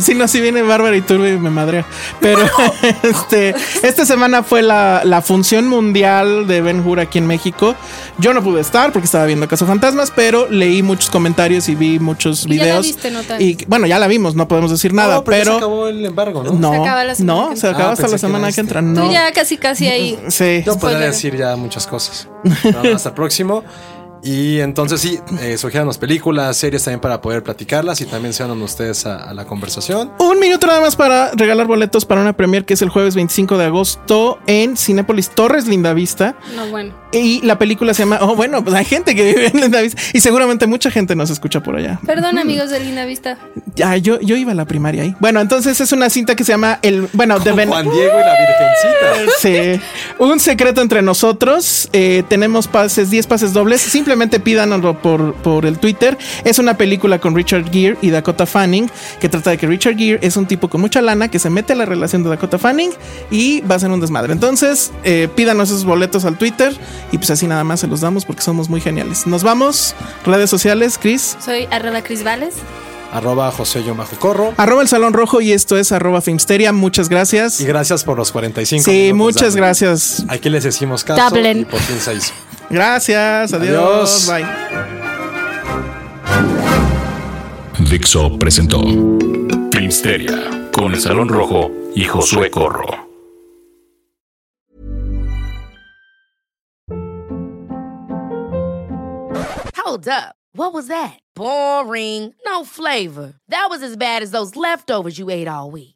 si 0.00 0.14
no, 0.14 0.26
si 0.28 0.40
viene 0.40 0.62
Bárbara 0.62 0.96
y 0.96 1.02
Turbi 1.02 1.38
me 1.38 1.50
madrea. 1.50 1.84
Pero 2.20 2.40
este, 3.02 3.54
esta 3.82 4.04
semana 4.06 4.42
fue 4.42 4.62
la, 4.62 5.02
la 5.04 5.22
función 5.22 5.68
mundial 5.68 6.46
de 6.46 6.60
Ben 6.60 6.86
Hur 6.86 7.00
aquí 7.00 7.18
en 7.18 7.26
México. 7.26 7.74
Yo 8.18 8.32
no 8.34 8.42
pude 8.42 8.60
estar 8.60 8.92
porque 8.92 9.06
estaba 9.06 9.24
viendo 9.26 9.48
Caso 9.48 9.66
Fantasmas, 9.66 10.12
pero 10.14 10.48
leí 10.48 10.82
muchos 10.82 11.10
comentarios 11.10 11.68
y 11.68 11.74
vi 11.74 11.98
muchos 11.98 12.46
Y 12.46 12.50
ya 12.50 12.54
la 12.56 12.62
videos. 12.80 12.86
viste, 12.86 13.12
y 13.38 13.64
bueno, 13.66 13.86
ya 13.86 13.98
la 13.98 14.06
vimos, 14.06 14.34
no 14.34 14.48
podemos 14.48 14.70
decir 14.70 14.92
nada, 14.92 15.16
No, 15.16 15.24
pero, 15.24 15.36
ya 15.36 15.44
se 15.44 15.50
pero. 15.50 15.56
acabó 15.58 15.88
el 15.88 16.04
embargo, 16.06 16.42
¿no? 16.44 16.52
No, 16.52 16.70
Se 16.72 16.76
acaba 16.80 17.04
la 17.04 17.14
semana 17.14 17.40
no, 17.42 17.50
que 17.50 17.56
se 17.56 17.66
entra. 17.66 17.70
acaba 17.70 17.90
Ah, 17.90 17.92
hasta 17.92 18.06
la 18.06 18.12
que 18.12 18.18
semana 18.18 18.52
que 18.52 18.60
entra. 18.60 18.82
No. 18.82 19.06
Tú 19.06 19.12
ya 19.12 19.32
casi, 19.32 19.56
casi 19.56 19.88
ahí. 19.88 20.18
Sí. 20.28 20.62
Yo 20.64 20.78
podría 20.78 21.06
decir 21.06 21.36
ya 21.36 21.54
muchas 21.56 21.86
cosas. 21.86 22.28
Pero 22.62 22.94
hasta 22.96 23.10
el 23.10 23.14
próximo. 23.14 23.64
Y 24.24 24.60
entonces 24.60 25.00
sí, 25.02 25.20
eh, 25.42 25.58
sugierannos 25.58 25.98
películas, 25.98 26.56
series 26.56 26.82
también 26.82 27.00
para 27.00 27.20
poder 27.20 27.42
platicarlas 27.42 28.00
y 28.00 28.06
también 28.06 28.32
se 28.32 28.42
unan 28.42 28.62
ustedes 28.62 29.04
a, 29.04 29.16
a 29.28 29.34
la 29.34 29.44
conversación. 29.44 30.10
Un 30.18 30.38
minuto 30.40 30.66
nada 30.66 30.80
más 30.80 30.96
para 30.96 31.30
regalar 31.32 31.66
boletos 31.66 32.06
para 32.06 32.22
una 32.22 32.32
premier 32.32 32.64
que 32.64 32.72
es 32.74 32.80
el 32.82 32.88
jueves 32.88 33.14
25 33.14 33.58
de 33.58 33.66
agosto 33.66 34.38
en 34.46 34.76
Cinépolis 34.78 35.28
Torres 35.30 35.66
Lindavista. 35.66 36.36
No, 36.56 36.66
bueno. 36.68 36.94
Y 37.12 37.42
la 37.42 37.58
película 37.58 37.94
se 37.94 38.02
llama. 38.02 38.18
Oh, 38.22 38.34
bueno, 38.34 38.64
pues 38.64 38.74
hay 38.74 38.84
gente 38.84 39.14
que 39.14 39.22
vive 39.24 39.46
en 39.48 39.60
Lindavista. 39.60 40.00
Y 40.14 40.20
seguramente 40.20 40.66
mucha 40.66 40.90
gente 40.90 41.14
nos 41.14 41.30
escucha 41.30 41.62
por 41.62 41.76
allá. 41.76 42.00
Perdón, 42.04 42.38
amigos 42.38 42.70
de 42.70 42.80
Linda 42.80 43.04
Vista. 43.04 43.38
Ya, 43.76 43.96
yo, 43.98 44.18
yo 44.20 44.36
iba 44.36 44.50
a 44.52 44.54
la 44.54 44.64
primaria 44.64 45.02
ahí. 45.04 45.14
Bueno, 45.20 45.40
entonces 45.40 45.80
es 45.80 45.92
una 45.92 46.10
cinta 46.10 46.34
que 46.34 46.42
se 46.44 46.52
llama 46.52 46.78
El. 46.82 47.08
Bueno, 47.12 47.38
de 47.38 47.52
Ben- 47.52 47.68
Juan 47.68 47.84
Diego 47.90 48.14
y 48.18 48.20
la 48.20 48.34
Virgencita. 48.38 49.32
Sí. 49.38 49.80
Un 50.18 50.40
secreto 50.40 50.80
entre 50.80 51.02
nosotros. 51.02 51.88
Eh, 51.92 52.24
tenemos 52.28 52.66
pases, 52.66 53.10
10 53.10 53.26
pases 53.28 53.52
dobles. 53.52 53.80
Simplemente 54.14 54.38
pídanoslo 54.38 54.96
por, 55.02 55.34
por 55.34 55.66
el 55.66 55.80
Twitter. 55.80 56.16
Es 56.44 56.60
una 56.60 56.76
película 56.76 57.18
con 57.18 57.34
Richard 57.34 57.64
Gere 57.72 57.96
y 58.00 58.10
Dakota 58.10 58.46
Fanning 58.46 58.88
que 59.18 59.28
trata 59.28 59.50
de 59.50 59.58
que 59.58 59.66
Richard 59.66 59.96
Gere 59.96 60.20
es 60.22 60.36
un 60.36 60.46
tipo 60.46 60.68
con 60.68 60.80
mucha 60.80 61.02
lana 61.02 61.26
que 61.28 61.40
se 61.40 61.50
mete 61.50 61.72
a 61.72 61.76
la 61.76 61.84
relación 61.84 62.22
de 62.22 62.28
Dakota 62.28 62.56
Fanning 62.60 62.92
y 63.32 63.60
va 63.62 63.74
a 63.74 63.78
ser 63.80 63.90
un 63.90 63.98
desmadre. 64.00 64.32
Entonces, 64.32 64.92
eh, 65.02 65.28
pídanos 65.34 65.70
esos 65.70 65.84
boletos 65.84 66.24
al 66.24 66.38
Twitter 66.38 66.72
y 67.10 67.18
pues 67.18 67.28
así 67.32 67.48
nada 67.48 67.64
más 67.64 67.80
se 67.80 67.88
los 67.88 68.02
damos 68.02 68.24
porque 68.24 68.42
somos 68.42 68.68
muy 68.68 68.80
geniales. 68.80 69.26
Nos 69.26 69.42
vamos. 69.42 69.96
Redes 70.24 70.48
sociales, 70.48 70.96
Chris. 71.02 71.36
Soy 71.44 71.66
arroba 71.72 72.02
Cris 72.02 72.22
Vales. 72.22 72.54
Arroba 73.12 73.50
José 73.50 73.82
Yo 73.82 73.96
Majo 73.96 74.14
Corro. 74.20 74.54
Arroba 74.56 74.82
el 74.82 74.88
Salón 74.88 75.12
Rojo 75.12 75.40
y 75.40 75.50
esto 75.50 75.76
es 75.76 75.90
arroba 75.90 76.20
Filmsteria. 76.20 76.72
Muchas 76.72 77.08
gracias. 77.08 77.60
Y 77.60 77.64
gracias 77.64 78.04
por 78.04 78.16
los 78.16 78.30
45 78.30 78.84
Sí, 78.84 78.90
minutos, 79.12 79.16
muchas 79.42 79.56
gracias. 79.56 80.24
Aquí 80.28 80.50
les 80.50 80.62
decimos 80.62 81.02
caso 81.02 81.34
Dublin. 81.34 81.62
y 81.62 81.64
por 81.64 81.80
fin 81.80 81.98
se 81.98 82.14
hizo. 82.14 82.32
Gracias. 82.70 83.52
Adiós. 83.52 84.28
Adiós. 84.28 84.28
Bye. 84.28 84.44
Dixo 87.90 88.38
presentó 88.38 88.80
Filmsteria 89.72 90.70
con 90.72 90.92
el 90.92 91.00
Salón 91.00 91.28
Rojo 91.28 91.70
y 91.94 92.04
Josué 92.04 92.50
Corro. 92.50 93.04
Hold 99.76 100.08
up. 100.08 100.34
What 100.56 100.72
was 100.72 100.88
that? 100.88 101.20
Boring. 101.36 102.34
No 102.44 102.64
flavor. 102.64 103.34
That 103.48 103.68
was 103.70 103.82
as 103.82 103.96
bad 103.96 104.22
as 104.22 104.32
those 104.32 104.56
leftovers 104.56 105.18
you 105.18 105.30
ate 105.30 105.46
all 105.46 105.70
week. 105.70 105.93